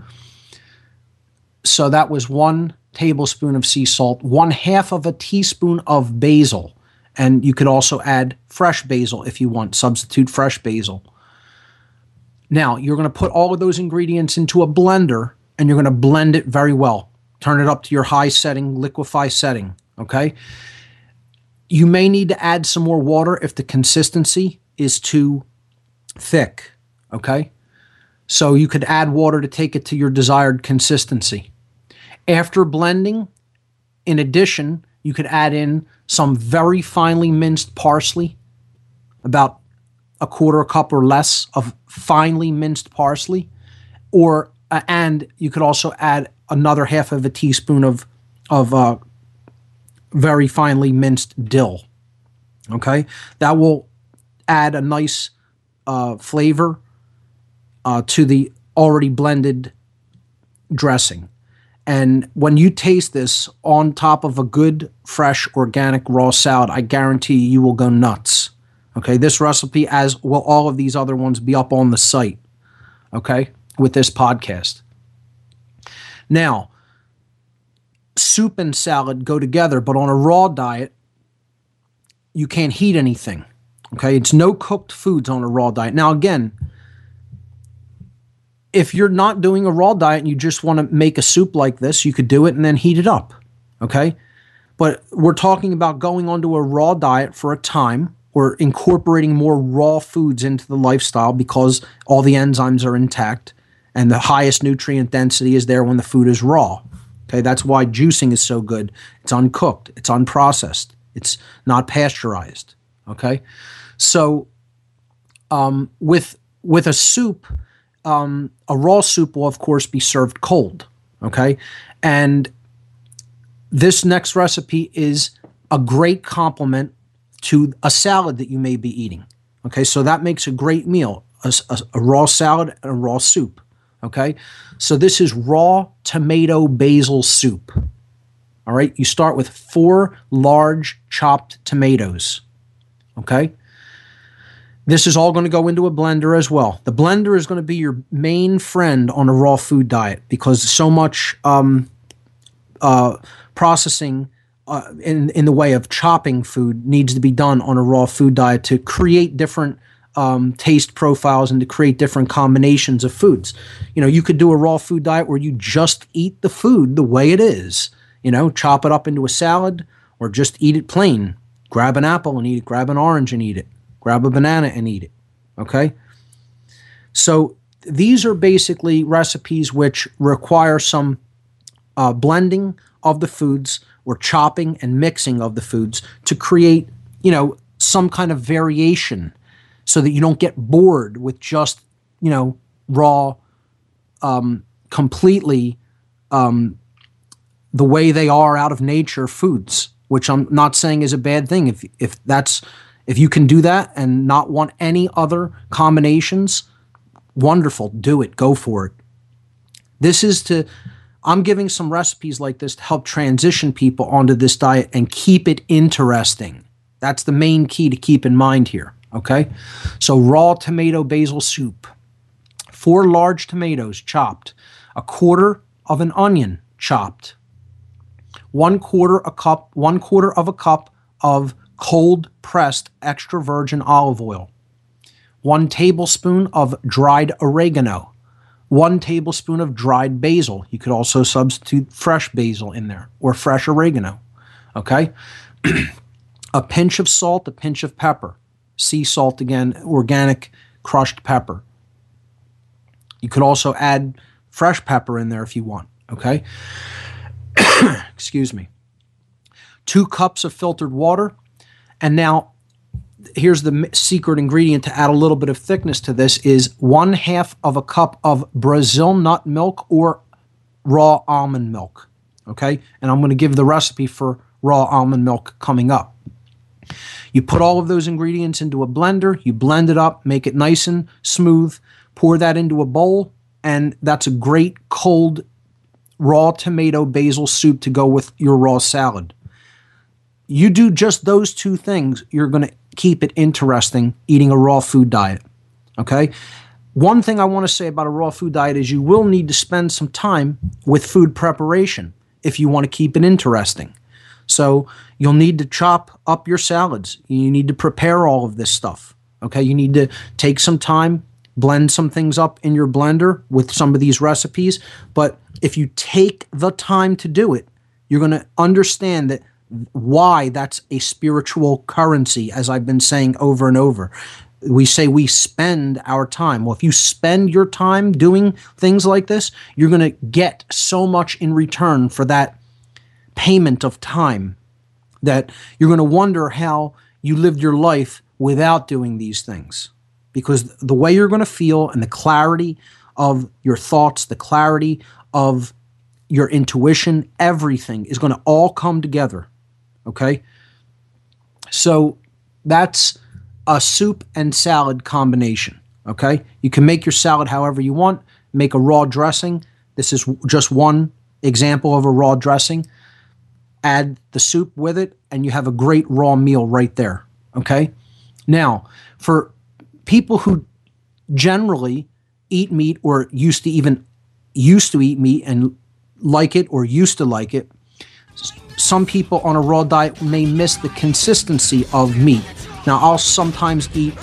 So 1.65 1.89
that 1.89 2.11
was 2.11 2.29
one 2.29 2.75
tablespoon 2.93 3.57
of 3.57 3.67
sea 3.67 3.85
salt, 3.85 4.23
one 4.23 4.51
half 4.51 4.93
of 4.93 5.07
a 5.07 5.13
teaspoon 5.13 5.81
of 5.87 6.21
basil. 6.21 6.77
And 7.17 7.45
you 7.45 7.55
could 7.55 7.67
also 7.67 8.01
add 8.03 8.37
fresh 8.49 8.83
basil 8.83 9.23
if 9.25 9.41
you 9.41 9.49
want, 9.49 9.75
substitute 9.75 10.29
fresh 10.31 10.63
basil. 10.63 11.05
Now, 12.51 12.77
you're 12.77 12.97
going 12.97 13.09
to 13.09 13.19
put 13.19 13.31
all 13.31 13.53
of 13.53 13.61
those 13.61 13.79
ingredients 13.79 14.37
into 14.37 14.63
a 14.63 14.67
blender 14.67 15.33
and 15.59 15.69
you're 15.69 15.77
going 15.77 15.85
to 15.85 15.91
blend 15.91 16.37
it 16.37 16.47
very 16.47 16.73
well. 16.73 17.11
Turn 17.41 17.61
it 17.61 17.69
up 17.69 17.83
to 17.85 17.95
your 17.95 18.05
high 18.05 18.29
setting, 18.29 18.77
liquefy 18.77 19.29
setting. 19.29 19.75
Okay. 19.99 20.35
You 21.69 21.87
may 21.87 22.09
need 22.09 22.29
to 22.29 22.45
add 22.45 22.67
some 22.67 22.83
more 22.83 23.01
water 23.01 23.39
if 23.43 23.55
the 23.55 23.63
consistency 23.63 24.61
is 24.77 25.01
too 25.01 25.45
thick. 26.19 26.73
Okay. 27.13 27.51
So 28.27 28.55
you 28.55 28.69
could 28.69 28.85
add 28.85 29.13
water 29.13 29.41
to 29.41 29.49
take 29.49 29.77
it 29.77 29.85
to 29.87 29.97
your 29.97 30.11
desired 30.11 30.63
consistency. 30.63 31.51
After 32.27 32.65
blending, 32.65 33.29
in 34.07 34.19
addition, 34.19 34.85
you 35.03 35.13
could 35.13 35.27
add 35.27 35.53
in 35.53 35.87
some 36.07 36.37
very 36.37 36.83
finely 36.83 37.31
minced 37.31 37.75
parsley, 37.75 38.37
about 39.23 39.61
a 40.21 40.27
quarter 40.27 40.65
cup 40.65 40.93
or 40.93 41.05
less 41.05 41.47
of 41.55 41.75
finely 41.87 42.51
minced 42.51 42.91
parsley, 42.91 43.49
or 44.11 44.51
uh, 44.71 44.81
and 44.89 45.27
you 45.39 45.51
could 45.51 45.63
also 45.63 45.93
add 45.99 46.31
another 46.51 46.87
half 46.87 47.13
of 47.13 47.25
a 47.25 47.31
teaspoon 47.31 47.85
of 47.85 48.07
of 48.51 48.73
uh, 48.73 48.97
very 50.15 50.49
finely 50.49 50.93
minced 50.93 51.45
dill. 51.45 51.83
Okay, 52.71 53.05
that 53.41 53.59
will 53.59 53.89
add 54.49 54.75
a 54.75 54.81
nice 54.81 55.31
uh, 55.87 56.17
flavor 56.17 56.81
uh, 57.85 58.03
to 58.07 58.25
the 58.25 58.51
already 58.77 59.11
blended 59.11 59.73
dressing. 60.73 61.29
And 61.87 62.31
when 62.33 62.57
you 62.57 62.71
taste 62.71 63.13
this 63.13 63.49
on 63.63 63.93
top 63.93 64.25
of 64.25 64.39
a 64.39 64.45
good, 64.45 64.91
fresh, 65.07 65.47
organic 65.55 66.03
raw 66.09 66.31
salad, 66.31 66.71
I 66.71 66.81
guarantee 66.81 67.47
you 67.47 67.61
will 67.61 67.75
go 67.75 67.91
nuts. 67.91 68.51
Okay, 68.97 69.17
this 69.19 69.41
recipe, 69.41 69.87
as 69.89 70.23
will 70.23 70.43
all 70.43 70.69
of 70.69 70.77
these 70.77 70.97
other 70.97 71.17
ones, 71.17 71.41
be 71.41 71.55
up 71.55 71.73
on 71.73 71.91
the 71.91 71.99
site. 71.99 72.39
Okay, 73.13 73.51
with 73.79 73.93
this 73.93 74.09
podcast. 74.09 74.81
Now, 76.31 76.71
soup 78.17 78.59
and 78.59 78.75
salad 78.75 79.25
go 79.25 79.39
together, 79.39 79.81
but 79.81 79.97
on 79.97 80.09
a 80.09 80.15
raw 80.15 80.49
diet, 80.49 80.93
you 82.33 82.47
can't 82.47 82.73
heat 82.73 82.97
anything. 82.97 83.45
Okay, 83.95 84.17
it's 84.17 84.33
no 84.33 84.55
cooked 84.55 84.93
foods 84.93 85.29
on 85.29 85.43
a 85.43 85.49
raw 85.49 85.71
diet. 85.71 85.95
Now, 85.95 86.11
again, 86.11 86.53
if 88.73 88.93
you're 88.93 89.09
not 89.09 89.41
doing 89.41 89.67
a 89.67 89.71
raw 89.71 89.95
diet 89.95 90.21
and 90.21 90.29
you 90.29 90.35
just 90.35 90.65
want 90.65 90.79
to 90.79 90.95
make 90.95 91.17
a 91.17 91.23
soup 91.23 91.55
like 91.55 91.79
this, 91.79 92.05
you 92.05 92.13
could 92.13 92.27
do 92.27 92.47
it 92.47 92.57
and 92.57 92.65
then 92.65 92.77
heat 92.77 92.99
it 92.99 93.07
up. 93.07 93.33
Okay, 93.81 94.17
but 94.77 95.03
we're 95.13 95.35
talking 95.35 95.73
about 95.73 95.99
going 95.99 96.29
onto 96.29 96.57
a 96.57 96.63
raw 96.63 96.95
diet 96.95 97.35
for 97.35 97.53
a 97.53 97.57
time 97.57 98.17
or 98.33 98.55
incorporating 98.55 99.35
more 99.35 99.59
raw 99.59 100.01
foods 100.01 100.43
into 100.43 100.67
the 100.67 100.77
lifestyle 100.77 101.33
because 101.33 101.85
all 102.07 102.23
the 102.23 102.35
enzymes 102.35 102.85
are 102.85 102.97
intact 102.97 103.55
and 103.95 104.11
the 104.11 104.19
highest 104.19 104.63
nutrient 104.63 105.11
density 105.11 105.55
is 105.55 105.67
there 105.67 105.85
when 105.85 105.97
the 105.97 106.03
food 106.03 106.27
is 106.27 106.43
raw. 106.43 106.83
Okay, 107.29 107.41
that's 107.41 107.65
why 107.65 107.87
juicing 107.87 108.33
is 108.33 108.43
so 108.43 108.61
good. 108.61 108.93
It's 109.23 109.33
uncooked, 109.33 109.91
it's 109.97 110.11
unprocessed, 110.11 110.89
it's 111.15 111.39
not 111.67 111.87
pasteurized. 111.87 112.75
Okay, 113.09 113.43
so 113.97 114.49
um, 115.51 115.91
with 116.01 116.39
with 116.63 116.87
a 116.87 116.93
soup, 116.93 117.47
um, 118.05 118.51
a 118.69 118.77
raw 118.77 119.01
soup 119.01 119.37
will, 119.37 119.47
of 119.47 119.59
course, 119.59 119.87
be 119.87 120.01
served 120.01 120.41
cold. 120.41 120.87
Okay. 121.23 121.57
And 122.03 122.53
this 123.71 124.05
next 124.05 124.37
recipe 124.37 124.91
is 124.93 125.31
a 125.71 125.79
great 125.79 126.23
complement 126.23 126.95
to 127.43 127.73
a 127.83 127.91
salad 127.91 128.39
that 128.39 128.51
you 128.51 128.59
may 128.59 128.77
be 128.77 128.89
eating. 129.03 129.25
Okay. 129.67 129.85
So 129.85 130.03
that 130.03 130.23
makes 130.23 130.47
a 130.47 130.51
great 130.51 130.87
meal 130.87 131.25
a, 131.45 131.53
a, 131.71 131.79
a 131.95 132.01
raw 132.01 132.27
salad 132.27 132.75
and 132.83 132.91
a 132.91 132.95
raw 132.95 133.19
soup. 133.19 133.61
Okay. 134.05 134.37
So 134.79 134.97
this 134.97 135.21
is 135.21 135.33
raw 135.33 135.89
tomato 136.05 136.69
basil 136.69 137.23
soup. 137.23 137.73
All 138.67 138.75
right. 138.75 138.93
You 138.97 139.05
start 139.05 139.37
with 139.37 139.49
four 139.49 140.17
large 140.31 141.01
chopped 141.11 141.65
tomatoes. 141.65 142.43
Okay. 143.19 143.53
This 144.87 145.07
is 145.07 145.17
all 145.17 145.33
going 145.33 145.45
to 145.45 145.51
go 145.51 145.67
into 145.69 145.87
a 145.87 145.91
blender 145.91 146.37
as 146.37 146.51
well. 146.51 146.81
The 146.85 146.93
blender 146.93 147.37
is 147.37 147.47
going 147.47 147.57
to 147.57 147.63
be 147.63 147.77
your 147.77 148.03
main 148.13 148.59
friend 148.59 149.11
on 149.11 149.31
a 149.31 149.33
raw 149.33 149.57
food 149.57 149.89
diet 149.89 150.23
because 150.29 150.63
so 150.63 150.91
much 150.91 151.39
um, 151.43 151.89
uh, 152.83 153.17
processing 153.55 154.29
uh, 154.67 154.93
in 155.01 155.31
in 155.31 155.45
the 155.45 155.53
way 155.53 155.73
of 155.73 155.89
chopping 155.89 156.43
food 156.43 156.87
needs 156.87 157.15
to 157.15 157.21
be 157.21 157.31
done 157.31 157.61
on 157.63 157.77
a 157.79 157.83
raw 157.83 158.07
food 158.07 158.35
diet 158.35 158.63
to 158.65 158.79
create 158.79 159.37
different 159.37 159.79
um, 160.17 160.53
taste 160.55 160.95
profiles 160.95 161.51
and 161.51 161.61
to 161.61 161.67
create 161.67 161.99
different 161.99 162.29
combinations 162.29 163.05
of 163.05 163.13
foods. 163.13 163.55
You 163.95 164.03
know, 164.03 164.09
you 164.09 164.23
could 164.23 164.39
do 164.39 164.53
a 164.53 164.57
raw 164.57 164.79
food 164.79 165.03
diet 165.03 165.29
where 165.29 165.39
you 165.39 165.53
just 165.53 166.07
eat 166.13 166.41
the 166.41 166.49
food 166.49 166.97
the 166.97 167.03
way 167.03 167.31
it 167.31 167.41
is. 167.41 167.91
You 168.23 168.31
know, 168.31 168.51
chop 168.51 168.85
it 168.85 168.93
up 168.93 169.09
into 169.09 169.25
a 169.25 169.29
salad 169.29 169.87
or 170.19 170.29
just 170.29 170.57
eat 170.61 170.77
it 170.77 170.89
plain. 170.89 171.37
Grab 171.71 171.97
an 171.97 172.05
apple 172.05 172.39
and 172.39 172.47
eat 172.47 172.59
it. 172.59 172.65
Grab 172.65 172.89
an 172.89 172.97
orange 172.97 173.33
and 173.33 173.43
eat 173.43 173.57
it 173.57 173.67
grab 174.05 174.25
a 174.25 174.31
banana 174.31 174.69
and 174.69 174.87
eat 174.87 175.03
it. 175.03 175.11
Okay? 175.59 175.95
So 177.13 177.57
these 177.81 178.25
are 178.25 178.35
basically 178.35 179.03
recipes 179.03 179.73
which 179.73 180.07
require 180.19 180.79
some 180.79 181.19
uh, 181.97 182.13
blending 182.13 182.79
of 183.03 183.21
the 183.21 183.27
foods 183.27 183.81
or 184.05 184.17
chopping 184.17 184.79
and 184.83 185.01
mixing 185.01 185.41
of 185.41 185.55
the 185.55 185.63
foods 185.63 186.03
to 186.27 186.37
create, 186.37 186.89
you 187.23 187.33
know, 187.33 187.57
some 187.79 188.11
kind 188.11 188.31
of 188.31 188.41
variation 188.41 189.33
so 189.85 190.01
that 190.01 190.11
you 190.11 190.21
don't 190.21 190.39
get 190.39 190.57
bored 190.57 191.17
with 191.17 191.41
just, 191.41 191.81
you 192.21 192.31
know, 192.31 192.59
raw, 192.89 193.35
um, 194.23 194.65
completely 194.91 195.79
um, 196.31 196.79
the 197.73 197.85
way 197.85 198.13
they 198.13 198.29
are 198.29 198.57
out 198.57 198.73
of 198.73 198.81
nature 198.81 199.27
foods, 199.27 199.91
which 200.09 200.31
I'm 200.31 200.47
not 200.51 200.75
saying 200.75 201.03
is 201.03 201.13
a 201.13 201.19
bad 201.19 201.49
thing. 201.49 201.67
If, 201.69 201.85
if 201.99 202.25
that's 202.25 202.63
if 203.07 203.19
you 203.19 203.29
can 203.29 203.47
do 203.47 203.61
that 203.61 203.93
and 203.97 204.27
not 204.27 204.51
want 204.51 204.73
any 204.81 205.09
other 205.15 205.53
combinations, 205.71 206.65
wonderful, 207.35 207.91
do 207.91 208.23
it, 208.23 208.37
go 208.37 208.55
for 208.55 208.87
it. 208.87 208.93
This 210.01 210.25
is 210.25 210.43
to, 210.45 210.65
I'm 211.23 211.43
giving 211.43 211.69
some 211.69 211.93
recipes 211.93 212.41
like 212.41 212.59
this 212.59 212.77
to 212.77 212.83
help 212.83 213.05
transition 213.05 213.73
people 213.73 214.07
onto 214.07 214.35
this 214.35 214.57
diet 214.57 214.89
and 214.93 215.11
keep 215.11 215.49
it 215.49 215.63
interesting. 215.69 216.65
That's 217.01 217.25
the 217.25 217.33
main 217.33 217.67
key 217.67 217.91
to 217.91 217.97
keep 217.97 218.25
in 218.25 218.37
mind 218.37 218.69
here, 218.69 218.95
okay? 219.15 219.49
So, 220.01 220.19
raw 220.19 220.55
tomato 220.55 221.05
basil 221.05 221.41
soup, 221.41 221.87
four 222.73 223.07
large 223.07 223.47
tomatoes 223.47 224.01
chopped, 224.01 224.55
a 224.97 225.03
quarter 225.03 225.63
of 225.87 226.01
an 226.01 226.13
onion 226.17 226.61
chopped, 226.79 227.37
one 228.51 228.79
quarter 228.79 229.19
a 229.19 229.31
cup, 229.31 229.71
one 229.75 229.99
quarter 229.99 230.33
of 230.37 230.49
a 230.49 230.53
cup 230.53 230.95
of 231.21 231.55
cold 231.77 232.31
pressed 232.43 232.91
extra 233.03 233.43
virgin 233.43 233.83
olive 233.83 234.21
oil, 234.21 234.51
one 235.43 235.69
tablespoon 235.69 236.49
of 236.53 236.75
dried 236.83 237.33
oregano, 237.41 238.13
one 238.69 238.99
tablespoon 238.99 239.61
of 239.61 239.75
dried 239.75 240.21
basil. 240.21 240.67
You 240.71 240.79
could 240.79 240.93
also 240.93 241.23
substitute 241.23 241.93
fresh 241.93 242.31
basil 242.33 242.73
in 242.73 242.89
there 242.89 243.09
or 243.21 243.35
fresh 243.35 243.69
oregano. 243.69 244.21
Okay? 244.77 245.13
a 246.55 246.63
pinch 246.63 246.99
of 246.99 247.09
salt, 247.09 247.47
a 247.49 247.53
pinch 247.53 247.83
of 247.83 247.97
pepper. 247.97 248.37
Sea 248.77 249.05
salt 249.05 249.41
again, 249.41 249.75
organic 249.85 250.51
crushed 250.83 251.23
pepper. 251.23 251.63
You 253.21 253.29
could 253.29 253.43
also 253.43 253.75
add 253.75 254.19
fresh 254.51 254.85
pepper 254.85 255.19
in 255.19 255.29
there 255.29 255.43
if 255.43 255.57
you 255.57 255.65
want. 255.65 255.89
Okay? 256.11 256.43
Excuse 258.13 258.53
me. 258.53 258.69
Two 259.87 260.07
cups 260.07 260.45
of 260.45 260.53
filtered 260.53 260.93
water, 260.93 261.35
and 262.01 262.17
now 262.17 262.53
here's 263.37 263.63
the 263.63 263.89
secret 263.93 264.39
ingredient 264.39 264.85
to 264.85 264.99
add 264.99 265.11
a 265.11 265.15
little 265.15 265.37
bit 265.37 265.49
of 265.49 265.59
thickness 265.59 266.01
to 266.03 266.13
this 266.13 266.39
is 266.39 266.75
one 266.79 267.13
half 267.13 267.57
of 267.65 267.77
a 267.77 267.83
cup 267.83 268.19
of 268.23 268.51
Brazil 268.53 269.15
nut 269.15 269.47
milk 269.47 269.87
or 269.89 270.21
raw 270.85 271.23
almond 271.27 271.73
milk. 271.73 272.09
Okay. 272.47 272.81
And 273.01 273.11
I'm 273.11 273.21
going 273.21 273.31
to 273.31 273.37
give 273.37 273.57
the 273.57 273.65
recipe 273.65 274.07
for 274.07 274.39
raw 274.63 274.85
almond 274.85 275.25
milk 275.25 275.57
coming 275.59 275.91
up. 275.91 276.15
You 277.35 277.43
put 277.43 277.61
all 277.61 277.79
of 277.79 277.89
those 277.89 278.09
ingredients 278.09 278.63
into 278.63 278.83
a 278.83 278.89
blender, 278.89 279.39
you 279.45 279.53
blend 279.53 279.91
it 279.91 279.99
up, 279.99 280.25
make 280.25 280.47
it 280.47 280.55
nice 280.55 280.87
and 280.87 281.07
smooth, 281.21 281.79
pour 282.15 282.39
that 282.39 282.57
into 282.57 282.81
a 282.81 282.87
bowl, 282.87 283.35
and 283.63 283.95
that's 284.01 284.27
a 284.27 284.31
great 284.31 284.89
cold 284.89 285.45
raw 286.19 286.53
tomato 286.53 287.05
basil 287.05 287.47
soup 287.47 287.83
to 287.83 287.91
go 287.91 288.07
with 288.07 288.33
your 288.39 288.57
raw 288.57 288.79
salad 288.79 289.35
you 290.47 290.71
do 290.71 290.91
just 290.91 291.25
those 291.25 291.55
two 291.55 291.77
things, 291.77 292.25
you're 292.31 292.49
going 292.49 292.67
to 292.67 292.75
keep 292.97 293.23
it 293.23 293.33
interesting 293.37 294.15
eating 294.27 294.51
a 294.51 294.57
raw 294.57 294.81
food 294.81 295.11
diet. 295.11 295.43
Okay? 295.99 296.31
One 296.93 297.23
thing 297.23 297.41
I 297.41 297.45
want 297.45 297.67
to 297.67 297.73
say 297.73 297.87
about 297.87 298.07
a 298.07 298.11
raw 298.11 298.31
food 298.31 298.53
diet 298.53 298.77
is 298.77 298.91
you 298.91 299.03
will 299.03 299.25
need 299.25 299.49
to 299.49 299.55
spend 299.55 299.91
some 299.93 300.09
time 300.09 300.59
with 300.87 301.05
food 301.05 301.35
preparation 301.35 302.15
if 302.43 302.61
you 302.61 302.69
want 302.69 302.85
to 302.85 302.91
keep 302.91 303.17
it 303.17 303.25
interesting. 303.25 303.95
So 304.47 304.87
you'll 305.19 305.33
need 305.33 305.59
to 305.59 305.65
chop 305.65 306.21
up 306.27 306.49
your 306.49 306.59
salads. 306.59 307.19
You 307.29 307.51
need 307.51 307.69
to 307.69 307.75
prepare 307.75 308.27
all 308.27 308.45
of 308.45 308.57
this 308.57 308.71
stuff. 308.71 309.15
Okay? 309.43 309.63
You 309.63 309.75
need 309.75 309.95
to 309.95 310.09
take 310.37 310.59
some 310.61 310.79
time, 310.79 311.25
blend 311.57 311.91
some 311.91 312.11
things 312.11 312.39
up 312.39 312.61
in 312.63 312.75
your 312.75 312.89
blender 312.89 313.43
with 313.51 313.73
some 313.73 313.95
of 313.95 314.01
these 314.01 314.21
recipes. 314.21 314.81
But 315.15 315.39
if 315.63 315.77
you 315.77 315.91
take 315.97 316.47
the 316.53 316.71
time 316.71 317.17
to 317.17 317.29
do 317.29 317.55
it, 317.55 317.69
you're 318.09 318.21
going 318.21 318.33
to 318.33 318.47
understand 318.59 319.31
that 319.31 319.43
why 319.93 320.51
that's 320.51 320.83
a 320.91 320.99
spiritual 320.99 321.85
currency, 321.87 322.53
as 322.53 322.69
I've 322.69 322.87
been 322.87 323.01
saying 323.01 323.37
over 323.39 323.67
and 323.67 323.77
over. 323.77 324.11
We 324.67 324.85
say 324.85 325.09
we 325.09 325.27
spend 325.27 326.01
our 326.07 326.27
time. 326.27 326.65
Well, 326.65 326.75
if 326.75 326.83
you 326.83 326.93
spend 326.93 327.51
your 327.51 327.67
time 327.67 328.13
doing 328.13 328.53
things 328.77 329.05
like 329.05 329.27
this, 329.27 329.51
you're 329.77 329.91
going 329.91 330.01
to 330.01 330.27
get 330.27 330.65
so 330.71 331.07
much 331.07 331.37
in 331.37 331.53
return 331.53 332.09
for 332.09 332.25
that 332.27 332.59
payment 333.35 333.85
of 333.85 334.01
time 334.01 334.57
that 335.23 335.51
you're 335.79 335.89
going 335.89 335.99
to 335.99 336.05
wonder 336.05 336.51
how 336.51 336.95
you 337.23 337.37
lived 337.37 337.61
your 337.61 337.77
life 337.77 338.23
without 338.39 338.87
doing 338.89 339.19
these 339.19 339.43
things. 339.43 339.91
Because 340.33 340.77
the 340.79 340.95
way 340.95 341.13
you're 341.13 341.29
going 341.29 341.41
to 341.41 341.47
feel 341.47 341.89
and 341.91 342.03
the 342.03 342.09
clarity 342.09 342.77
of 343.17 343.49
your 343.63 343.77
thoughts, 343.77 344.25
the 344.27 344.37
clarity 344.37 345.01
of 345.33 345.73
your 346.29 346.49
intuition, 346.51 347.31
everything 347.39 348.05
is 348.07 348.19
going 348.19 348.33
to 348.33 348.41
all 348.45 348.71
come 348.71 349.01
together 349.01 349.49
Okay. 350.07 350.43
So 351.71 352.19
that's 352.65 353.19
a 353.67 353.81
soup 353.81 354.25
and 354.35 354.55
salad 354.55 355.05
combination. 355.05 355.81
Okay. 356.07 356.43
You 356.63 356.71
can 356.71 356.85
make 356.85 357.07
your 357.07 357.13
salad 357.13 357.49
however 357.49 357.81
you 357.81 357.95
want, 357.95 358.23
make 358.53 358.75
a 358.75 358.79
raw 358.79 359.05
dressing. 359.05 359.65
This 359.97 360.13
is 360.13 360.29
just 360.47 360.71
one 360.71 361.13
example 361.43 361.97
of 361.97 362.05
a 362.05 362.11
raw 362.11 362.35
dressing. 362.35 362.87
Add 363.85 364.19
the 364.33 364.41
soup 364.41 364.73
with 364.77 364.99
it, 364.99 365.17
and 365.31 365.45
you 365.45 365.53
have 365.53 365.69
a 365.69 365.71
great 365.71 366.07
raw 366.09 366.35
meal 366.35 366.67
right 366.67 366.95
there. 366.97 367.27
Okay. 367.55 367.93
Now, 368.47 368.89
for 369.19 369.53
people 370.07 370.39
who 370.39 370.67
generally 371.33 372.09
eat 372.51 372.73
meat 372.73 372.99
or 373.03 373.29
used 373.31 373.65
to 373.65 373.71
even 373.71 374.05
used 374.55 374.93
to 374.93 375.03
eat 375.03 375.19
meat 375.19 375.45
and 375.47 375.77
like 376.21 376.57
it 376.57 376.67
or 376.71 376.85
used 376.85 377.19
to 377.19 377.25
like 377.25 377.55
it, 377.55 377.71
some 378.77 379.07
people 379.07 379.41
on 379.41 379.57
a 379.57 379.61
raw 379.61 379.85
diet 379.85 380.21
may 380.23 380.47
miss 380.47 380.77
the 380.77 380.89
consistency 380.91 381.87
of 381.93 382.17
meat. 382.17 382.45
Now, 382.87 382.99
I'll 382.99 383.19
sometimes 383.19 383.89
eat 383.95 384.15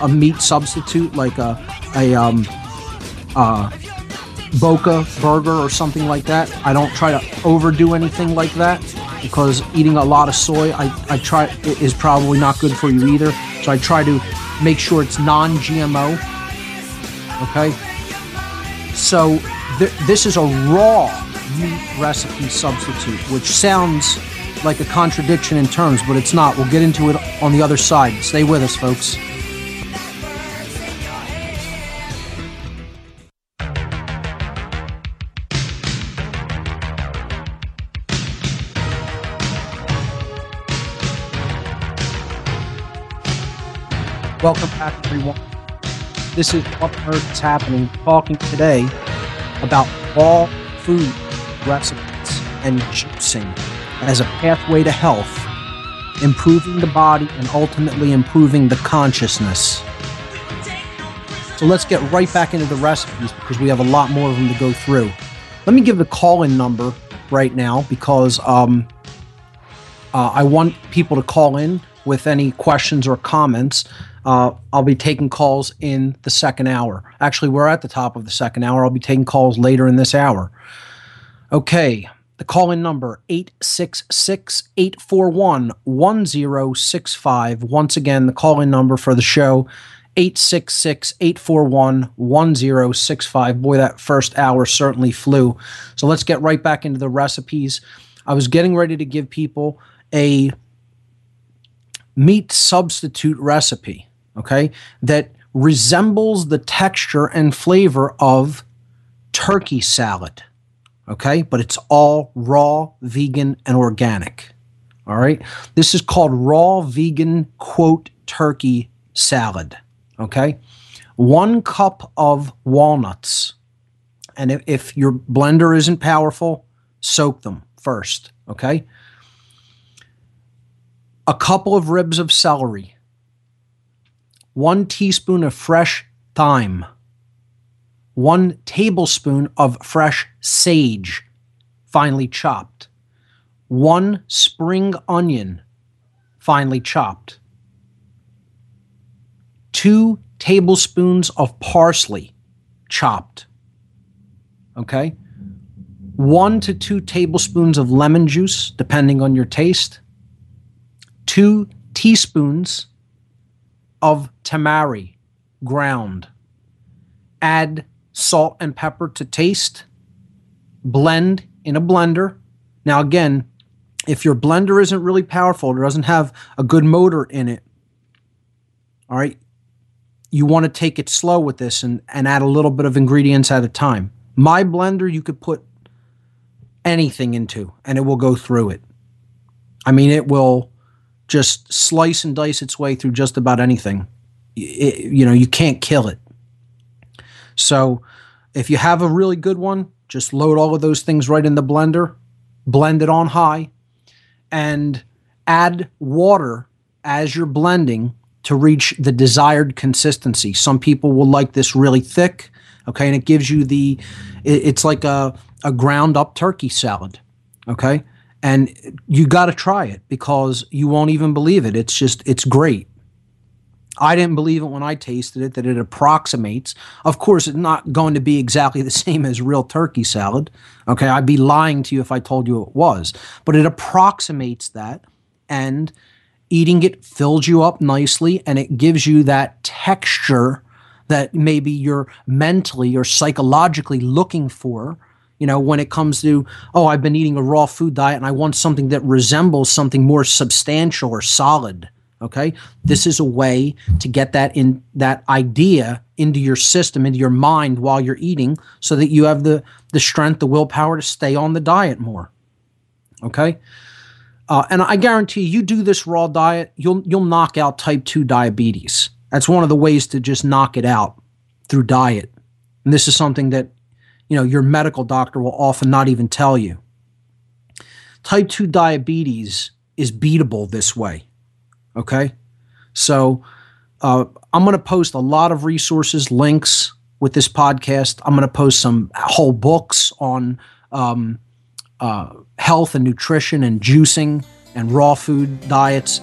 a 0.00 0.08
meat 0.08 0.40
substitute 0.40 1.14
like 1.14 1.38
a, 1.38 1.56
a 1.94 2.14
um, 2.14 2.46
uh, 3.34 3.70
Boca 4.60 5.06
burger 5.20 5.52
or 5.52 5.68
something 5.70 6.06
like 6.06 6.24
that. 6.24 6.50
I 6.66 6.72
don't 6.72 6.92
try 6.94 7.18
to 7.18 7.42
overdo 7.44 7.94
anything 7.94 8.34
like 8.34 8.52
that 8.54 8.80
because 9.22 9.62
eating 9.74 9.96
a 9.96 10.04
lot 10.04 10.28
of 10.28 10.34
soy, 10.34 10.72
I, 10.72 10.92
I 11.08 11.18
try 11.18 11.46
is 11.64 11.92
probably 11.92 12.38
not 12.38 12.58
good 12.58 12.72
for 12.76 12.88
you 12.88 13.06
either. 13.08 13.32
So 13.62 13.72
I 13.72 13.78
try 13.78 14.04
to 14.04 14.20
make 14.62 14.78
sure 14.78 15.02
it's 15.02 15.18
non-GMO. 15.18 16.14
Okay. 17.50 17.70
So 18.94 19.38
th- 19.78 19.92
this 20.06 20.26
is 20.26 20.36
a 20.36 20.42
raw 20.72 21.06
meat 21.60 21.80
recipe 21.98 22.48
substitute, 22.48 23.20
which 23.30 23.44
sounds 23.44 24.18
like 24.64 24.80
a 24.80 24.84
contradiction 24.86 25.58
in 25.58 25.66
terms, 25.66 26.00
but 26.06 26.16
it's 26.16 26.32
not. 26.32 26.56
We'll 26.56 26.70
get 26.70 26.82
into 26.82 27.10
it 27.10 27.16
on 27.42 27.52
the 27.52 27.62
other 27.62 27.76
side. 27.76 28.22
Stay 28.22 28.44
with 28.44 28.62
us, 28.62 28.76
folks. 28.76 29.16
Welcome 44.46 44.68
back, 44.78 45.06
everyone. 45.06 45.40
This 46.36 46.54
is 46.54 46.64
What 46.78 46.96
Earth 47.08 47.32
is 47.32 47.40
Happening, 47.40 47.88
talking 48.04 48.36
today 48.36 48.86
about 49.60 49.88
raw 50.16 50.46
food 50.82 51.12
recipes 51.66 52.40
and 52.62 52.78
juicing 52.92 53.52
as 54.02 54.20
a 54.20 54.24
pathway 54.38 54.84
to 54.84 54.92
health, 54.92 55.36
improving 56.22 56.78
the 56.78 56.86
body, 56.86 57.28
and 57.28 57.48
ultimately 57.48 58.12
improving 58.12 58.68
the 58.68 58.76
consciousness. 58.76 59.82
So 61.56 61.66
let's 61.66 61.84
get 61.84 62.00
right 62.12 62.32
back 62.32 62.54
into 62.54 62.66
the 62.66 62.76
recipes 62.76 63.32
because 63.32 63.58
we 63.58 63.68
have 63.68 63.80
a 63.80 63.84
lot 63.90 64.12
more 64.12 64.30
of 64.30 64.36
them 64.36 64.46
to 64.46 64.58
go 64.60 64.72
through. 64.72 65.10
Let 65.66 65.74
me 65.74 65.80
give 65.80 65.98
the 65.98 66.04
call 66.04 66.44
in 66.44 66.56
number 66.56 66.94
right 67.32 67.52
now 67.52 67.84
because 67.88 68.38
um, 68.46 68.86
uh, 70.14 70.30
I 70.32 70.44
want 70.44 70.76
people 70.92 71.16
to 71.16 71.22
call 71.24 71.56
in 71.56 71.80
with 72.06 72.26
any 72.26 72.52
questions 72.52 73.06
or 73.06 73.16
comments. 73.16 73.84
Uh, 74.24 74.52
I'll 74.72 74.82
be 74.82 74.94
taking 74.94 75.28
calls 75.28 75.72
in 75.80 76.16
the 76.22 76.30
second 76.30 76.66
hour. 76.66 77.04
Actually, 77.20 77.50
we're 77.50 77.68
at 77.68 77.82
the 77.82 77.88
top 77.88 78.16
of 78.16 78.24
the 78.24 78.30
second 78.30 78.64
hour. 78.64 78.84
I'll 78.84 78.90
be 78.90 79.00
taking 79.00 79.24
calls 79.24 79.58
later 79.58 79.86
in 79.86 79.96
this 79.96 80.14
hour. 80.14 80.50
Okay, 81.52 82.08
the 82.38 82.44
call 82.44 82.70
in 82.70 82.82
number 82.82 83.20
866 83.28 84.68
841 84.76 85.72
1065. 85.84 87.62
Once 87.62 87.96
again, 87.96 88.26
the 88.26 88.32
call 88.32 88.60
in 88.60 88.70
number 88.70 88.96
for 88.96 89.14
the 89.14 89.22
show 89.22 89.66
866 90.16 91.14
841 91.20 92.10
1065. 92.16 93.62
Boy, 93.62 93.76
that 93.76 94.00
first 94.00 94.38
hour 94.38 94.66
certainly 94.66 95.12
flew. 95.12 95.56
So 95.94 96.06
let's 96.06 96.24
get 96.24 96.40
right 96.42 96.62
back 96.62 96.84
into 96.84 96.98
the 96.98 97.08
recipes. 97.08 97.80
I 98.26 98.34
was 98.34 98.48
getting 98.48 98.74
ready 98.74 98.96
to 98.96 99.04
give 99.04 99.30
people 99.30 99.78
a 100.12 100.50
meat 102.16 102.50
substitute 102.50 103.38
recipe, 103.38 104.08
okay, 104.36 104.70
that 105.02 105.32
resembles 105.52 106.48
the 106.48 106.58
texture 106.58 107.26
and 107.26 107.54
flavor 107.54 108.14
of 108.18 108.64
turkey 109.32 109.80
salad, 109.80 110.42
okay, 111.08 111.42
but 111.42 111.60
it's 111.60 111.78
all 111.88 112.32
raw, 112.34 112.90
vegan, 113.02 113.56
and 113.66 113.76
organic. 113.76 114.52
All 115.06 115.16
right. 115.16 115.40
This 115.76 115.94
is 115.94 116.00
called 116.00 116.32
raw 116.32 116.80
vegan 116.80 117.46
quote 117.58 118.10
turkey 118.26 118.90
salad. 119.14 119.76
Okay. 120.18 120.58
One 121.14 121.62
cup 121.62 122.10
of 122.16 122.52
walnuts. 122.64 123.54
And 124.36 124.62
if, 124.66 124.96
your 124.96 125.12
blender 125.12 125.76
isn't 125.76 125.98
powerful, 125.98 126.66
soak 127.00 127.42
them 127.42 127.62
first. 127.80 128.32
Okay 128.48 128.84
a 131.26 131.34
couple 131.34 131.74
of 131.74 131.90
ribs 131.90 132.18
of 132.18 132.32
celery, 132.32 132.96
one 134.52 134.86
teaspoon 134.86 135.42
of 135.42 135.52
fresh 135.52 136.06
thyme, 136.34 136.84
one 138.14 138.58
tablespoon 138.64 139.48
of 139.56 139.76
fresh 139.82 140.28
sage, 140.40 141.24
finely 141.84 142.28
chopped, 142.28 142.88
one 143.66 144.22
spring 144.28 144.94
onion, 145.08 145.62
finely 146.38 146.80
chopped, 146.80 147.40
two 149.72 150.20
tablespoons 150.38 151.30
of 151.30 151.58
parsley, 151.58 152.34
chopped. 152.88 153.46
Okay? 154.76 155.16
One 156.14 156.60
to 156.60 156.72
two 156.72 157.00
tablespoons 157.00 157.78
of 157.78 157.90
lemon 157.90 158.28
juice, 158.28 158.70
depending 158.70 159.20
on 159.20 159.34
your 159.34 159.44
taste 159.44 160.00
two 161.36 161.68
teaspoons 161.92 162.86
of 164.00 164.30
tamari 164.42 165.16
ground. 165.62 166.26
Add 167.42 167.84
salt 168.14 168.56
and 168.58 168.74
pepper 168.74 169.10
to 169.10 169.22
taste. 169.22 169.84
Blend 170.82 171.46
in 171.62 171.76
a 171.76 171.80
blender. 171.82 172.38
Now, 172.86 173.00
again, 173.00 173.46
if 174.08 174.24
your 174.24 174.34
blender 174.34 174.80
isn't 174.80 175.02
really 175.02 175.22
powerful 175.22 175.68
or 175.68 175.82
doesn't 175.82 176.04
have 176.04 176.32
a 176.56 176.64
good 176.64 176.84
motor 176.84 177.24
in 177.24 177.50
it, 177.50 177.62
all 179.10 179.18
right, 179.18 179.36
you 180.30 180.46
want 180.46 180.64
to 180.64 180.70
take 180.70 180.98
it 180.98 181.10
slow 181.10 181.38
with 181.38 181.58
this 181.58 181.82
and, 181.82 182.00
and 182.08 182.26
add 182.26 182.40
a 182.40 182.46
little 182.46 182.70
bit 182.70 182.86
of 182.86 182.96
ingredients 182.96 183.50
at 183.50 183.62
a 183.62 183.68
time. 183.68 184.10
My 184.36 184.64
blender, 184.64 185.12
you 185.12 185.20
could 185.20 185.42
put 185.42 185.62
anything 186.82 187.34
into 187.34 187.74
and 187.84 187.98
it 187.98 188.06
will 188.06 188.16
go 188.16 188.36
through 188.36 188.70
it. 188.70 188.80
I 189.84 189.92
mean, 189.92 190.08
it 190.08 190.28
will 190.28 190.70
just 191.28 191.72
slice 191.72 192.24
and 192.24 192.36
dice 192.36 192.62
its 192.62 192.78
way 192.78 192.94
through 192.94 193.12
just 193.12 193.36
about 193.36 193.60
anything. 193.60 194.06
It, 194.54 195.12
you 195.12 195.26
know, 195.26 195.32
you 195.32 195.46
can't 195.46 195.80
kill 195.80 196.08
it. 196.08 196.18
So 197.56 198.02
if 198.54 198.70
you 198.70 198.76
have 198.76 199.02
a 199.02 199.08
really 199.08 199.36
good 199.36 199.58
one, 199.58 199.90
just 200.08 200.32
load 200.32 200.58
all 200.58 200.74
of 200.74 200.80
those 200.80 201.02
things 201.02 201.28
right 201.28 201.44
in 201.44 201.56
the 201.56 201.62
blender, 201.62 202.14
blend 202.66 203.02
it 203.02 203.08
on 203.08 203.28
high, 203.28 203.70
and 204.50 205.02
add 205.46 205.90
water 205.98 206.68
as 207.04 207.34
you're 207.34 207.46
blending 207.46 208.14
to 208.44 208.54
reach 208.54 208.94
the 208.98 209.12
desired 209.12 209.74
consistency. 209.74 210.52
Some 210.52 210.78
people 210.78 211.12
will 211.12 211.28
like 211.28 211.52
this 211.52 211.74
really 211.74 212.00
thick, 212.00 212.50
okay, 212.86 213.06
and 213.06 213.16
it 213.16 213.24
gives 213.24 213.50
you 213.50 213.64
the, 213.64 213.98
it's 214.44 214.84
like 214.84 215.02
a, 215.02 215.36
a 215.64 215.72
ground 215.72 216.16
up 216.16 216.36
turkey 216.36 216.68
salad, 216.68 217.18
okay? 217.66 218.04
And 218.46 218.96
you 219.08 219.26
got 219.26 219.46
to 219.46 219.52
try 219.52 219.86
it 219.86 220.02
because 220.08 220.64
you 220.70 220.86
won't 220.86 221.10
even 221.10 221.34
believe 221.34 221.66
it. 221.66 221.74
It's 221.74 221.98
just 221.98 222.22
it's 222.26 222.44
great. 222.44 222.86
I 223.98 224.14
didn't 224.14 224.36
believe 224.36 224.62
it 224.62 224.66
when 224.66 224.84
I 224.84 224.94
tasted 224.94 225.42
it 225.42 225.54
that 225.54 225.66
it 225.66 225.76
approximates. 225.76 226.76
Of 227.04 227.18
course, 227.18 227.48
it's 227.48 227.56
not 227.56 227.92
going 227.92 228.14
to 228.14 228.20
be 228.20 228.38
exactly 228.38 228.82
the 228.82 228.90
same 229.06 229.26
as 229.26 229.42
real 229.42 229.64
turkey 229.64 230.04
salad. 230.04 230.52
Okay, 230.86 231.08
I'd 231.08 231.26
be 231.26 231.36
lying 231.36 231.82
to 231.84 231.96
you 231.96 232.00
if 232.00 232.12
I 232.12 232.20
told 232.20 232.46
you 232.46 232.62
it 232.62 232.76
was, 232.76 233.12
but 233.44 233.56
it 233.56 233.66
approximates 233.66 234.68
that 234.68 235.02
and 235.48 235.90
eating 236.48 236.84
it 236.84 237.04
fills 237.04 237.48
you 237.48 237.64
up 237.64 237.80
nicely 237.80 238.44
and 238.46 238.60
it 238.60 238.78
gives 238.78 239.08
you 239.08 239.24
that 239.24 239.60
texture 239.64 240.62
that 241.08 241.34
maybe 241.34 241.72
you're 241.72 242.06
mentally 242.28 242.96
or 242.96 243.02
psychologically 243.02 243.98
looking 243.98 244.48
for 244.48 244.98
you 245.38 245.46
know, 245.46 245.60
when 245.60 245.80
it 245.80 245.90
comes 245.90 246.22
to, 246.22 246.46
oh, 246.74 246.86
I've 246.86 247.02
been 247.02 247.16
eating 247.16 247.36
a 247.36 247.42
raw 247.42 247.66
food 247.66 247.94
diet 247.94 248.16
and 248.16 248.26
I 248.26 248.30
want 248.30 248.56
something 248.56 248.88
that 248.88 249.02
resembles 249.02 249.70
something 249.70 250.04
more 250.04 250.24
substantial 250.24 251.10
or 251.10 251.22
solid. 251.22 251.88
Okay. 252.22 252.54
This 252.82 253.06
is 253.06 253.20
a 253.20 253.24
way 253.24 253.74
to 254.00 254.08
get 254.08 254.32
that 254.32 254.56
in 254.56 254.82
that 254.94 255.22
idea 255.28 256.02
into 256.16 256.40
your 256.40 256.56
system, 256.56 257.04
into 257.04 257.18
your 257.18 257.30
mind 257.30 257.78
while 257.78 258.00
you're 258.00 258.16
eating 258.18 258.56
so 258.80 258.96
that 258.96 259.10
you 259.10 259.24
have 259.24 259.44
the, 259.44 259.62
the 259.92 260.00
strength, 260.00 260.40
the 260.40 260.46
willpower 260.46 260.96
to 260.96 261.02
stay 261.02 261.34
on 261.34 261.52
the 261.52 261.60
diet 261.60 262.00
more. 262.00 262.30
Okay. 263.22 263.58
Uh, 264.48 264.64
and 264.70 264.80
I 264.80 264.96
guarantee 264.96 265.42
you, 265.42 265.58
you 265.58 265.62
do 265.62 265.82
this 265.82 266.06
raw 266.06 266.26
diet, 266.26 266.72
you'll 266.76 267.02
you'll 267.02 267.24
knock 267.24 267.58
out 267.58 267.78
type 267.78 268.04
two 268.04 268.24
diabetes. 268.24 269.10
That's 269.30 269.48
one 269.48 269.62
of 269.62 269.68
the 269.68 269.76
ways 269.76 270.06
to 270.08 270.20
just 270.20 270.44
knock 270.44 270.76
it 270.76 270.84
out 270.84 271.20
through 271.68 271.82
diet. 271.82 272.32
And 272.84 272.94
this 272.94 273.08
is 273.08 273.16
something 273.16 273.50
that 273.50 273.70
you 274.28 274.36
know, 274.36 274.42
your 274.42 274.62
medical 274.62 275.04
doctor 275.04 275.40
will 275.40 275.54
often 275.54 275.90
not 275.90 276.08
even 276.08 276.28
tell 276.28 276.58
you. 276.58 276.78
Type 278.22 278.48
2 278.48 278.66
diabetes 278.66 279.70
is 279.96 280.10
beatable 280.10 280.70
this 280.70 280.96
way. 280.96 281.24
Okay? 281.96 282.32
So 282.92 283.44
uh, 284.00 284.24
I'm 284.52 284.64
going 284.64 284.76
to 284.76 284.82
post 284.82 285.14
a 285.14 285.18
lot 285.18 285.52
of 285.52 285.64
resources, 285.64 286.30
links 286.30 286.92
with 287.20 287.32
this 287.34 287.48
podcast. 287.48 288.20
I'm 288.24 288.34
going 288.34 288.46
to 288.46 288.52
post 288.52 288.80
some 288.80 289.10
whole 289.14 289.52
books 289.52 290.12
on 290.18 290.58
um, 290.92 291.38
uh, 292.00 292.34
health 292.58 292.94
and 292.94 293.04
nutrition 293.04 293.62
and 293.62 293.80
juicing 293.80 294.44
and 294.74 294.92
raw 294.92 295.14
food 295.14 295.68
diets 295.68 296.20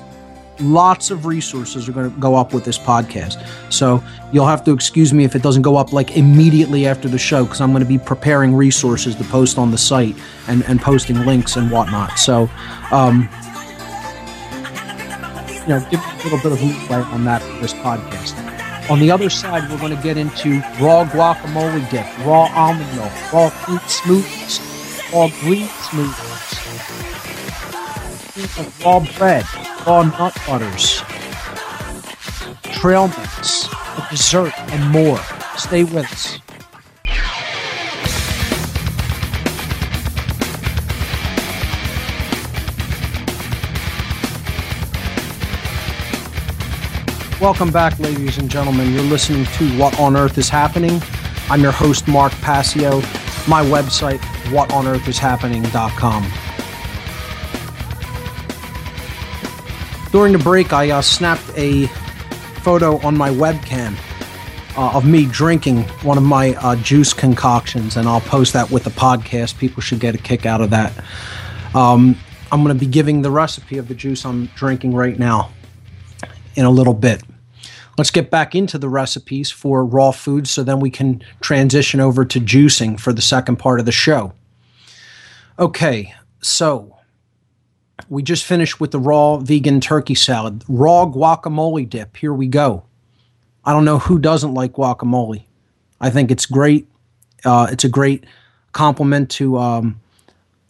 lots 0.63 1.11
of 1.11 1.25
resources 1.25 1.87
are 1.87 1.91
going 1.91 2.11
to 2.11 2.19
go 2.19 2.35
up 2.35 2.53
with 2.53 2.63
this 2.63 2.77
podcast. 2.77 3.45
So 3.71 4.03
you'll 4.31 4.47
have 4.47 4.63
to 4.65 4.71
excuse 4.71 5.13
me 5.13 5.23
if 5.23 5.35
it 5.35 5.41
doesn't 5.41 5.61
go 5.61 5.75
up 5.75 5.93
like 5.93 6.17
immediately 6.17 6.87
after 6.87 7.07
the 7.07 7.17
show 7.17 7.43
because 7.43 7.61
I'm 7.61 7.71
going 7.71 7.83
to 7.83 7.89
be 7.89 7.97
preparing 7.97 8.55
resources 8.55 9.15
to 9.15 9.23
post 9.25 9.57
on 9.57 9.71
the 9.71 9.77
site 9.77 10.15
and, 10.47 10.63
and 10.65 10.81
posting 10.81 11.17
links 11.25 11.55
and 11.55 11.69
whatnot. 11.69 12.17
So, 12.17 12.49
um, 12.91 13.29
you 15.63 15.69
know, 15.69 15.85
give 15.89 15.99
a 15.99 16.23
little 16.23 16.39
bit 16.39 16.51
of 16.51 16.61
leeway 16.61 17.03
on 17.03 17.23
that 17.25 17.41
for 17.41 17.59
this 17.59 17.73
podcast. 17.73 18.39
On 18.89 18.99
the 18.99 19.11
other 19.11 19.29
side, 19.29 19.69
we're 19.69 19.77
going 19.77 19.95
to 19.95 20.03
get 20.03 20.17
into 20.17 20.59
raw 20.81 21.05
guacamole 21.05 21.89
dip, 21.89 22.05
raw 22.25 22.51
almond 22.53 22.93
milk, 22.95 23.13
raw 23.31 23.47
fruit 23.49 23.79
smoothies, 23.81 24.59
raw 25.13 25.29
green 25.39 25.67
smoothies, 25.67 26.43
raw 28.83 28.99
bread, 29.17 29.45
raw 29.85 30.03
nut 30.03 30.37
butters, 30.47 31.01
trail 32.71 33.07
mix, 33.07 33.67
a 33.67 34.07
dessert, 34.09 34.53
and 34.71 34.91
more. 34.91 35.19
Stay 35.57 35.83
with 35.83 36.05
us. 36.11 36.39
Welcome 47.41 47.71
back, 47.71 47.99
ladies 47.99 48.37
and 48.37 48.49
gentlemen. 48.49 48.93
You're 48.93 49.01
listening 49.03 49.45
to 49.45 49.77
What 49.77 49.99
on 49.99 50.15
Earth 50.15 50.37
is 50.37 50.47
Happening. 50.47 51.01
I'm 51.49 51.61
your 51.61 51.73
host, 51.73 52.07
Mark 52.07 52.31
Passio. 52.33 53.01
My 53.49 53.61
website, 53.65 54.19
whatonearthishappening.com. 54.49 56.42
During 60.13 60.31
the 60.31 60.37
break, 60.37 60.73
I 60.73 60.91
uh, 60.91 61.01
snapped 61.01 61.49
a 61.57 61.87
photo 62.61 62.97
on 62.99 63.17
my 63.17 63.31
webcam 63.31 63.97
uh, 64.77 64.95
of 64.95 65.07
me 65.07 65.25
drinking 65.25 65.85
one 66.03 66.19
of 66.19 66.23
my 66.23 66.53
uh, 66.57 66.75
juice 66.75 67.13
concoctions, 67.13 67.97
and 67.97 68.07
I'll 68.07 68.21
post 68.21 68.53
that 68.53 68.69
with 68.69 68.83
the 68.83 68.91
podcast. 68.91 69.57
People 69.57 69.81
should 69.81 69.99
get 69.99 70.13
a 70.13 70.19
kick 70.19 70.45
out 70.45 70.61
of 70.61 70.69
that. 70.69 70.93
Um, 71.73 72.15
I'm 72.51 72.63
going 72.63 72.77
to 72.77 72.79
be 72.79 72.89
giving 72.89 73.23
the 73.23 73.31
recipe 73.31 73.79
of 73.79 73.87
the 73.87 73.95
juice 73.95 74.23
I'm 74.23 74.45
drinking 74.55 74.93
right 74.93 75.17
now 75.17 75.49
in 76.53 76.65
a 76.65 76.69
little 76.69 76.93
bit. 76.93 77.23
Let's 77.97 78.11
get 78.11 78.29
back 78.29 78.53
into 78.53 78.77
the 78.77 78.89
recipes 78.89 79.49
for 79.49 79.83
raw 79.83 80.11
foods 80.11 80.51
so 80.51 80.61
then 80.61 80.79
we 80.79 80.91
can 80.91 81.23
transition 81.41 81.99
over 81.99 82.23
to 82.23 82.39
juicing 82.39 82.99
for 82.99 83.13
the 83.13 83.21
second 83.23 83.55
part 83.55 83.79
of 83.79 83.87
the 83.87 83.91
show. 83.91 84.33
Okay, 85.57 86.13
so 86.39 86.92
we 88.09 88.23
just 88.23 88.45
finished 88.45 88.79
with 88.79 88.91
the 88.91 88.99
raw 88.99 89.37
vegan 89.37 89.79
turkey 89.79 90.15
salad, 90.15 90.63
raw 90.67 91.05
guacamole 91.05 91.89
dip. 91.89 92.17
Here 92.17 92.33
we 92.33 92.47
go. 92.47 92.83
I 93.65 93.71
don't 93.71 93.85
know 93.85 93.99
who 93.99 94.19
doesn't 94.19 94.53
like 94.53 94.73
guacamole. 94.73 95.43
I 96.01 96.09
think 96.09 96.31
it's 96.31 96.45
great. 96.45 96.87
Uh, 97.45 97.67
it's 97.71 97.83
a 97.83 97.89
great 97.89 98.25
complement 98.71 99.29
to 99.31 99.57
um, 99.57 100.01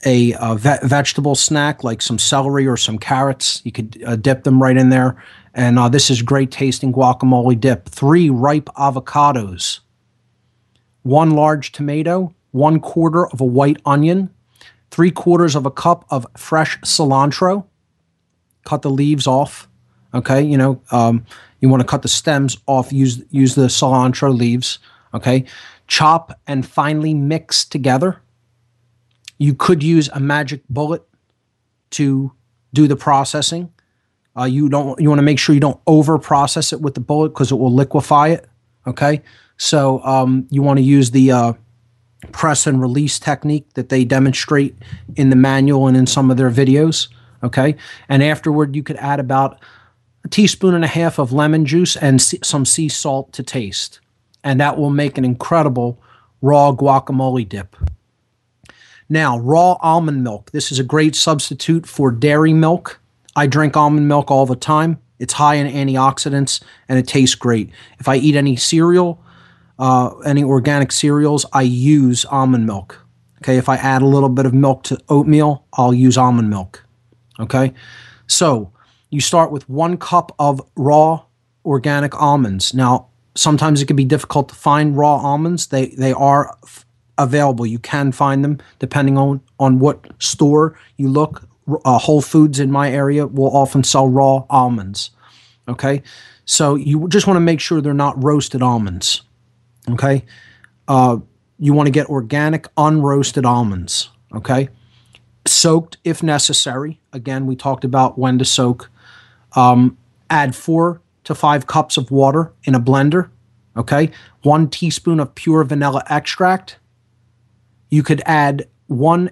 a, 0.06 0.34
a 0.40 0.56
ve- 0.56 0.80
vegetable 0.84 1.36
snack 1.36 1.84
like 1.84 2.02
some 2.02 2.20
celery 2.20 2.68
or 2.68 2.78
some 2.78 3.00
carrots. 3.00 3.62
You 3.64 3.72
could 3.72 4.04
uh, 4.06 4.16
dip 4.16 4.44
them 4.44 4.62
right 4.62 4.78
in 4.78 4.90
there 4.90 5.18
and 5.54 5.78
uh, 5.78 5.90
this 5.90 6.10
is 6.10 6.22
great 6.22 6.52
tasting 6.52 6.92
guacamole 6.92 7.60
dip. 7.60 7.88
Three 7.88 8.30
ripe 8.30 8.70
avocados, 8.76 9.80
one 11.04 11.32
large 11.32 11.72
tomato, 11.72 12.34
one 12.52 12.80
quarter 12.80 13.28
of 13.28 13.40
a 13.40 13.46
white 13.46 13.78
onion, 13.86 14.33
three 14.94 15.10
quarters 15.10 15.56
of 15.56 15.66
a 15.66 15.72
cup 15.72 16.06
of 16.12 16.28
fresh 16.38 16.80
cilantro. 16.82 17.66
Cut 18.64 18.84
the 18.84 18.92
leaves 18.92 19.26
off. 19.26 19.68
Okay, 20.14 20.44
you 20.44 20.56
know 20.56 20.80
um, 20.92 21.26
you 21.60 21.68
want 21.68 21.82
to 21.82 21.88
cut 21.88 22.04
the 22.04 22.08
stems 22.08 22.58
off. 22.68 22.94
Use 22.94 23.24
use 23.32 23.56
the 23.56 23.68
cilantro 23.68 24.38
leaves. 24.38 24.78
Okay, 25.16 25.46
chop 25.88 26.40
and 26.46 26.66
finely 26.66 27.16
mix 27.16 27.66
together. 27.66 28.22
You 29.40 29.56
could 29.56 29.82
use 29.82 30.10
a 30.14 30.20
magic 30.20 30.62
bullet 30.70 31.04
to 31.92 32.32
do 32.74 32.88
the 32.88 32.96
processing. 32.96 33.74
Uh, 34.38 34.44
you 34.44 34.70
don't 34.70 35.02
you 35.02 35.10
want 35.10 35.18
to 35.18 35.24
make 35.24 35.40
sure 35.40 35.56
you 35.56 35.62
don't 35.62 35.82
over 35.88 36.20
process 36.20 36.72
it 36.72 36.82
with 36.82 36.94
the 36.94 37.02
bullet 37.02 37.30
because 37.30 37.52
it 37.52 37.56
will 37.56 37.74
liquefy 37.74 38.30
it. 38.30 38.48
Okay, 38.86 39.24
so 39.58 40.04
um, 40.04 40.48
you 40.52 40.62
want 40.62 40.78
to 40.78 40.84
use 40.84 41.10
the 41.10 41.32
uh, 41.32 41.54
press 42.32 42.66
and 42.66 42.82
release 42.82 43.20
technique 43.20 43.74
that 43.74 43.90
they 43.90 44.06
demonstrate 44.06 44.76
in 45.16 45.30
the 45.30 45.36
manual 45.36 45.88
and 45.88 45.98
in 45.98 46.08
some 46.08 46.32
of 46.32 46.38
their 46.38 46.52
videos. 46.52 47.08
Okay, 47.44 47.76
and 48.08 48.24
afterward 48.24 48.76
you 48.76 48.84
could 48.84 48.96
add 48.98 49.20
about 49.20 49.60
a 50.24 50.30
teaspoon 50.30 50.74
and 50.74 50.86
a 50.86 50.88
half 50.88 51.20
of 51.20 51.34
lemon 51.34 51.66
juice 51.66 51.98
and 51.98 52.22
some 52.22 52.66
sea 52.66 52.88
salt 52.88 53.34
to 53.34 53.44
taste, 53.44 54.00
and 54.44 54.60
that 54.60 54.78
will 54.78 54.90
make 54.90 55.18
an 55.18 55.26
incredible 55.26 56.00
raw 56.42 56.72
guacamole 56.72 57.48
dip. 57.48 57.76
Now, 59.10 59.38
raw 59.40 59.78
almond 59.82 60.24
milk. 60.24 60.52
This 60.52 60.72
is 60.72 60.80
a 60.80 60.84
great 60.84 61.16
substitute 61.16 61.86
for 61.86 62.10
dairy 62.10 62.54
milk 62.54 63.02
I 63.36 63.48
drink 63.48 63.76
almond 63.76 64.08
milk 64.08 64.30
all 64.30 64.46
the 64.46 64.56
time. 64.56 65.00
It's 65.20 65.34
high 65.34 65.56
in 65.56 65.68
antioxidants 65.68 66.62
and 66.88 67.00
it 67.00 67.08
tastes 67.08 67.36
great. 67.36 67.70
If 68.00 68.08
I 68.08 68.18
eat 68.18 68.36
any 68.36 68.56
cereal, 68.56 69.24
uh, 69.80 70.18
any 70.20 70.44
organic 70.44 70.92
cereals, 70.92 71.46
I 71.54 71.64
use 71.64 72.26
almond 72.26 72.66
milk. 72.66 73.00
Okay, 73.42 73.58
if 73.58 73.68
I 73.68 73.76
add 73.76 74.02
a 74.02 74.06
little 74.06 74.30
bit 74.30 74.46
of 74.46 74.54
milk 74.54 74.84
to 74.84 74.98
oatmeal, 75.10 75.66
I'll 75.74 75.94
use 75.94 76.18
almond 76.18 76.50
milk. 76.50 76.86
Okay, 77.40 77.74
so 78.28 78.72
you 79.10 79.20
start 79.20 79.52
with 79.52 79.68
one 79.70 79.98
cup 79.98 80.34
of 80.40 80.62
raw 80.76 81.24
organic 81.66 82.16
almonds. 82.16 82.74
Now, 82.74 83.08
sometimes 83.36 83.82
it 83.82 83.86
can 83.86 83.96
be 83.96 84.06
difficult 84.06 84.50
to 84.50 84.56
find 84.56 84.98
raw 84.98 85.16
almonds. 85.18 85.68
They 85.68 85.88
they 85.88 86.14
are 86.14 86.56
f- 86.64 86.86
available. 87.18 87.66
You 87.66 87.80
can 87.80 88.12
find 88.12 88.44
them 88.44 88.60
depending 88.80 89.18
on 89.18 89.42
on 89.60 89.80
what 89.80 90.08
store 90.22 90.78
you 90.98 91.10
look 91.10 91.48
uh, 91.86 91.98
Whole 91.98 92.22
Foods 92.22 92.60
in 92.60 92.72
my 92.72 92.92
area 92.92 93.28
will 93.28 93.56
often 93.56 93.84
sell 93.84 94.08
raw 94.08 94.46
almonds. 94.50 95.12
Okay, 95.68 96.04
so 96.46 96.76
you 96.76 97.08
just 97.08 97.26
want 97.26 97.38
to 97.38 97.42
make 97.42 97.60
sure 97.60 97.82
they're 97.82 97.94
not 97.94 98.22
roasted 98.22 98.62
almonds. 98.62 99.22
Okay, 99.90 100.26
uh, 100.88 101.18
you 101.60 101.74
want 101.74 101.88
to 101.88 101.92
get 101.92 102.08
organic 102.08 102.74
unroasted 102.76 103.46
almonds. 103.46 104.10
Okay, 104.34 104.70
soaked 105.46 105.98
if 106.04 106.24
necessary. 106.24 107.00
Again, 107.12 107.46
we 107.46 107.56
talked 107.56 107.84
about 107.84 108.18
when 108.18 108.38
to 108.40 108.46
soak. 108.46 108.90
Um, 109.56 109.98
add 110.30 110.56
four 110.56 111.02
to 111.26 111.36
five 111.36 111.68
cups 111.68 111.98
of 111.98 112.12
water 112.12 112.52
in 112.64 112.76
a 112.76 112.80
blender. 112.80 113.30
Okay, 113.76 114.12
one 114.44 114.70
teaspoon 114.70 115.20
of 115.20 115.34
pure 115.36 115.64
vanilla 115.64 116.04
extract. 116.10 116.78
You 117.90 118.04
could 118.04 118.22
add 118.26 118.68
one 118.88 119.32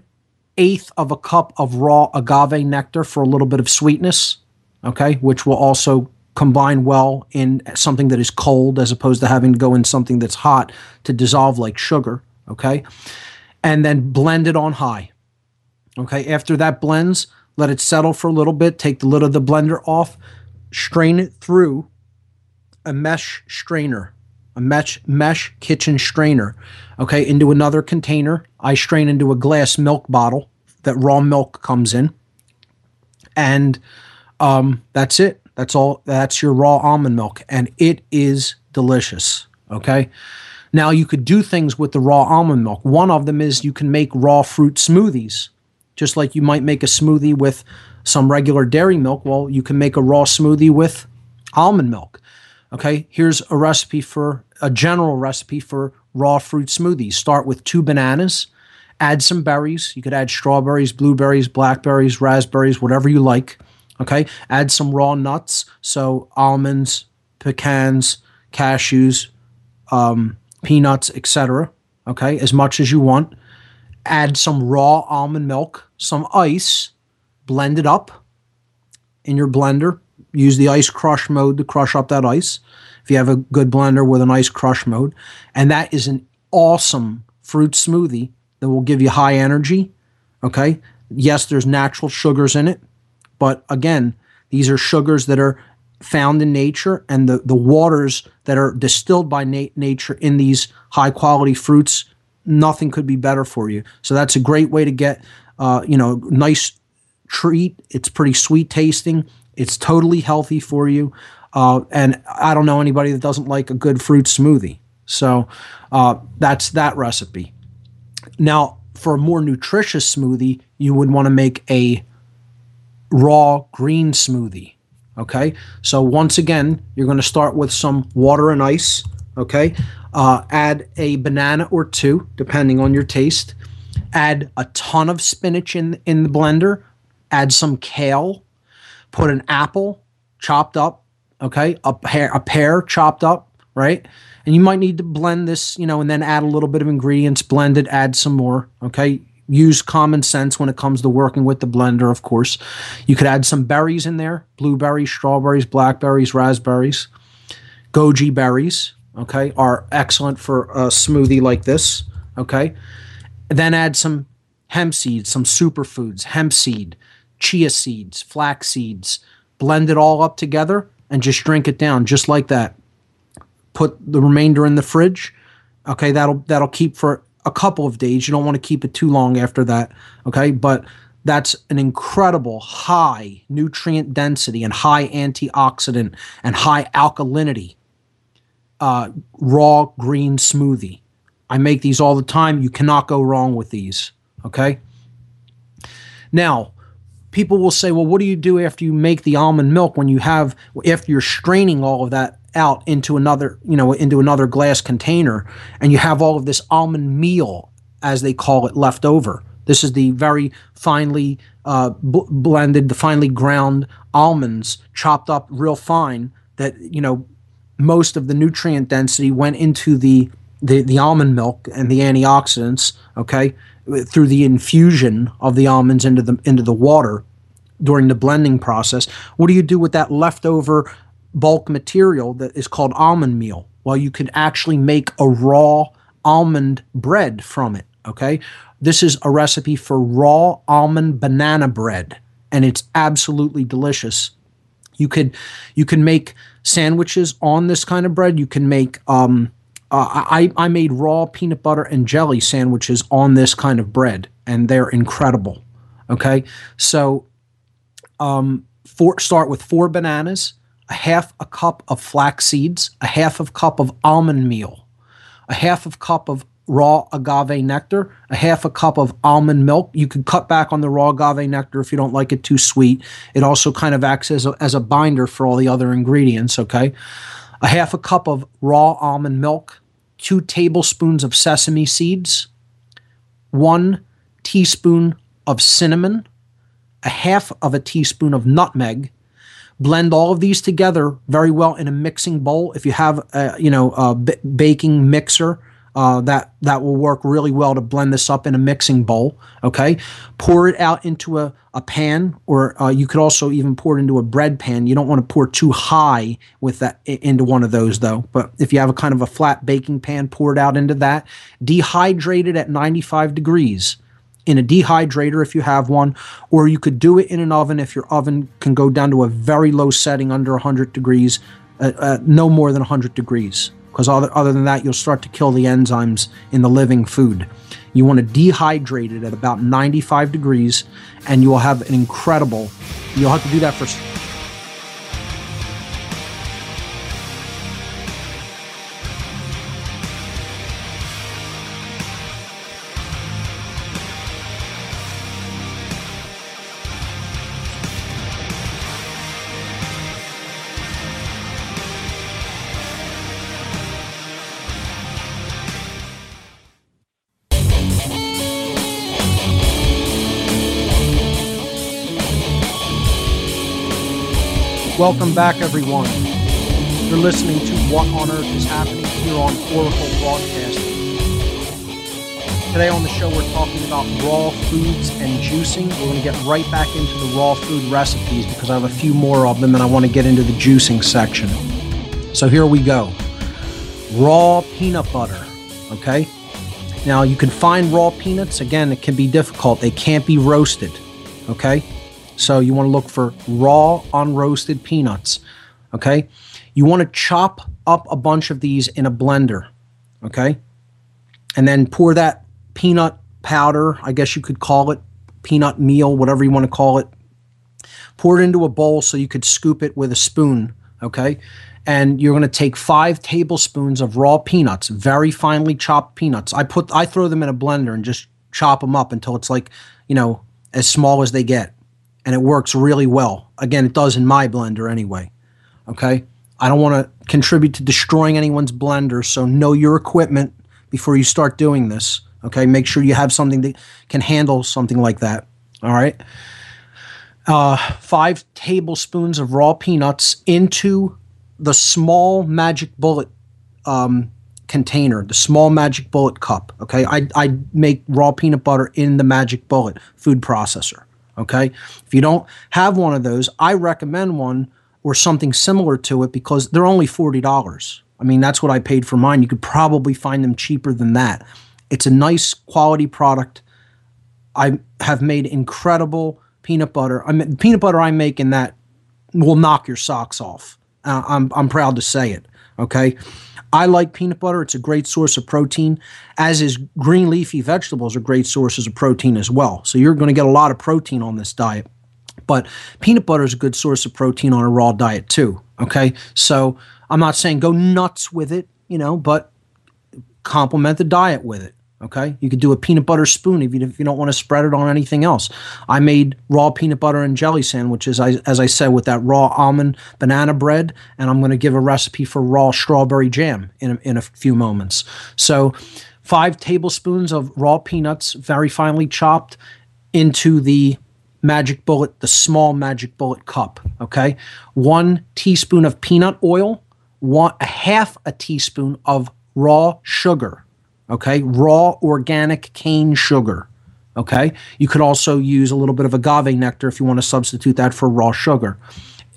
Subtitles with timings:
[0.57, 4.37] eighth of a cup of raw agave nectar for a little bit of sweetness,
[4.83, 9.53] okay, which will also combine well in something that is cold as opposed to having
[9.53, 10.71] to go in something that's hot
[11.03, 12.83] to dissolve like sugar, okay?
[13.63, 15.11] And then blend it on high.
[15.97, 17.27] Okay, after that blends,
[17.57, 20.17] let it settle for a little bit, take the lid of the blender off,
[20.71, 21.87] strain it through
[22.85, 24.13] a mesh strainer,
[24.55, 26.55] a mesh mesh kitchen strainer,
[26.97, 28.45] okay, into another container.
[28.61, 30.49] I strain into a glass milk bottle
[30.83, 32.13] that raw milk comes in,
[33.35, 33.77] and
[34.39, 35.40] um, that's it.
[35.61, 36.01] That's all.
[36.05, 39.45] That's your raw almond milk, and it is delicious.
[39.69, 40.09] Okay.
[40.73, 42.83] Now you could do things with the raw almond milk.
[42.83, 45.49] One of them is you can make raw fruit smoothies,
[45.95, 47.63] just like you might make a smoothie with
[48.03, 49.23] some regular dairy milk.
[49.23, 51.05] Well, you can make a raw smoothie with
[51.53, 52.19] almond milk.
[52.73, 57.13] Okay, here's a recipe for a general recipe for raw fruit smoothies.
[57.13, 58.47] Start with two bananas,
[58.99, 59.93] add some berries.
[59.95, 63.59] You could add strawberries, blueberries, blackberries, raspberries, whatever you like.
[64.01, 64.25] Okay.
[64.49, 65.65] Add some raw nuts.
[65.81, 67.05] So almonds,
[67.39, 68.17] pecans,
[68.51, 69.27] cashews,
[69.91, 71.71] um, peanuts, etc.
[72.07, 72.39] Okay.
[72.39, 73.33] As much as you want.
[74.05, 76.89] Add some raw almond milk, some ice,
[77.45, 78.25] blend it up
[79.23, 79.99] in your blender.
[80.33, 82.59] Use the ice crush mode to crush up that ice.
[83.03, 85.13] If you have a good blender with an ice crush mode.
[85.53, 89.91] And that is an awesome fruit smoothie that will give you high energy.
[90.43, 90.79] Okay.
[91.09, 92.79] Yes, there's natural sugars in it,
[93.41, 94.13] but again,
[94.51, 95.59] these are sugars that are
[95.99, 100.67] found in nature, and the, the waters that are distilled by na- nature in these
[100.91, 102.05] high quality fruits,
[102.45, 103.81] nothing could be better for you.
[104.03, 105.25] So that's a great way to get,
[105.57, 106.73] uh, you know, nice
[107.29, 107.79] treat.
[107.89, 109.25] It's pretty sweet tasting.
[109.55, 111.11] It's totally healthy for you.
[111.51, 114.77] Uh, and I don't know anybody that doesn't like a good fruit smoothie.
[115.07, 115.47] So
[115.91, 117.55] uh, that's that recipe.
[118.37, 122.05] Now, for a more nutritious smoothie, you would want to make a
[123.11, 124.75] raw green smoothie.
[125.17, 129.03] Okay, so once again, you're going to start with some water and ice.
[129.37, 129.75] Okay,
[130.13, 133.53] uh, add a banana or two, depending on your taste.
[134.13, 136.83] Add a ton of spinach in in the blender.
[137.29, 138.43] Add some kale.
[139.11, 140.01] Put an apple
[140.39, 141.03] chopped up.
[141.41, 143.49] Okay, a pear a pear chopped up.
[143.73, 144.05] Right,
[144.45, 146.81] and you might need to blend this, you know, and then add a little bit
[146.81, 147.41] of ingredients.
[147.41, 147.87] Blend it.
[147.87, 148.69] Add some more.
[148.81, 152.57] Okay, use common sense when it comes to working with the blender, of course.
[153.05, 157.07] You could add some berries in there blueberries, strawberries, blackberries, raspberries,
[157.91, 162.03] goji berries, okay, are excellent for a smoothie like this,
[162.37, 162.73] okay.
[163.49, 164.25] then add some
[164.67, 166.95] hemp seeds, some superfoods, hemp seed,
[167.39, 169.19] chia seeds, flax seeds.
[169.57, 172.75] Blend it all up together and just drink it down just like that.
[173.73, 175.33] Put the remainder in the fridge.
[175.87, 178.27] Okay, that'll that'll keep for a couple of days.
[178.27, 179.91] You don't want to keep it too long after that.
[180.25, 180.51] Okay.
[180.51, 180.85] But
[181.23, 187.75] that's an incredible high nutrient density and high antioxidant and high alkalinity
[188.79, 190.99] uh, raw green smoothie.
[191.49, 192.61] I make these all the time.
[192.61, 194.11] You cannot go wrong with these.
[194.45, 194.79] Okay.
[196.31, 196.73] Now,
[197.31, 200.07] people will say, well, what do you do after you make the almond milk when
[200.07, 204.47] you have, after you're straining all of that out into another, you know, into another
[204.47, 205.49] glass container,
[205.79, 207.71] and you have all of this almond meal,
[208.03, 209.43] as they call it, left over.
[209.65, 216.31] This is the very finely uh, blended, the finely ground almonds, chopped up real fine.
[216.57, 217.25] That you know,
[217.77, 220.29] most of the nutrient density went into the
[220.61, 222.93] the, the almond milk and the antioxidants.
[223.15, 223.55] Okay,
[224.07, 227.23] through the infusion of the almonds into the into the water
[227.81, 229.07] during the blending process.
[229.37, 230.93] What do you do with that leftover
[231.33, 233.67] bulk material that is called almond meal.
[233.83, 235.85] Well, you can actually make a raw
[236.23, 237.85] almond bread from it.
[238.05, 238.39] Okay.
[238.79, 242.17] This is a recipe for raw almond banana bread,
[242.51, 244.31] and it's absolutely delicious.
[244.97, 245.35] You could
[245.75, 248.39] you can make sandwiches on this kind of bread.
[248.39, 249.51] You can make um,
[249.91, 254.29] uh, I, I made raw peanut butter and jelly sandwiches on this kind of bread,
[254.47, 255.63] and they're incredible.
[256.09, 256.43] Okay,
[256.77, 257.27] so
[258.19, 260.53] um, for, start with four bananas,
[260.91, 264.85] a half a cup of flax seeds, a half of cup of almond meal,
[265.47, 269.89] a half of cup of raw agave nectar, a half a cup of almond milk.
[269.93, 272.57] You could cut back on the raw agave nectar if you don't like it too
[272.57, 273.01] sweet.
[273.33, 276.59] It also kind of acts as a, as a binder for all the other ingredients,
[276.59, 276.91] okay?
[277.61, 279.81] A half a cup of raw almond milk,
[280.17, 282.49] two tablespoons of sesame seeds,
[283.51, 284.05] one
[284.43, 285.15] teaspoon
[285.47, 286.27] of cinnamon,
[287.03, 289.09] a half of a teaspoon of nutmeg,
[289.81, 292.71] blend all of these together very well in a mixing bowl.
[292.73, 295.59] If you have, a, you know, a b- baking mixer,
[295.93, 299.37] uh, that that will work really well to blend this up in a mixing bowl.
[299.61, 299.97] Okay,
[300.37, 304.01] pour it out into a, a pan, or uh, you could also even pour it
[304.01, 304.87] into a bread pan.
[304.87, 308.21] You don't want to pour too high with that into one of those though.
[308.31, 310.93] But if you have a kind of a flat baking pan, pour it out into
[310.95, 311.27] that.
[311.61, 313.97] Dehydrate it at 95 degrees
[314.45, 316.15] in a dehydrator if you have one,
[316.49, 319.23] or you could do it in an oven if your oven can go down to
[319.23, 321.39] a very low setting under 100 degrees,
[321.79, 323.71] uh, uh, no more than 100 degrees.
[323.91, 327.45] Because other, other than that, you'll start to kill the enzymes in the living food.
[327.93, 330.85] You want to dehydrate it at about 95 degrees,
[331.27, 332.71] and you will have an incredible.
[333.15, 333.85] You'll have to do that for
[365.11, 366.07] Welcome back, everyone.
[367.09, 371.17] You're listening to What on Earth is Happening here on Oracle Broadcasting.
[372.71, 375.89] Today on the show, we're talking about raw foods and juicing.
[375.99, 378.89] We're going to get right back into the raw food recipes because I have a
[378.89, 381.49] few more of them and I want to get into the juicing section.
[382.33, 383.11] So here we go
[384.13, 385.45] raw peanut butter.
[385.91, 386.25] Okay?
[387.05, 388.61] Now, you can find raw peanuts.
[388.61, 390.97] Again, it can be difficult, they can't be roasted.
[391.49, 391.83] Okay?
[392.41, 395.41] So you want to look for raw, unroasted peanuts.
[395.93, 396.27] Okay.
[396.73, 399.67] You want to chop up a bunch of these in a blender.
[400.23, 400.57] Okay.
[401.55, 404.99] And then pour that peanut powder, I guess you could call it
[405.43, 407.07] peanut meal, whatever you want to call it.
[408.17, 410.73] Pour it into a bowl so you could scoop it with a spoon.
[411.03, 411.37] Okay.
[411.85, 416.53] And you're going to take five tablespoons of raw peanuts, very finely chopped peanuts.
[416.53, 419.49] I put, I throw them in a blender and just chop them up until it's
[419.49, 419.69] like,
[420.07, 420.41] you know,
[420.73, 421.75] as small as they get
[422.25, 423.51] and it works really well.
[423.57, 425.31] Again, it does in my blender anyway.
[425.87, 426.23] Okay.
[426.59, 430.53] I don't want to contribute to destroying anyone's blender, so know your equipment
[430.89, 432.21] before you start doing this.
[432.43, 432.65] Okay.
[432.65, 433.77] Make sure you have something that
[434.09, 435.47] can handle something like that.
[435.81, 436.21] All right.
[437.47, 441.17] Uh, five tablespoons of raw peanuts into
[441.57, 443.29] the small magic bullet
[443.85, 444.31] um,
[444.67, 446.71] container, the small magic bullet cup.
[446.81, 451.03] Okay, I, I make raw peanut butter in the magic bullet food processor.
[451.37, 451.71] Okay,
[452.05, 454.71] if you don't have one of those, I recommend one
[455.03, 458.03] or something similar to it because they're only forty dollars.
[458.19, 459.41] I mean, that's what I paid for mine.
[459.41, 461.45] You could probably find them cheaper than that.
[461.89, 463.63] It's a nice quality product.
[464.55, 467.27] I have made incredible peanut butter.
[467.27, 468.75] I mean, peanut butter I make in that
[469.33, 470.77] will knock your socks off.
[471.03, 472.45] Uh, I'm I'm proud to say it.
[472.77, 473.17] Okay,
[473.73, 474.61] I like peanut butter.
[474.61, 475.99] It's a great source of protein,
[476.37, 479.83] as is green leafy vegetables are great sources of protein as well.
[479.85, 481.87] So you're going to get a lot of protein on this diet.
[482.47, 482.67] But
[482.99, 485.61] peanut butter is a good source of protein on a raw diet too.
[485.79, 486.77] Okay, so
[487.09, 489.51] I'm not saying go nuts with it, you know, but
[490.43, 491.75] complement the diet with it.
[492.01, 494.33] Okay, you could do a peanut butter spoon if you, if you don't want to
[494.33, 495.49] spread it on anything else.
[495.87, 499.47] I made raw peanut butter and jelly sandwiches, I, as I said, with that raw
[499.49, 503.91] almond banana bread, and I'm going to give a recipe for raw strawberry jam in
[503.91, 505.03] a, in a few moments.
[505.35, 505.73] So,
[506.23, 509.57] five tablespoons of raw peanuts, very finely chopped,
[510.11, 510.97] into the
[511.43, 513.79] magic bullet, the small magic bullet cup.
[513.99, 514.37] Okay,
[514.73, 516.83] one teaspoon of peanut oil,
[517.19, 520.65] one a half a teaspoon of raw sugar
[521.11, 521.43] okay?
[521.43, 523.67] Raw organic cane sugar,
[524.17, 524.53] okay?
[524.79, 527.75] You could also use a little bit of agave nectar if you want to substitute
[527.75, 528.77] that for raw sugar.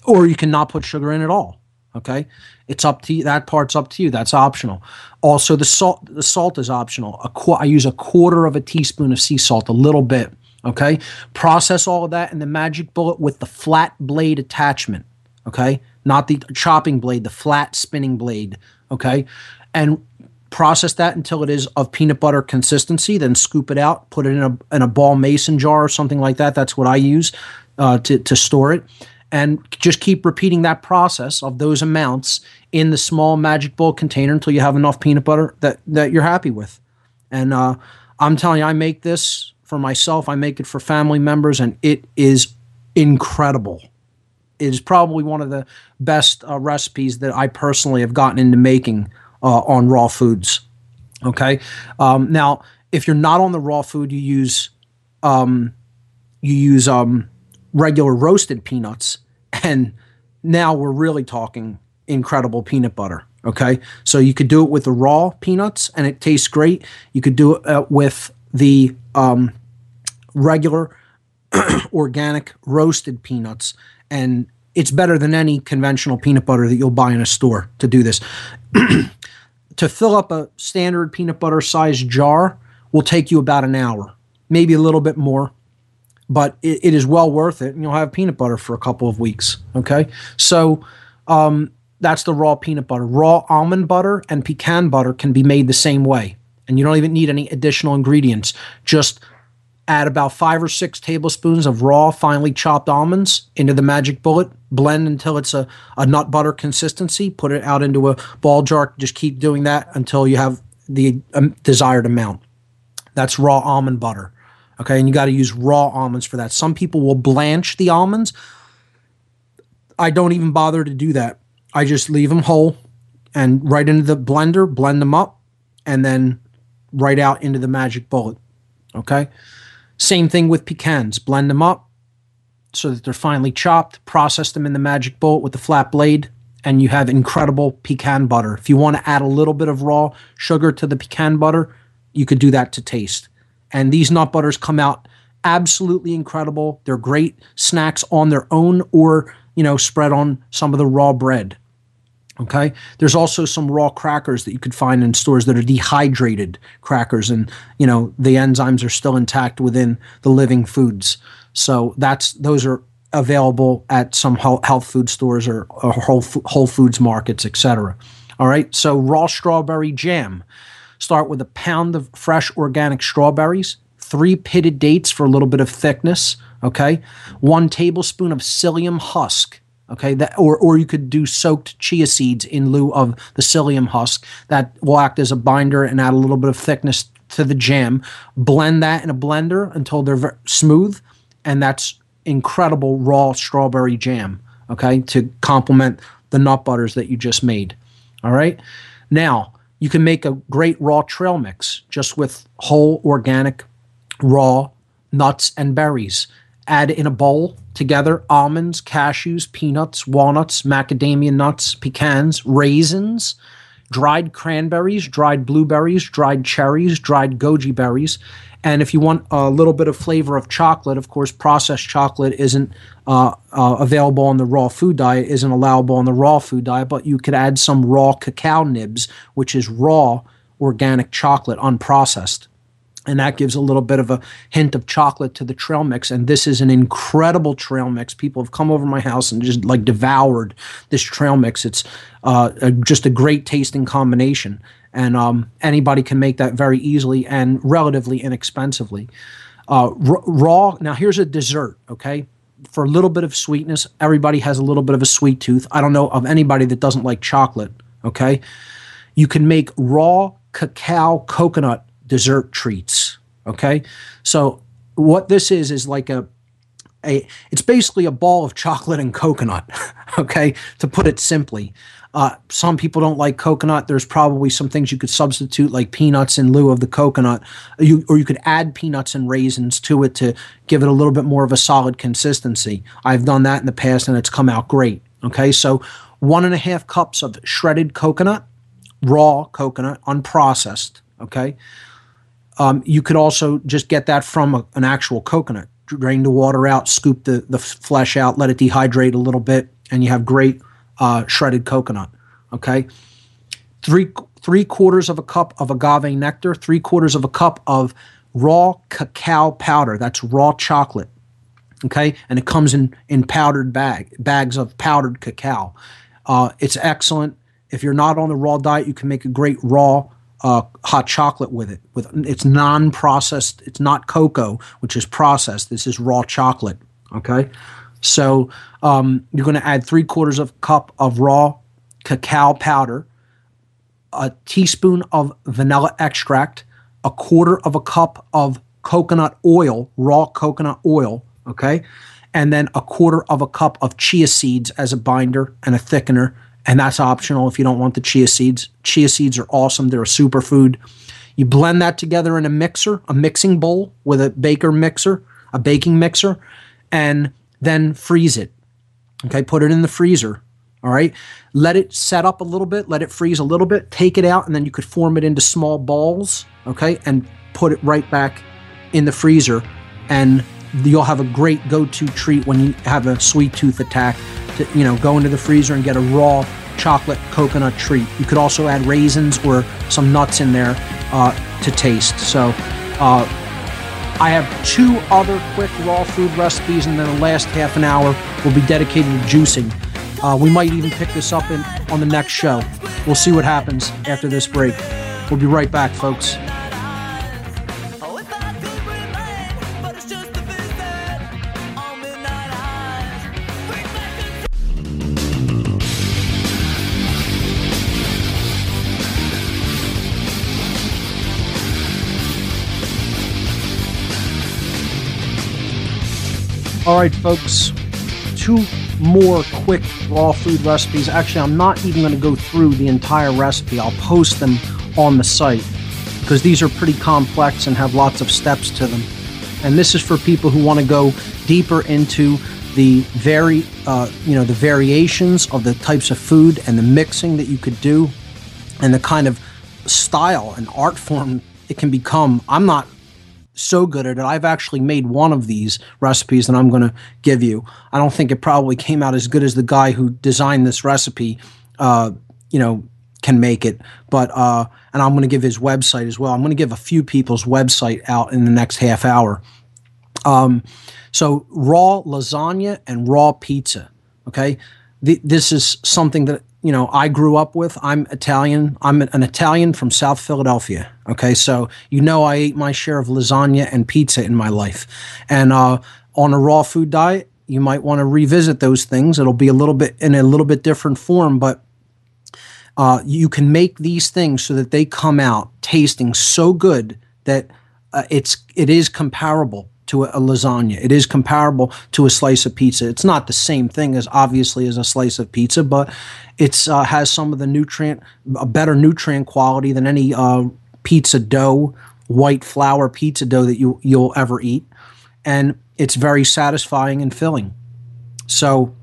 [0.04, 1.60] Or you can not put sugar in at all,
[1.96, 2.26] okay?
[2.68, 3.24] It's up to you.
[3.24, 4.10] That part's up to you.
[4.10, 4.82] That's optional.
[5.20, 7.14] Also, the salt the salt is optional.
[7.34, 10.32] Qu- I use a quarter of a teaspoon of sea salt, a little bit,
[10.64, 10.98] okay?
[11.34, 15.04] Process all of that in the magic bullet with the flat blade attachment,
[15.46, 15.80] okay?
[16.04, 18.58] Not the chopping blade, the flat spinning blade,
[18.90, 19.26] okay?
[19.74, 20.06] And
[20.54, 24.30] process that until it is of peanut butter consistency, then scoop it out, put it
[24.30, 26.54] in a, in a ball mason jar or something like that.
[26.54, 27.32] That's what I use
[27.76, 28.84] uh, to, to store it.
[29.32, 32.40] And just keep repeating that process of those amounts
[32.70, 36.22] in the small magic bowl container until you have enough peanut butter that, that you're
[36.22, 36.80] happy with.
[37.32, 37.74] And uh,
[38.20, 41.76] I'm telling you, I make this for myself, I make it for family members, and
[41.82, 42.54] it is
[42.94, 43.82] incredible.
[44.60, 45.66] It is probably one of the
[45.98, 49.10] best uh, recipes that I personally have gotten into making
[49.44, 50.62] uh, on raw foods.
[51.22, 51.60] Okay.
[52.00, 54.70] Um, now, if you're not on the raw food, you use
[55.22, 55.74] um,
[56.40, 57.28] you use um,
[57.72, 59.18] regular roasted peanuts,
[59.62, 59.92] and
[60.42, 63.24] now we're really talking incredible peanut butter.
[63.44, 66.84] Okay, so you could do it with the raw peanuts, and it tastes great.
[67.12, 69.52] You could do it uh, with the um,
[70.34, 70.96] regular
[71.92, 73.74] organic roasted peanuts,
[74.10, 77.88] and it's better than any conventional peanut butter that you'll buy in a store to
[77.88, 78.20] do this.
[79.76, 82.58] to fill up a standard peanut butter sized jar
[82.92, 84.14] will take you about an hour,
[84.48, 85.52] maybe a little bit more,
[86.28, 87.74] but it, it is well worth it.
[87.74, 89.58] And you'll have peanut butter for a couple of weeks.
[89.74, 90.06] Okay.
[90.36, 90.84] So,
[91.26, 93.06] um, that's the raw peanut butter.
[93.06, 96.36] Raw almond butter and pecan butter can be made the same way.
[96.68, 98.52] And you don't even need any additional ingredients.
[98.84, 99.20] Just
[99.86, 104.50] add about five or six tablespoons of raw, finely chopped almonds into the magic bullet.
[104.70, 107.30] Blend until it's a, a nut butter consistency.
[107.30, 108.94] Put it out into a ball jar.
[108.98, 112.42] Just keep doing that until you have the um, desired amount.
[113.14, 114.32] That's raw almond butter.
[114.80, 116.50] Okay, and you got to use raw almonds for that.
[116.50, 118.32] Some people will blanch the almonds.
[119.98, 121.38] I don't even bother to do that.
[121.72, 122.76] I just leave them whole
[123.34, 125.40] and right into the blender, blend them up,
[125.86, 126.40] and then
[126.92, 128.38] right out into the magic bullet.
[128.94, 129.28] Okay.
[129.96, 131.18] Same thing with pecans.
[131.18, 131.88] Blend them up
[132.72, 136.28] so that they're finely chopped, process them in the magic bullet with the flat blade,
[136.64, 138.54] and you have incredible pecan butter.
[138.54, 141.74] If you want to add a little bit of raw sugar to the pecan butter,
[142.12, 143.28] you could do that to taste.
[143.72, 145.06] And these nut butters come out
[145.44, 146.80] absolutely incredible.
[146.84, 151.12] They're great snacks on their own or, you know, spread on some of the raw
[151.12, 151.56] bread.
[152.40, 152.72] Okay.
[152.98, 157.30] There's also some raw crackers that you could find in stores that are dehydrated crackers,
[157.30, 161.16] and you know the enzymes are still intact within the living foods.
[161.52, 162.82] So that's those are
[163.14, 167.96] available at some health food stores or, or whole, whole foods markets, etc.
[168.38, 168.74] All right.
[168.74, 170.44] So raw strawberry jam.
[170.98, 175.60] Start with a pound of fresh organic strawberries, three pitted dates for a little bit
[175.60, 176.36] of thickness.
[176.62, 177.00] Okay.
[177.40, 179.60] One tablespoon of psyllium husk
[179.90, 183.88] Okay, that or or you could do soaked chia seeds in lieu of the psyllium
[183.88, 184.24] husk.
[184.48, 187.54] That will act as a binder and add a little bit of thickness to the
[187.54, 188.02] jam.
[188.36, 191.00] Blend that in a blender until they're smooth,
[191.44, 197.42] and that's incredible raw strawberry jam, okay, to complement the nut butters that you just
[197.42, 197.76] made.
[198.22, 198.58] All right.
[199.10, 203.64] Now, you can make a great raw trail mix just with whole organic
[204.22, 204.70] raw
[205.12, 206.26] nuts and berries.
[206.66, 213.34] Add in a bowl together almonds, cashews, peanuts, walnuts, macadamia nuts, pecans, raisins,
[213.90, 218.18] dried cranberries, dried blueberries, dried cherries, dried goji berries.
[218.62, 222.32] And if you want a little bit of flavor of chocolate, of course, processed chocolate
[222.38, 222.72] isn't
[223.06, 226.88] uh, uh, available on the raw food diet, isn't allowable on the raw food diet,
[226.88, 230.22] but you could add some raw cacao nibs, which is raw
[230.60, 232.46] organic chocolate, unprocessed
[233.06, 236.10] and that gives a little bit of a hint of chocolate to the trail mix.
[236.10, 238.14] And this is an incredible trail mix.
[238.14, 240.54] People have come over my house and just like devoured
[240.88, 241.64] this trail mix.
[241.64, 241.84] It's
[242.22, 244.62] uh, a, just a great tasting combination.
[244.92, 249.08] And um, anybody can make that very easily and relatively inexpensively.
[249.68, 252.26] Uh, r- raw now here's a dessert okay?
[252.70, 255.66] For a little bit of sweetness everybody has a little bit of a sweet tooth.
[255.70, 257.72] I don't know of anybody that doesn't like chocolate
[258.04, 258.40] okay?
[259.14, 263.18] You can make raw cacao coconut dessert treats.
[263.46, 263.82] Okay,
[264.22, 264.62] so
[264.94, 266.26] what this is is like a
[267.04, 269.68] a it's basically a ball of chocolate and coconut.
[270.18, 271.72] okay, to put it simply.
[272.14, 273.88] Uh, some people don't like coconut.
[273.88, 277.42] There's probably some things you could substitute, like peanuts in lieu of the coconut.
[277.80, 280.32] You, or you could add peanuts and raisins to it to
[280.68, 282.84] give it a little bit more of a solid consistency.
[283.04, 285.02] I've done that in the past and it's come out great.
[285.24, 285.82] Okay, so
[286.20, 288.46] one and a half cups of shredded coconut,
[289.02, 291.00] raw coconut, unprocessed.
[291.20, 291.56] Okay,
[292.58, 295.68] um, you could also just get that from a, an actual coconut.
[295.86, 299.68] Drain the water out, scoop the, the flesh out, let it dehydrate a little bit,
[299.90, 300.62] and you have great
[300.98, 302.10] uh, shredded coconut.
[302.52, 302.86] Okay,
[303.82, 304.08] three
[304.40, 307.94] three quarters of a cup of agave nectar, three quarters of a cup of
[308.32, 309.98] raw cacao powder.
[309.98, 311.08] That's raw chocolate.
[311.84, 315.74] Okay, and it comes in in powdered bag bags of powdered cacao.
[316.24, 317.36] Uh, it's excellent.
[317.70, 320.08] If you're not on the raw diet, you can make a great raw
[320.44, 321.80] uh, hot chocolate with it.
[321.94, 323.62] With it's non-processed.
[323.62, 325.70] It's not cocoa, which is processed.
[325.70, 326.76] This is raw chocolate.
[327.16, 327.48] Okay,
[328.02, 328.50] so
[328.82, 331.54] um, you're going to add three quarters of a cup of raw
[332.04, 333.06] cacao powder,
[334.12, 336.64] a teaspoon of vanilla extract,
[337.02, 341.24] a quarter of a cup of coconut oil, raw coconut oil.
[341.46, 341.82] Okay,
[342.34, 345.78] and then a quarter of a cup of chia seeds as a binder and a
[345.78, 346.34] thickener
[346.66, 348.68] and that's optional if you don't want the chia seeds.
[348.82, 350.76] Chia seeds are awesome, they're a superfood.
[351.36, 355.58] You blend that together in a mixer, a mixing bowl with a baker mixer, a
[355.58, 356.38] baking mixer,
[356.92, 358.52] and then freeze it.
[359.26, 360.42] Okay, put it in the freezer.
[360.82, 361.14] All right,
[361.54, 364.24] let it set up a little bit, let it freeze a little bit, take it
[364.24, 366.44] out, and then you could form it into small balls.
[366.66, 368.42] Okay, and put it right back
[368.92, 369.62] in the freezer,
[370.08, 370.44] and
[370.82, 374.16] you'll have a great go to treat when you have a sweet tooth attack
[374.56, 376.46] to you know go into the freezer and get a raw
[376.76, 378.06] chocolate coconut treat.
[378.18, 380.74] You could also add raisins or some nuts in there
[381.12, 382.18] uh, to taste.
[382.18, 382.52] So
[382.98, 383.26] uh,
[384.20, 388.14] I have two other quick raw food recipes, and then the last half an hour
[388.44, 389.72] will be dedicated to juicing.
[390.22, 392.62] Uh, we might even pick this up in, on the next show.
[393.06, 394.74] We'll see what happens after this break.
[395.30, 396.36] We'll be right back, folks.
[416.94, 417.72] All right, folks,
[418.36, 418.64] two
[419.00, 421.08] more quick raw food recipes.
[421.08, 423.80] Actually, I'm not even going to go through the entire recipe.
[423.80, 424.58] I'll post them
[424.96, 425.66] on the site
[426.20, 429.02] because these are pretty complex and have lots of steps to them.
[429.64, 431.12] And this is for people who want to go
[431.46, 432.36] deeper into
[432.76, 437.36] the very, uh, you know, the variations of the types of food and the mixing
[437.38, 438.08] that you could do,
[438.82, 439.40] and the kind of
[439.86, 442.40] style and art form it can become.
[442.48, 442.86] I'm not
[443.54, 444.24] so good at it.
[444.24, 447.64] I've actually made one of these recipes that I'm going to give you.
[447.92, 450.84] I don't think it probably came out as good as the guy who designed this
[450.84, 451.38] recipe,
[451.78, 452.10] uh,
[452.50, 452.82] you know,
[453.22, 453.80] can make it.
[454.10, 456.32] But uh, and I'm going to give his website as well.
[456.32, 459.42] I'm going to give a few people's website out in the next half hour.
[460.24, 460.62] Um,
[461.12, 463.90] so raw lasagna and raw pizza.
[464.28, 464.58] Okay,
[465.04, 467.76] Th- this is something that you know I grew up with.
[467.82, 468.76] I'm Italian.
[468.80, 470.90] I'm an Italian from South Philadelphia.
[471.06, 474.86] Okay, so you know I ate my share of lasagna and pizza in my life,
[475.28, 475.78] and uh,
[476.14, 479.18] on a raw food diet, you might want to revisit those things.
[479.18, 481.62] It'll be a little bit in a little bit different form, but
[482.78, 487.50] uh, you can make these things so that they come out tasting so good that
[487.92, 490.78] uh, it's it is comparable to a, lasagna.
[490.82, 492.88] It is comparable to a slice of pizza.
[492.88, 495.92] It's not the same thing as obviously as a slice of pizza, but
[496.38, 498.02] it uh, has some of the nutrient,
[498.36, 500.44] a better nutrient quality than any uh,
[500.82, 501.74] pizza dough,
[502.06, 504.64] white flour pizza dough that you you'll ever eat,
[505.24, 507.54] and it's very satisfying and filling.
[508.26, 508.74] So,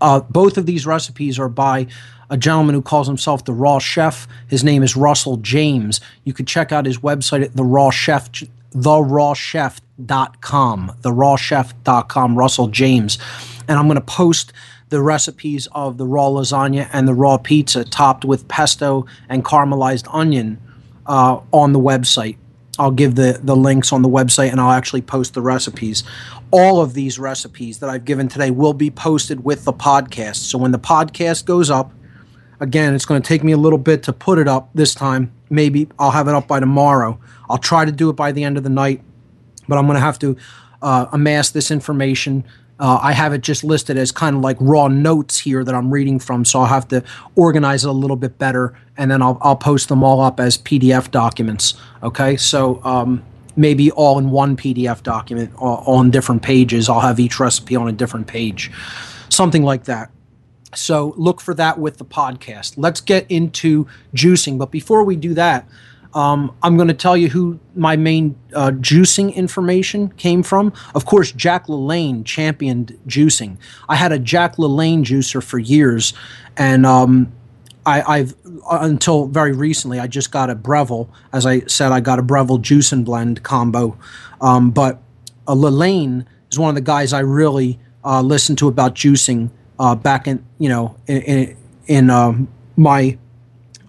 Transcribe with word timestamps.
uh, 0.00 0.20
both 0.20 0.56
of 0.56 0.66
these 0.66 0.86
recipes 0.86 1.38
are 1.38 1.48
by 1.48 1.86
a 2.30 2.36
gentleman 2.36 2.74
who 2.74 2.82
calls 2.82 3.06
himself 3.06 3.44
the 3.44 3.52
Raw 3.52 3.78
Chef. 3.78 4.26
His 4.48 4.64
name 4.64 4.82
is 4.82 4.96
Russell 4.96 5.36
James. 5.36 6.00
You 6.24 6.32
could 6.32 6.46
check 6.46 6.72
out 6.72 6.86
his 6.86 6.98
website 6.98 7.42
at 7.42 7.54
the 7.56 7.64
Raw 7.64 7.90
Chef, 7.90 8.30
therawchef.com, 8.72 10.96
therawchef.com, 11.02 12.36
Russell 12.36 12.68
James. 12.68 13.18
And 13.68 13.78
I'm 13.78 13.86
going 13.86 13.96
to 13.96 14.00
post 14.00 14.52
the 14.88 15.00
recipes 15.00 15.68
of 15.72 15.96
the 15.96 16.06
raw 16.06 16.28
lasagna 16.28 16.88
and 16.92 17.08
the 17.08 17.14
raw 17.14 17.38
pizza 17.38 17.82
topped 17.82 18.26
with 18.26 18.46
pesto 18.46 19.06
and 19.28 19.44
caramelized 19.44 20.06
onion 20.12 20.60
uh, 21.06 21.40
on 21.50 21.72
the 21.72 21.80
website. 21.80 22.36
I'll 22.78 22.90
give 22.90 23.14
the, 23.14 23.38
the 23.42 23.56
links 23.56 23.92
on 23.92 24.02
the 24.02 24.08
website 24.08 24.50
and 24.50 24.60
I'll 24.60 24.72
actually 24.72 25.02
post 25.02 25.34
the 25.34 25.40
recipes. 25.40 26.04
All 26.50 26.80
of 26.80 26.94
these 26.94 27.18
recipes 27.18 27.78
that 27.78 27.90
I've 27.90 28.04
given 28.04 28.28
today 28.28 28.50
will 28.50 28.74
be 28.74 28.90
posted 28.90 29.44
with 29.44 29.64
the 29.64 29.72
podcast. 29.72 30.36
So 30.36 30.58
when 30.58 30.72
the 30.72 30.78
podcast 30.78 31.44
goes 31.44 31.70
up, 31.70 31.92
again, 32.60 32.94
it's 32.94 33.04
going 33.04 33.20
to 33.20 33.26
take 33.26 33.42
me 33.42 33.52
a 33.52 33.58
little 33.58 33.78
bit 33.78 34.02
to 34.04 34.12
put 34.12 34.38
it 34.38 34.48
up 34.48 34.70
this 34.74 34.94
time. 34.94 35.32
Maybe 35.52 35.88
I'll 35.98 36.10
have 36.10 36.26
it 36.26 36.34
up 36.34 36.48
by 36.48 36.58
tomorrow. 36.58 37.20
I'll 37.48 37.58
try 37.58 37.84
to 37.84 37.92
do 37.92 38.10
it 38.10 38.14
by 38.14 38.32
the 38.32 38.42
end 38.42 38.56
of 38.56 38.64
the 38.64 38.70
night, 38.70 39.02
but 39.68 39.78
I'm 39.78 39.86
going 39.86 39.96
to 39.96 40.00
have 40.00 40.18
to 40.20 40.36
uh, 40.80 41.06
amass 41.12 41.50
this 41.50 41.70
information 41.70 42.44
uh, 42.82 42.98
I 43.00 43.12
have 43.12 43.32
it 43.32 43.42
just 43.42 43.62
listed 43.62 43.96
as 43.96 44.10
kind 44.10 44.34
of 44.34 44.42
like 44.42 44.56
raw 44.58 44.88
notes 44.88 45.38
here 45.38 45.62
that 45.62 45.72
I'm 45.72 45.92
reading 45.92 46.18
from, 46.18 46.44
so 46.44 46.58
I'll 46.58 46.66
have 46.66 46.88
to 46.88 47.04
organize 47.36 47.84
it 47.84 47.88
a 47.88 47.92
little 47.92 48.16
bit 48.16 48.38
better, 48.38 48.76
and 48.96 49.08
then 49.08 49.22
I'll, 49.22 49.38
I'll 49.40 49.54
post 49.54 49.88
them 49.88 50.02
all 50.02 50.20
up 50.20 50.40
as 50.40 50.58
PDF 50.58 51.08
documents. 51.12 51.74
Okay, 52.02 52.36
so 52.36 52.82
um, 52.82 53.22
maybe 53.54 53.92
all 53.92 54.18
in 54.18 54.32
one 54.32 54.56
PDF 54.56 55.00
document 55.04 55.52
on 55.58 56.10
different 56.10 56.42
pages. 56.42 56.88
I'll 56.88 56.98
have 56.98 57.20
each 57.20 57.38
recipe 57.38 57.76
on 57.76 57.86
a 57.86 57.92
different 57.92 58.26
page, 58.26 58.72
something 59.28 59.62
like 59.62 59.84
that. 59.84 60.10
So 60.74 61.14
look 61.16 61.40
for 61.40 61.54
that 61.54 61.78
with 61.78 61.98
the 61.98 62.04
podcast. 62.04 62.74
Let's 62.76 63.00
get 63.00 63.30
into 63.30 63.86
juicing, 64.14 64.58
but 64.58 64.70
before 64.70 65.04
we 65.04 65.16
do 65.16 65.34
that, 65.34 65.68
um, 66.14 66.54
I'm 66.62 66.76
going 66.76 66.88
to 66.88 66.94
tell 66.94 67.16
you 67.16 67.28
who 67.28 67.58
my 67.74 67.96
main 67.96 68.36
uh, 68.54 68.70
juicing 68.72 69.34
information 69.34 70.10
came 70.10 70.42
from. 70.42 70.72
Of 70.94 71.06
course, 71.06 71.32
Jack 71.32 71.66
LaLanne 71.66 72.24
championed 72.24 72.98
juicing. 73.06 73.56
I 73.88 73.96
had 73.96 74.12
a 74.12 74.18
Jack 74.18 74.56
LaLanne 74.56 75.04
juicer 75.04 75.42
for 75.42 75.58
years, 75.58 76.12
and 76.56 76.84
um, 76.84 77.32
I, 77.86 78.18
have 78.18 78.34
until 78.70 79.26
very 79.26 79.52
recently 79.52 79.98
I 79.98 80.06
just 80.06 80.30
got 80.30 80.50
a 80.50 80.54
Breville. 80.54 81.08
As 81.32 81.46
I 81.46 81.60
said, 81.60 81.92
I 81.92 82.00
got 82.00 82.18
a 82.18 82.22
Breville 82.22 82.58
juice 82.58 82.92
and 82.92 83.04
blend 83.04 83.42
combo. 83.42 83.96
Um, 84.40 84.70
but 84.70 85.02
uh, 85.48 85.54
LaLanne 85.54 86.26
is 86.50 86.58
one 86.58 86.68
of 86.68 86.74
the 86.74 86.82
guys 86.82 87.12
I 87.12 87.20
really 87.20 87.80
uh, 88.04 88.20
listened 88.20 88.58
to 88.58 88.68
about 88.68 88.94
juicing 88.94 89.50
uh, 89.78 89.94
back 89.94 90.26
in 90.26 90.44
you 90.58 90.68
know 90.68 90.96
in, 91.06 91.22
in, 91.22 91.56
in 91.86 92.10
um, 92.10 92.48
my 92.76 93.18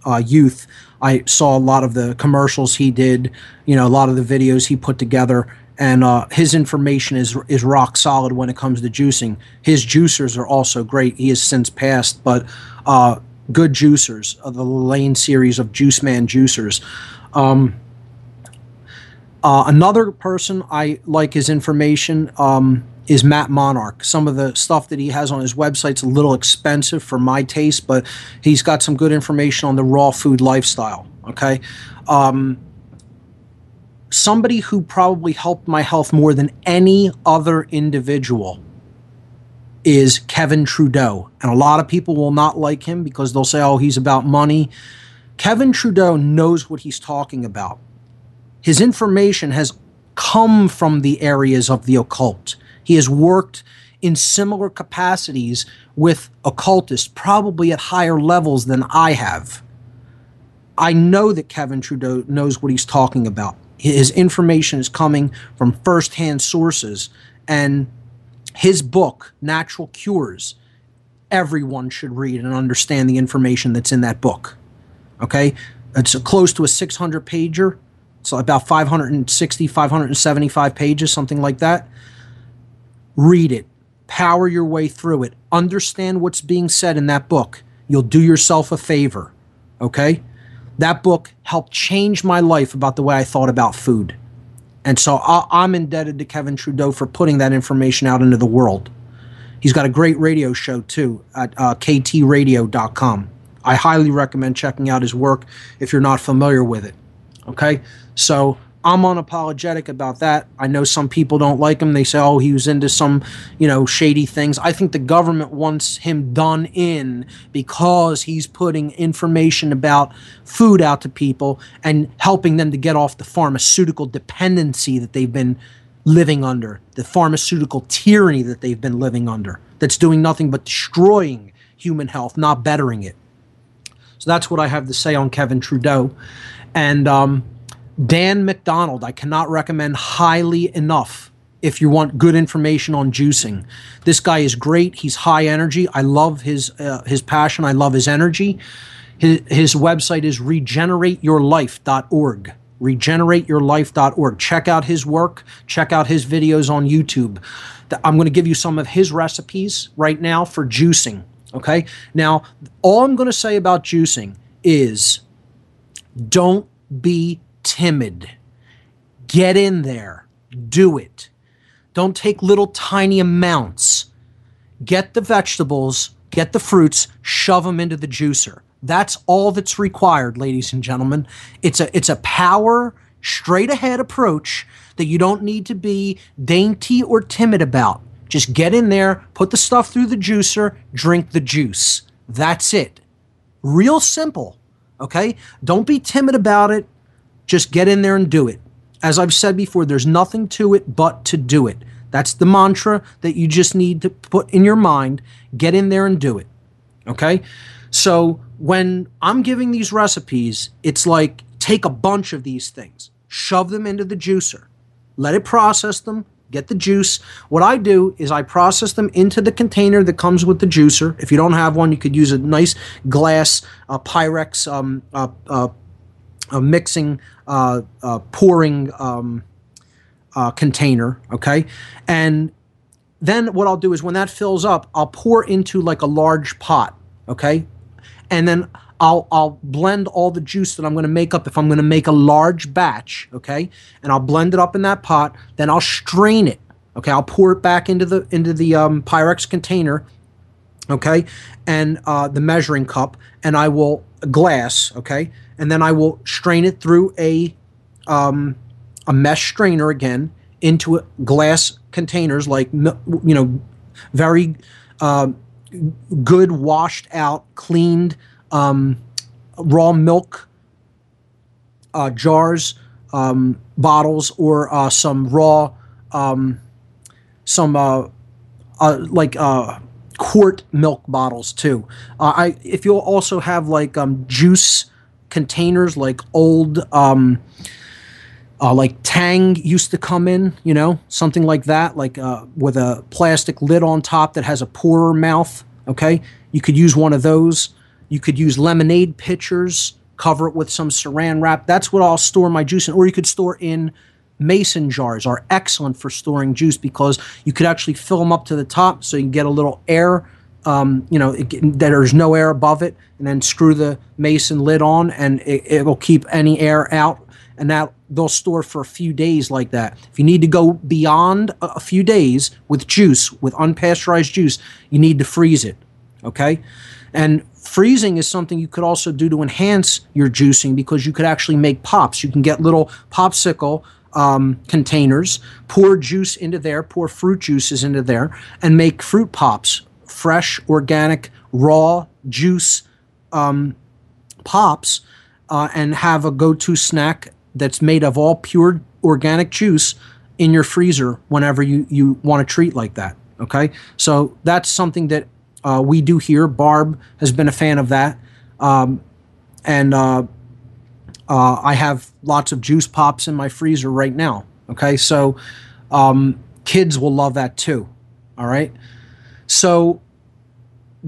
uh, 0.06 0.22
youth. 0.26 0.68
I 1.02 1.24
saw 1.26 1.58
a 1.58 1.60
lot 1.60 1.84
of 1.84 1.94
the 1.94 2.16
commercials 2.16 2.76
he 2.76 2.90
did, 2.90 3.30
you 3.66 3.76
know, 3.76 3.86
a 3.86 3.90
lot 3.90 4.08
of 4.08 4.16
the 4.16 4.22
videos 4.22 4.68
he 4.68 4.78
put 4.78 4.98
together, 4.98 5.54
and 5.78 6.04
uh, 6.04 6.28
his 6.32 6.54
information 6.54 7.18
is 7.18 7.38
is 7.48 7.64
rock 7.64 7.98
solid 7.98 8.34
when 8.34 8.50
it 8.50 8.56
comes 8.56 8.82
to 8.82 8.90
juicing. 8.90 9.38
His 9.62 9.86
juicers 9.86 10.38
are 10.38 10.48
also 10.48 10.84
great. 10.84 11.16
He 11.18 11.30
has 11.30 11.42
since 11.42 11.70
passed, 11.70 12.24
but 12.24 12.46
uh, 12.86 13.20
good 13.52 13.74
juicers 13.74 14.40
of 14.42 14.56
LaLanne 14.56 15.18
series 15.18 15.60
of 15.60 15.72
Juiceman 15.72 16.28
juicers. 16.28 16.82
Um, 17.36 17.80
uh, 19.44 19.66
another 19.68 20.12
person 20.12 20.64
I 20.72 21.00
like 21.06 21.34
his 21.34 21.50
information. 21.50 22.32
Um, 22.38 22.86
is 23.08 23.24
Matt 23.24 23.50
Monarch. 23.50 24.04
Some 24.04 24.28
of 24.28 24.36
the 24.36 24.56
stuff 24.56 24.90
that 24.90 25.00
he 25.00 25.10
has 25.10 25.32
on 25.32 25.42
his 25.42 25.54
website's 25.54 26.04
a 26.04 26.08
little 26.08 26.34
expensive 26.34 27.04
for 27.04 27.20
my 27.20 27.44
taste, 27.44 27.86
but 27.86 28.06
he's 28.42 28.62
got 28.62 28.82
some 28.82 28.96
good 28.96 29.12
information 29.12 29.68
on 29.68 29.76
the 29.76 29.84
raw 29.84 30.12
food 30.12 30.42
lifestyle. 30.42 31.08
Okay. 31.28 31.60
Um, 32.08 32.58
somebody 34.10 34.60
who 34.60 34.82
probably 34.82 35.34
helped 35.34 35.68
my 35.68 35.82
health 35.82 36.14
more 36.14 36.34
than 36.34 36.52
any 36.66 37.12
other 37.26 37.64
individual 37.64 38.60
is 39.84 40.20
Kevin 40.20 40.64
Trudeau. 40.64 41.30
And 41.42 41.52
a 41.52 41.56
lot 41.56 41.80
of 41.80 41.88
people 41.88 42.16
will 42.16 42.32
not 42.32 42.58
like 42.58 42.84
him 42.84 43.04
because 43.04 43.34
they'll 43.34 43.44
say, 43.44 43.62
oh, 43.62 43.78
he's 43.78 43.98
about 43.98 44.26
money. 44.26 44.70
Kevin 45.38 45.72
Trudeau 45.72 46.16
knows 46.16 46.70
what 46.70 46.82
he's 46.82 47.00
talking 47.00 47.44
about. 47.44 47.80
His 48.62 48.80
information 48.80 49.52
has 49.52 49.74
come 50.16 50.70
from 50.70 51.02
the 51.02 51.22
areas 51.22 51.70
of 51.70 51.86
the 51.86 51.96
occult. 51.96 52.56
He 52.84 52.96
has 52.96 53.10
worked 53.10 53.64
in 54.02 54.16
similar 54.16 54.70
capacities 54.70 55.66
with 55.96 56.30
occultists, 56.44 57.08
probably 57.08 57.72
at 57.72 57.80
higher 57.80 58.20
levels 58.20 58.66
than 58.66 58.84
I 58.90 59.14
have. 59.14 59.64
I 60.78 60.92
know 60.92 61.32
that 61.32 61.50
Kevin 61.50 61.82
Trudeau 61.82 62.24
knows 62.28 62.62
what 62.62 62.72
he's 62.72 62.86
talking 62.86 63.28
about. 63.28 63.56
His 63.78 64.12
information 64.12 64.80
is 64.80 64.90
coming 64.90 65.32
from 65.56 65.74
firsthand 65.84 66.42
sources, 66.42 67.10
and 67.48 67.88
his 68.56 68.82
book, 68.82 69.34
Natural 69.42 69.88
Cures, 69.94 70.56
everyone 71.32 71.90
should 71.90 72.16
read 72.16 72.44
and 72.44 72.54
understand 72.54 73.10
the 73.10 73.18
information 73.18 73.74
that's 73.74 73.92
in 73.92 74.02
that 74.02 74.22
book. 74.22 74.58
Okay? 75.22 75.54
It's 75.96 76.16
close 76.20 76.54
to 76.54 76.64
a 76.64 76.68
600 76.68 77.26
pager. 77.26 77.78
So 78.22 78.38
about 78.38 78.68
560, 78.68 79.68
575 79.68 80.76
pages, 80.76 81.12
something 81.12 81.42
like 81.42 81.58
that. 81.60 81.88
Read 83.16 83.52
it, 83.52 83.68
power 84.08 84.48
your 84.48 84.66
way 84.66 84.88
through 84.88 85.24
it, 85.24 85.34
understand 85.52 86.22
what's 86.22 86.42
being 86.42 86.70
said 86.70 86.98
in 86.98 87.08
that 87.08 87.30
book. 87.30 87.64
You'll 87.88 88.02
do 88.02 88.22
yourself 88.22 88.72
a 88.72 88.78
favor. 88.78 89.32
Okay? 89.80 90.24
That 90.80 91.04
book 91.04 91.34
helped 91.44 91.72
change 91.72 92.24
my 92.24 92.40
life 92.40 92.74
about 92.74 92.96
the 92.96 93.04
way 93.04 93.16
I 93.16 93.24
thought 93.24 93.50
about 93.50 93.76
food. 93.76 94.16
And 94.86 95.00
so 95.00 95.22
I'm 95.24 95.76
indebted 95.76 96.20
to 96.20 96.26
Kevin 96.26 96.56
Trudeau 96.56 96.92
for 96.92 97.08
putting 97.08 97.38
that 97.38 97.54
information 97.54 98.08
out 98.08 98.22
into 98.22 98.38
the 98.38 98.46
world. 98.46 98.90
He's 99.62 99.72
got 99.72 99.86
a 99.86 99.90
great 99.90 100.20
radio 100.20 100.52
show 100.52 100.82
too 100.82 101.24
at 101.36 101.54
uh, 101.58 101.76
ktradio.com. 101.76 103.30
I 103.64 103.76
highly 103.76 104.12
recommend 104.12 104.58
checking 104.58 104.90
out 104.90 105.02
his 105.02 105.16
work 105.16 105.46
if 105.80 105.94
you're 105.94 106.02
not 106.02 106.20
familiar 106.20 106.64
with 106.64 106.84
it. 106.84 106.96
Okay? 107.48 107.82
So 108.16 108.58
I'm 108.86 109.04
unapologetic 109.04 109.88
about 109.88 110.20
that. 110.20 110.48
I 110.60 110.68
know 110.68 110.84
some 110.84 111.08
people 111.08 111.38
don't 111.38 111.60
like 111.60 111.82
him. 111.82 111.94
They 111.94 112.04
say, 112.04 112.20
oh, 112.20 112.40
he 112.40 112.52
was 112.52 112.68
into 112.68 112.90
some, 112.90 113.24
you 113.58 113.68
know, 113.68 113.86
shady 113.86 114.26
things. 114.26 114.60
I 114.60 114.74
think 114.74 114.92
the 114.92 115.00
government 115.00 115.52
wants 115.52 115.98
him 115.98 116.34
done 116.34 116.66
in 116.66 117.26
because 117.54 118.24
he's 118.24 118.46
putting 118.46 118.92
information 118.92 119.72
about 119.72 120.12
food 120.44 120.82
out 120.82 121.00
to 121.02 121.10
people 121.10 121.62
and 121.82 122.12
helping 122.18 122.58
them 122.58 122.72
to 122.72 122.78
get 122.78 122.98
off 122.98 123.18
the 123.18 123.24
pharmaceutical 123.24 124.06
dependency 124.06 125.00
that 125.00 125.14
they've 125.14 125.32
been 125.32 125.58
living 126.04 126.44
under, 126.44 126.82
the 126.96 127.06
pharmaceutical 127.06 127.86
tyranny 127.88 128.42
that 128.42 128.60
they've 128.60 128.82
been 128.82 129.00
living 129.00 129.30
under, 129.30 129.62
that's 129.80 129.98
doing 129.98 130.22
nothing 130.22 130.52
but 130.52 130.66
destroying 130.66 131.54
human 131.78 132.10
health, 132.10 132.36
not 132.36 132.64
bettering 132.64 133.04
it. 133.04 133.16
So 134.18 134.30
that's 134.30 134.52
what 134.52 134.60
I 134.60 134.68
have 134.68 134.88
to 134.88 134.94
say 134.94 135.16
on 135.16 135.30
Kevin 135.30 135.62
Trudeau. 135.62 136.14
And, 136.76 137.08
um, 137.08 137.46
Dan 138.04 138.44
McDonald, 138.46 139.04
I 139.04 139.12
cannot 139.12 139.50
recommend 139.50 139.96
highly 139.96 140.76
enough 140.76 141.32
if 141.62 141.80
you 141.80 141.90
want 141.90 142.18
good 142.18 142.34
information 142.36 142.96
on 142.96 143.12
juicing. 143.12 143.66
This 144.04 144.20
guy 144.20 144.40
is 144.40 144.56
great. 144.56 144.96
He's 144.96 145.16
high 145.16 145.46
energy. 145.46 145.88
I 145.94 146.02
love 146.02 146.42
his 146.42 146.72
uh, 146.80 147.04
his 147.06 147.22
passion. 147.22 147.66
I 147.66 147.72
love 147.72 147.94
his 147.94 148.08
energy. 148.08 148.58
His, 149.18 149.42
his 149.48 149.76
website 149.76 150.24
is 150.24 150.40
regenerateyourlife.org. 150.40 152.54
Regenerateyourlife.org. 152.82 154.40
Check 154.40 154.68
out 154.68 154.86
his 154.86 155.06
work. 155.06 155.44
Check 155.68 155.92
out 155.94 156.08
his 156.08 156.26
videos 156.26 156.68
on 156.70 156.90
YouTube. 156.90 157.38
I'm 158.04 158.16
going 158.16 158.26
to 158.26 158.32
give 158.32 158.48
you 158.48 158.56
some 158.56 158.80
of 158.80 158.88
his 158.88 159.12
recipes 159.12 159.90
right 159.96 160.20
now 160.20 160.46
for 160.46 160.66
juicing. 160.66 161.26
Okay. 161.54 161.86
Now, 162.14 162.44
all 162.82 163.06
I'm 163.06 163.16
going 163.16 163.28
to 163.28 163.34
say 163.34 163.56
about 163.56 163.84
juicing 163.84 164.36
is 164.64 165.20
don't 166.28 166.68
be 167.02 167.40
timid. 167.64 168.32
Get 169.28 169.58
in 169.58 169.82
there. 169.82 170.28
Do 170.70 170.98
it. 170.98 171.30
Don't 171.94 172.16
take 172.16 172.42
little 172.42 172.68
tiny 172.68 173.20
amounts. 173.20 174.12
Get 174.84 175.14
the 175.14 175.22
vegetables, 175.22 176.12
get 176.30 176.52
the 176.52 176.60
fruits, 176.60 177.08
shove 177.22 177.64
them 177.64 177.80
into 177.80 177.98
the 177.98 178.08
juicer. 178.08 178.62
That's 178.82 179.18
all 179.28 179.52
that's 179.52 179.80
required, 179.80 180.38
ladies 180.38 180.74
and 180.74 180.84
gentlemen. 180.84 181.26
It's 181.62 181.80
a 181.80 181.96
it's 181.96 182.10
a 182.10 182.18
power 182.18 182.94
straight 183.22 183.70
ahead 183.70 184.00
approach 184.00 184.68
that 184.98 185.06
you 185.06 185.18
don't 185.18 185.42
need 185.44 185.66
to 185.68 185.76
be 185.76 186.20
dainty 186.44 187.02
or 187.02 187.22
timid 187.22 187.62
about. 187.62 188.02
Just 188.28 188.54
get 188.54 188.74
in 188.74 188.90
there, 188.90 189.26
put 189.34 189.52
the 189.52 189.58
stuff 189.58 189.90
through 189.90 190.08
the 190.08 190.18
juicer, 190.18 190.76
drink 190.94 191.32
the 191.32 191.40
juice. 191.40 192.02
That's 192.28 192.74
it. 192.74 193.00
Real 193.62 194.00
simple. 194.00 194.58
Okay? 195.00 195.36
Don't 195.64 195.88
be 195.88 196.00
timid 196.00 196.36
about 196.36 196.72
it. 196.72 196.88
Just 197.46 197.72
get 197.72 197.88
in 197.88 198.02
there 198.02 198.16
and 198.16 198.30
do 198.30 198.48
it. 198.48 198.60
As 199.02 199.20
I've 199.20 199.34
said 199.34 199.58
before, 199.58 199.86
there's 199.86 200.08
nothing 200.08 200.48
to 200.50 200.74
it 200.74 200.96
but 200.96 201.26
to 201.26 201.38
do 201.38 201.68
it. 201.68 201.78
That's 202.12 202.34
the 202.34 202.46
mantra 202.46 203.04
that 203.22 203.36
you 203.36 203.48
just 203.48 203.76
need 203.76 204.02
to 204.04 204.10
put 204.10 204.50
in 204.52 204.64
your 204.64 204.76
mind. 204.76 205.22
Get 205.58 205.74
in 205.74 205.90
there 205.90 206.06
and 206.06 206.20
do 206.22 206.38
it. 206.38 206.48
Okay? 207.08 207.42
So 207.90 208.40
when 208.58 209.08
I'm 209.22 209.44
giving 209.44 209.72
these 209.72 209.92
recipes, 209.92 210.70
it's 210.84 211.06
like 211.06 211.44
take 211.60 211.86
a 211.86 211.90
bunch 211.90 212.34
of 212.34 212.44
these 212.44 212.70
things, 212.70 213.12
shove 213.28 213.70
them 213.70 213.86
into 213.86 214.06
the 214.06 214.16
juicer, 214.16 214.66
let 215.18 215.34
it 215.34 215.44
process 215.44 216.00
them, 216.00 216.26
get 216.50 216.68
the 216.68 216.76
juice. 216.76 217.18
What 217.50 217.62
I 217.64 217.78
do 217.78 218.16
is 218.18 218.32
I 218.32 218.42
process 218.42 218.94
them 218.94 219.10
into 219.14 219.42
the 219.42 219.52
container 219.52 220.04
that 220.04 220.14
comes 220.14 220.46
with 220.46 220.60
the 220.60 220.66
juicer. 220.66 221.22
If 221.22 221.32
you 221.32 221.38
don't 221.38 221.54
have 221.54 221.76
one, 221.76 221.92
you 221.92 221.98
could 221.98 222.16
use 222.16 222.32
a 222.32 222.38
nice 222.38 222.76
glass 223.10 223.62
uh, 223.90 224.00
Pyrex 224.00 224.72
um, 224.72 225.02
uh, 225.14 225.28
uh, 225.48 225.68
mixing, 226.52 227.20
uh, 227.48 227.82
uh, 228.02 228.20
pouring 228.32 228.92
um, 229.00 229.44
uh, 230.36 230.52
container. 230.52 231.20
Okay, 231.32 231.66
and 232.08 232.52
then 233.22 233.54
what 233.54 233.68
I'll 233.68 233.78
do 233.78 233.94
is 233.94 234.04
when 234.04 234.14
that 234.16 234.30
fills 234.30 234.66
up, 234.66 234.90
I'll 234.94 235.08
pour 235.08 235.44
into 235.44 235.82
like 235.82 236.02
a 236.02 236.08
large 236.08 236.60
pot. 236.60 236.98
Okay, 237.28 237.66
and 238.30 238.48
then 238.48 238.68
I'll 239.00 239.28
I'll 239.32 239.60
blend 239.64 240.08
all 240.08 240.32
the 240.32 240.42
juice 240.42 240.76
that 240.76 240.86
I'm 240.86 240.94
going 240.94 241.04
to 241.04 241.10
make 241.10 241.34
up 241.34 241.46
if 241.46 241.58
I'm 241.58 241.68
going 241.68 241.78
to 241.78 241.84
make 241.84 242.08
a 242.08 242.12
large 242.12 242.74
batch, 242.74 243.28
okay? 243.34 243.70
And 244.02 244.12
I'll 244.12 244.20
blend 244.20 244.54
it 244.54 244.60
up 244.60 244.76
in 244.76 244.82
that 244.84 245.04
pot. 245.04 245.36
Then 245.58 245.70
I'll 245.70 245.82
strain 245.82 246.48
it. 246.48 246.60
Okay, 246.96 247.12
I'll 247.12 247.24
pour 247.24 247.52
it 247.52 247.62
back 247.62 247.90
into 247.90 248.06
the 248.06 248.28
into 248.32 248.54
the 248.54 248.76
um, 248.76 249.02
Pyrex 249.02 249.50
container, 249.50 250.06
okay, 250.90 251.26
and 251.66 252.00
uh, 252.06 252.28
the 252.28 252.40
measuring 252.40 252.86
cup, 252.86 253.18
and 253.44 253.58
I 253.58 253.68
will 253.68 254.04
glass, 254.32 254.92
okay, 254.96 255.32
and 255.58 255.72
then 255.72 255.82
I 255.82 255.92
will 255.92 256.20
strain 256.26 256.66
it 256.66 256.80
through 256.80 257.14
a 257.18 257.56
um, 258.08 258.56
a 259.08 259.14
mesh 259.14 259.50
strainer 259.50 259.90
again 259.90 260.32
into 260.62 261.02
glass 261.24 261.78
containers, 261.92 262.48
like 262.48 262.72
you 262.74 262.98
know, 263.24 263.62
very 264.14 264.56
uh, 265.02 265.28
good, 266.24 266.52
washed 266.52 267.08
out, 267.12 267.44
cleaned 267.56 268.16
um, 268.52 268.98
raw 269.58 269.92
milk 269.92 270.48
uh, 271.94 272.10
jars, 272.10 272.80
um, 273.12 273.60
bottles, 273.78 274.32
or 274.38 274.74
uh, 274.74 274.90
some 274.90 275.28
raw, 275.28 275.72
um, 276.12 276.60
some 277.46 277.76
uh, 277.76 278.08
uh 278.80 278.98
like 279.10 279.36
uh, 279.36 279.80
quart 280.18 280.64
milk 280.72 281.04
bottles 281.08 281.54
too. 281.54 281.88
Uh, 282.20 282.34
I 282.36 282.56
if 282.64 282.86
you'll 282.86 283.00
also 283.00 283.40
have 283.40 283.68
like 283.68 283.98
um, 283.98 284.26
juice 284.28 284.86
containers, 285.30 285.98
like 285.98 286.22
old. 286.34 286.80
Um, 286.92 287.42
uh, 288.62 288.74
like 288.74 288.96
Tang 289.04 289.58
used 289.58 289.92
to 289.92 289.98
come 289.98 290.26
in, 290.26 290.54
you 290.64 290.74
know, 290.74 290.98
something 291.10 291.44
like 291.44 291.66
that, 291.66 291.98
like 291.98 292.18
uh, 292.18 292.46
with 292.56 292.78
a 292.78 293.04
plastic 293.10 293.62
lid 293.62 293.84
on 293.84 294.02
top 294.02 294.36
that 294.36 294.46
has 294.46 294.62
a 294.62 294.66
pourer 294.66 295.14
mouth. 295.14 295.66
Okay, 295.86 296.22
you 296.54 296.62
could 296.62 296.78
use 296.78 296.96
one 296.96 297.12
of 297.12 297.24
those. 297.24 297.70
You 298.08 298.22
could 298.22 298.40
use 298.40 298.58
lemonade 298.58 299.18
pitchers, 299.18 299.98
cover 300.16 300.48
it 300.48 300.56
with 300.56 300.70
some 300.70 300.90
saran 300.90 301.42
wrap. 301.42 301.68
That's 301.68 301.92
what 301.92 302.02
I'll 302.02 302.18
store 302.18 302.50
my 302.50 302.64
juice 302.64 302.88
in. 302.88 302.94
Or 302.94 303.06
you 303.06 303.12
could 303.12 303.26
store 303.28 303.58
in 303.60 303.92
mason 304.46 304.90
jars 304.90 305.26
are 305.26 305.46
excellent 305.50 305.98
for 305.98 306.10
storing 306.10 306.54
juice 306.54 306.78
because 306.78 307.20
you 307.46 307.54
could 307.54 307.66
actually 307.66 307.94
fill 307.94 308.20
them 308.20 308.32
up 308.32 308.46
to 308.46 308.56
the 308.56 308.64
top 308.64 309.04
so 309.04 309.18
you 309.18 309.24
can 309.24 309.32
get 309.32 309.46
a 309.46 309.50
little 309.50 309.82
air 309.88 310.30
um, 310.66 311.06
you 311.10 311.20
know 311.20 311.32
it, 311.32 311.48
there's 311.80 312.14
no 312.14 312.36
air 312.36 312.50
above 312.50 312.82
it 312.82 312.96
and 313.18 313.28
then 313.28 313.42
screw 313.42 313.74
the 313.74 313.98
mason 314.18 314.60
lid 314.60 314.82
on 314.82 315.12
and 315.12 315.42
it, 315.46 315.86
will 315.86 315.96
keep 315.96 316.26
any 316.32 316.60
air 316.60 316.94
out. 316.94 317.20
And 317.56 317.70
that 317.70 317.94
they'll 318.10 318.30
store 318.30 318.64
for 318.64 318.82
a 318.82 318.86
few 318.86 319.14
days 319.14 319.52
like 319.52 319.70
that. 319.72 319.96
If 320.12 320.18
you 320.18 320.26
need 320.26 320.42
to 320.42 320.48
go 320.48 320.74
beyond 320.74 321.52
a 321.62 321.80
few 321.80 322.02
days 322.02 322.50
with 322.68 322.88
juice 322.88 323.32
with 323.44 323.54
unpasteurized 323.54 324.34
juice 324.34 324.58
you 324.90 324.98
need 324.98 325.20
to 325.20 325.26
freeze 325.26 325.64
it 325.64 325.78
okay? 326.24 326.62
And 327.14 327.44
freezing 327.54 328.18
is 328.18 328.28
something 328.28 328.60
you 328.60 328.68
could 328.68 328.84
also 328.84 329.12
do 329.12 329.30
to 329.30 329.42
enhance 329.42 330.02
your 330.14 330.30
juicing 330.30 330.76
because 330.76 331.06
you 331.06 331.14
could 331.14 331.26
actually 331.26 331.58
make 331.58 331.84
pops. 331.84 332.24
You 332.24 332.32
can 332.32 332.42
get 332.42 332.62
little 332.62 332.90
popsicle 333.12 333.84
um, 334.14 334.60
containers, 334.68 335.40
pour 335.68 335.98
juice 335.98 336.36
into 336.36 336.60
there, 336.60 336.84
pour 336.84 337.08
fruit 337.08 337.40
juices 337.40 337.84
into 337.84 338.02
there, 338.02 338.36
and 338.62 338.78
make 338.78 339.02
fruit 339.02 339.32
pops, 339.32 339.82
fresh, 340.08 340.60
organic, 340.70 341.30
raw 341.52 342.06
juice 342.30 342.84
um, 343.32 343.76
pops, 344.44 345.02
uh, 345.50 345.70
and 345.74 345.96
have 345.96 346.26
a 346.26 346.32
go 346.32 346.54
to 346.54 346.76
snack 346.76 347.34
that's 347.56 347.82
made 347.82 348.04
of 348.04 348.18
all 348.18 348.36
pure 348.36 348.82
organic 349.04 349.50
juice 349.50 349.96
in 350.38 350.54
your 350.54 350.64
freezer 350.64 351.20
whenever 351.28 351.62
you, 351.62 351.86
you 351.90 352.14
want 352.24 352.48
to 352.48 352.52
treat 352.52 352.76
like 352.76 352.96
that. 352.96 353.16
Okay, 353.40 353.72
so 353.98 354.38
that's 354.44 354.70
something 354.70 355.08
that 355.10 355.28
uh, 355.64 355.82
we 355.86 356.02
do 356.02 356.18
here. 356.18 356.48
Barb 356.48 357.00
has 357.18 357.32
been 357.32 357.48
a 357.48 357.52
fan 357.52 357.78
of 357.78 357.90
that. 357.90 358.18
Um, 358.60 359.04
and 359.66 359.94
uh, 359.94 360.24
uh, 361.34 361.60
I 361.64 361.74
have 361.74 362.12
lots 362.22 362.52
of 362.52 362.62
juice 362.62 362.86
pops 362.86 363.28
in 363.28 363.34
my 363.34 363.50
freezer 363.50 363.92
right 363.92 364.14
now. 364.14 364.46
Okay, 364.70 364.98
so 364.98 365.36
um, 365.90 366.40
kids 366.64 367.00
will 367.00 367.14
love 367.14 367.34
that 367.34 367.58
too. 367.58 367.90
All 368.38 368.46
right. 368.46 368.72
So 369.48 370.00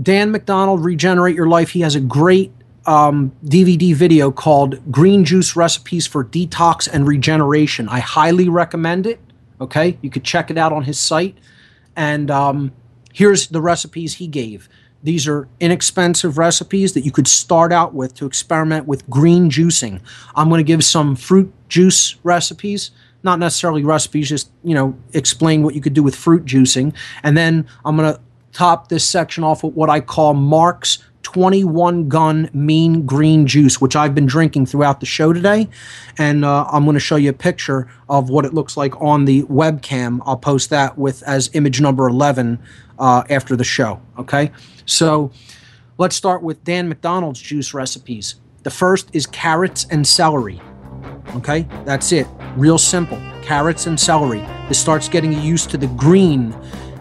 Dan 0.01 0.31
McDonald, 0.31 0.83
Regenerate 0.83 1.35
Your 1.35 1.45
Life, 1.45 1.69
he 1.69 1.81
has 1.81 1.93
a 1.93 1.99
great 1.99 2.51
um, 2.87 3.33
DVD 3.45 3.93
video 3.93 4.31
called 4.31 4.91
Green 4.91 5.25
Juice 5.25 5.55
Recipes 5.55 6.07
for 6.07 6.25
Detox 6.25 6.89
and 6.91 7.05
Regeneration. 7.07 7.87
I 7.87 7.99
highly 7.99 8.49
recommend 8.49 9.05
it. 9.05 9.19
Okay, 9.61 9.99
you 10.01 10.09
could 10.09 10.23
check 10.23 10.49
it 10.49 10.57
out 10.57 10.73
on 10.73 10.85
his 10.85 10.97
site. 10.97 11.37
And 11.95 12.31
um, 12.31 12.73
here's 13.13 13.49
the 13.49 13.61
recipes 13.61 14.15
he 14.15 14.25
gave. 14.25 14.69
These 15.05 15.27
are 15.27 15.47
inexpensive 15.59 16.39
recipes 16.39 16.93
that 16.93 17.01
you 17.01 17.11
could 17.11 17.27
start 17.27 17.71
out 17.71 17.93
with 17.93 18.15
to 18.15 18.25
experiment 18.25 18.87
with 18.87 19.07
green 19.07 19.51
juicing. 19.51 20.01
I'm 20.35 20.49
going 20.49 20.57
to 20.57 20.63
give 20.63 20.83
some 20.83 21.15
fruit 21.15 21.53
juice 21.69 22.15
recipes, 22.23 22.89
not 23.21 23.37
necessarily 23.37 23.83
recipes, 23.83 24.29
just, 24.29 24.49
you 24.63 24.73
know, 24.73 24.97
explain 25.13 25.61
what 25.61 25.75
you 25.75 25.81
could 25.81 25.93
do 25.93 26.01
with 26.01 26.15
fruit 26.15 26.43
juicing. 26.45 26.91
And 27.21 27.37
then 27.37 27.67
I'm 27.85 27.95
going 27.95 28.15
to 28.15 28.19
top 28.51 28.89
this 28.89 29.07
section 29.07 29.43
off 29.43 29.63
with 29.63 29.75
what 29.75 29.91
I 29.91 29.99
call 29.99 30.33
Mark's 30.33 30.97
21 31.21 32.09
gun 32.09 32.49
mean 32.53 33.05
green 33.05 33.45
juice, 33.45 33.79
which 33.79 33.95
I've 33.95 34.15
been 34.15 34.25
drinking 34.25 34.65
throughout 34.65 35.01
the 35.01 35.05
show 35.05 35.33
today. 35.33 35.67
And 36.17 36.43
uh, 36.43 36.65
I'm 36.71 36.83
going 36.83 36.95
to 36.95 36.99
show 36.99 37.15
you 37.15 37.29
a 37.29 37.33
picture 37.33 37.87
of 38.09 38.31
what 38.31 38.43
it 38.43 38.55
looks 38.55 38.75
like 38.75 38.99
on 38.99 39.25
the 39.25 39.43
webcam. 39.43 40.21
I'll 40.25 40.37
post 40.37 40.71
that 40.71 40.97
with 40.97 41.21
as 41.23 41.51
image 41.53 41.79
number 41.79 42.07
11 42.07 42.59
uh, 42.99 43.23
after 43.29 43.55
the 43.55 43.63
show. 43.63 44.01
Okay. 44.17 44.51
So 44.85 45.31
let's 45.97 46.15
start 46.15 46.41
with 46.41 46.63
Dan 46.63 46.89
McDonald's 46.89 47.41
juice 47.41 47.73
recipes. 47.73 48.35
The 48.63 48.69
first 48.69 49.09
is 49.13 49.27
carrots 49.27 49.85
and 49.89 50.05
celery. 50.05 50.61
Okay. 51.35 51.67
That's 51.85 52.11
it. 52.11 52.27
Real 52.55 52.77
simple. 52.77 53.17
Carrots 53.41 53.85
and 53.87 53.99
celery. 53.99 54.45
This 54.67 54.79
starts 54.79 55.07
getting 55.09 55.33
used 55.33 55.69
to 55.71 55.77
the 55.77 55.87
green 55.87 56.55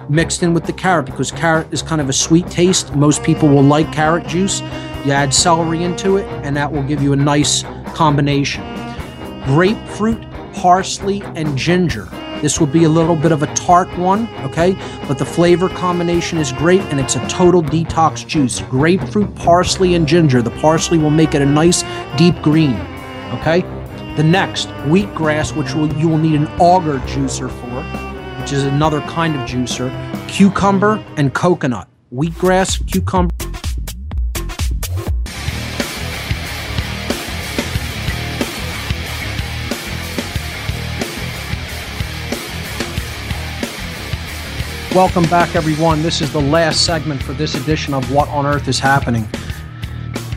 mixed 0.08 0.42
in 0.42 0.52
with 0.52 0.64
the 0.64 0.72
carrot 0.72 1.06
because 1.06 1.30
carrot 1.30 1.72
is 1.72 1.82
kind 1.82 2.00
of 2.00 2.08
a 2.08 2.12
sweet 2.12 2.48
taste. 2.50 2.94
Most 2.94 3.22
people 3.22 3.48
will 3.48 3.62
like 3.62 3.90
carrot 3.92 4.26
juice. 4.26 4.60
You 5.04 5.12
add 5.12 5.32
celery 5.34 5.82
into 5.82 6.16
it, 6.16 6.26
and 6.44 6.56
that 6.56 6.70
will 6.70 6.82
give 6.82 7.02
you 7.02 7.12
a 7.12 7.16
nice 7.16 7.62
combination. 7.94 8.62
Grapefruit, 9.44 10.22
parsley, 10.54 11.22
and 11.34 11.56
ginger. 11.56 12.08
This 12.44 12.60
will 12.60 12.66
be 12.66 12.84
a 12.84 12.88
little 12.90 13.16
bit 13.16 13.32
of 13.32 13.42
a 13.42 13.46
tart 13.54 13.88
one, 13.96 14.28
okay? 14.40 14.76
But 15.08 15.16
the 15.16 15.24
flavor 15.24 15.70
combination 15.70 16.36
is 16.36 16.52
great 16.52 16.82
and 16.82 17.00
it's 17.00 17.16
a 17.16 17.26
total 17.26 17.62
detox 17.62 18.26
juice. 18.26 18.60
Grapefruit, 18.68 19.34
parsley, 19.34 19.94
and 19.94 20.06
ginger. 20.06 20.42
The 20.42 20.50
parsley 20.50 20.98
will 20.98 21.08
make 21.08 21.34
it 21.34 21.40
a 21.40 21.46
nice 21.46 21.84
deep 22.18 22.36
green, 22.42 22.74
okay? 23.32 23.62
The 24.18 24.24
next, 24.24 24.68
wheatgrass, 24.84 25.56
which 25.56 25.72
will, 25.74 25.90
you 25.94 26.06
will 26.06 26.18
need 26.18 26.34
an 26.34 26.46
auger 26.60 26.98
juicer 27.06 27.48
for 27.48 28.38
which 28.38 28.52
is 28.52 28.64
another 28.64 29.00
kind 29.00 29.34
of 29.36 29.48
juicer, 29.48 29.88
cucumber 30.28 31.02
and 31.16 31.32
coconut. 31.32 31.88
Wheatgrass, 32.12 32.86
cucumber. 32.92 33.34
Welcome 44.94 45.24
back, 45.24 45.56
everyone. 45.56 46.02
This 46.02 46.20
is 46.20 46.32
the 46.32 46.40
last 46.40 46.84
segment 46.84 47.20
for 47.20 47.32
this 47.32 47.56
edition 47.56 47.94
of 47.94 48.12
What 48.12 48.28
on 48.28 48.46
Earth 48.46 48.68
is 48.68 48.78
Happening. 48.78 49.26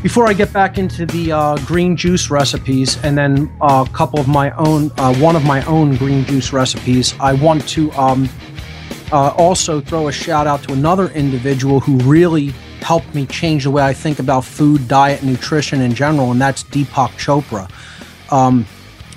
Before 0.02 0.28
I 0.28 0.34
get 0.34 0.52
back 0.52 0.80
into 0.80 1.06
the 1.06 1.32
uh, 1.32 1.58
green 1.58 1.96
juice 1.96 2.32
recipes 2.32 2.98
and 3.04 3.16
then 3.16 3.56
uh, 3.62 3.86
a 3.88 3.94
couple 3.94 4.20
of 4.20 4.28
my 4.28 4.50
own, 4.56 4.90
uh, 4.98 5.14
one 5.18 5.36
of 5.36 5.46
my 5.46 5.64
own 5.66 5.96
green 5.98 6.26
juice 6.26 6.54
recipes, 6.54 7.14
I 7.20 7.34
want 7.34 7.70
to 7.70 7.92
um, 7.92 8.28
uh, 9.12 9.30
also 9.38 9.80
throw 9.80 10.08
a 10.08 10.12
shout 10.12 10.48
out 10.48 10.64
to 10.64 10.74
another 10.74 11.10
individual 11.10 11.80
who 11.80 11.98
really 12.00 12.48
helped 12.82 13.14
me 13.14 13.28
change 13.28 13.66
the 13.66 13.70
way 13.70 13.84
I 13.84 13.94
think 13.94 14.18
about 14.18 14.44
food, 14.44 14.88
diet, 14.88 15.22
nutrition 15.22 15.82
in 15.82 15.94
general, 15.94 16.32
and 16.32 16.42
that's 16.42 16.64
Deepak 16.64 17.12
Chopra. 17.12 17.70
Um, 18.32 18.66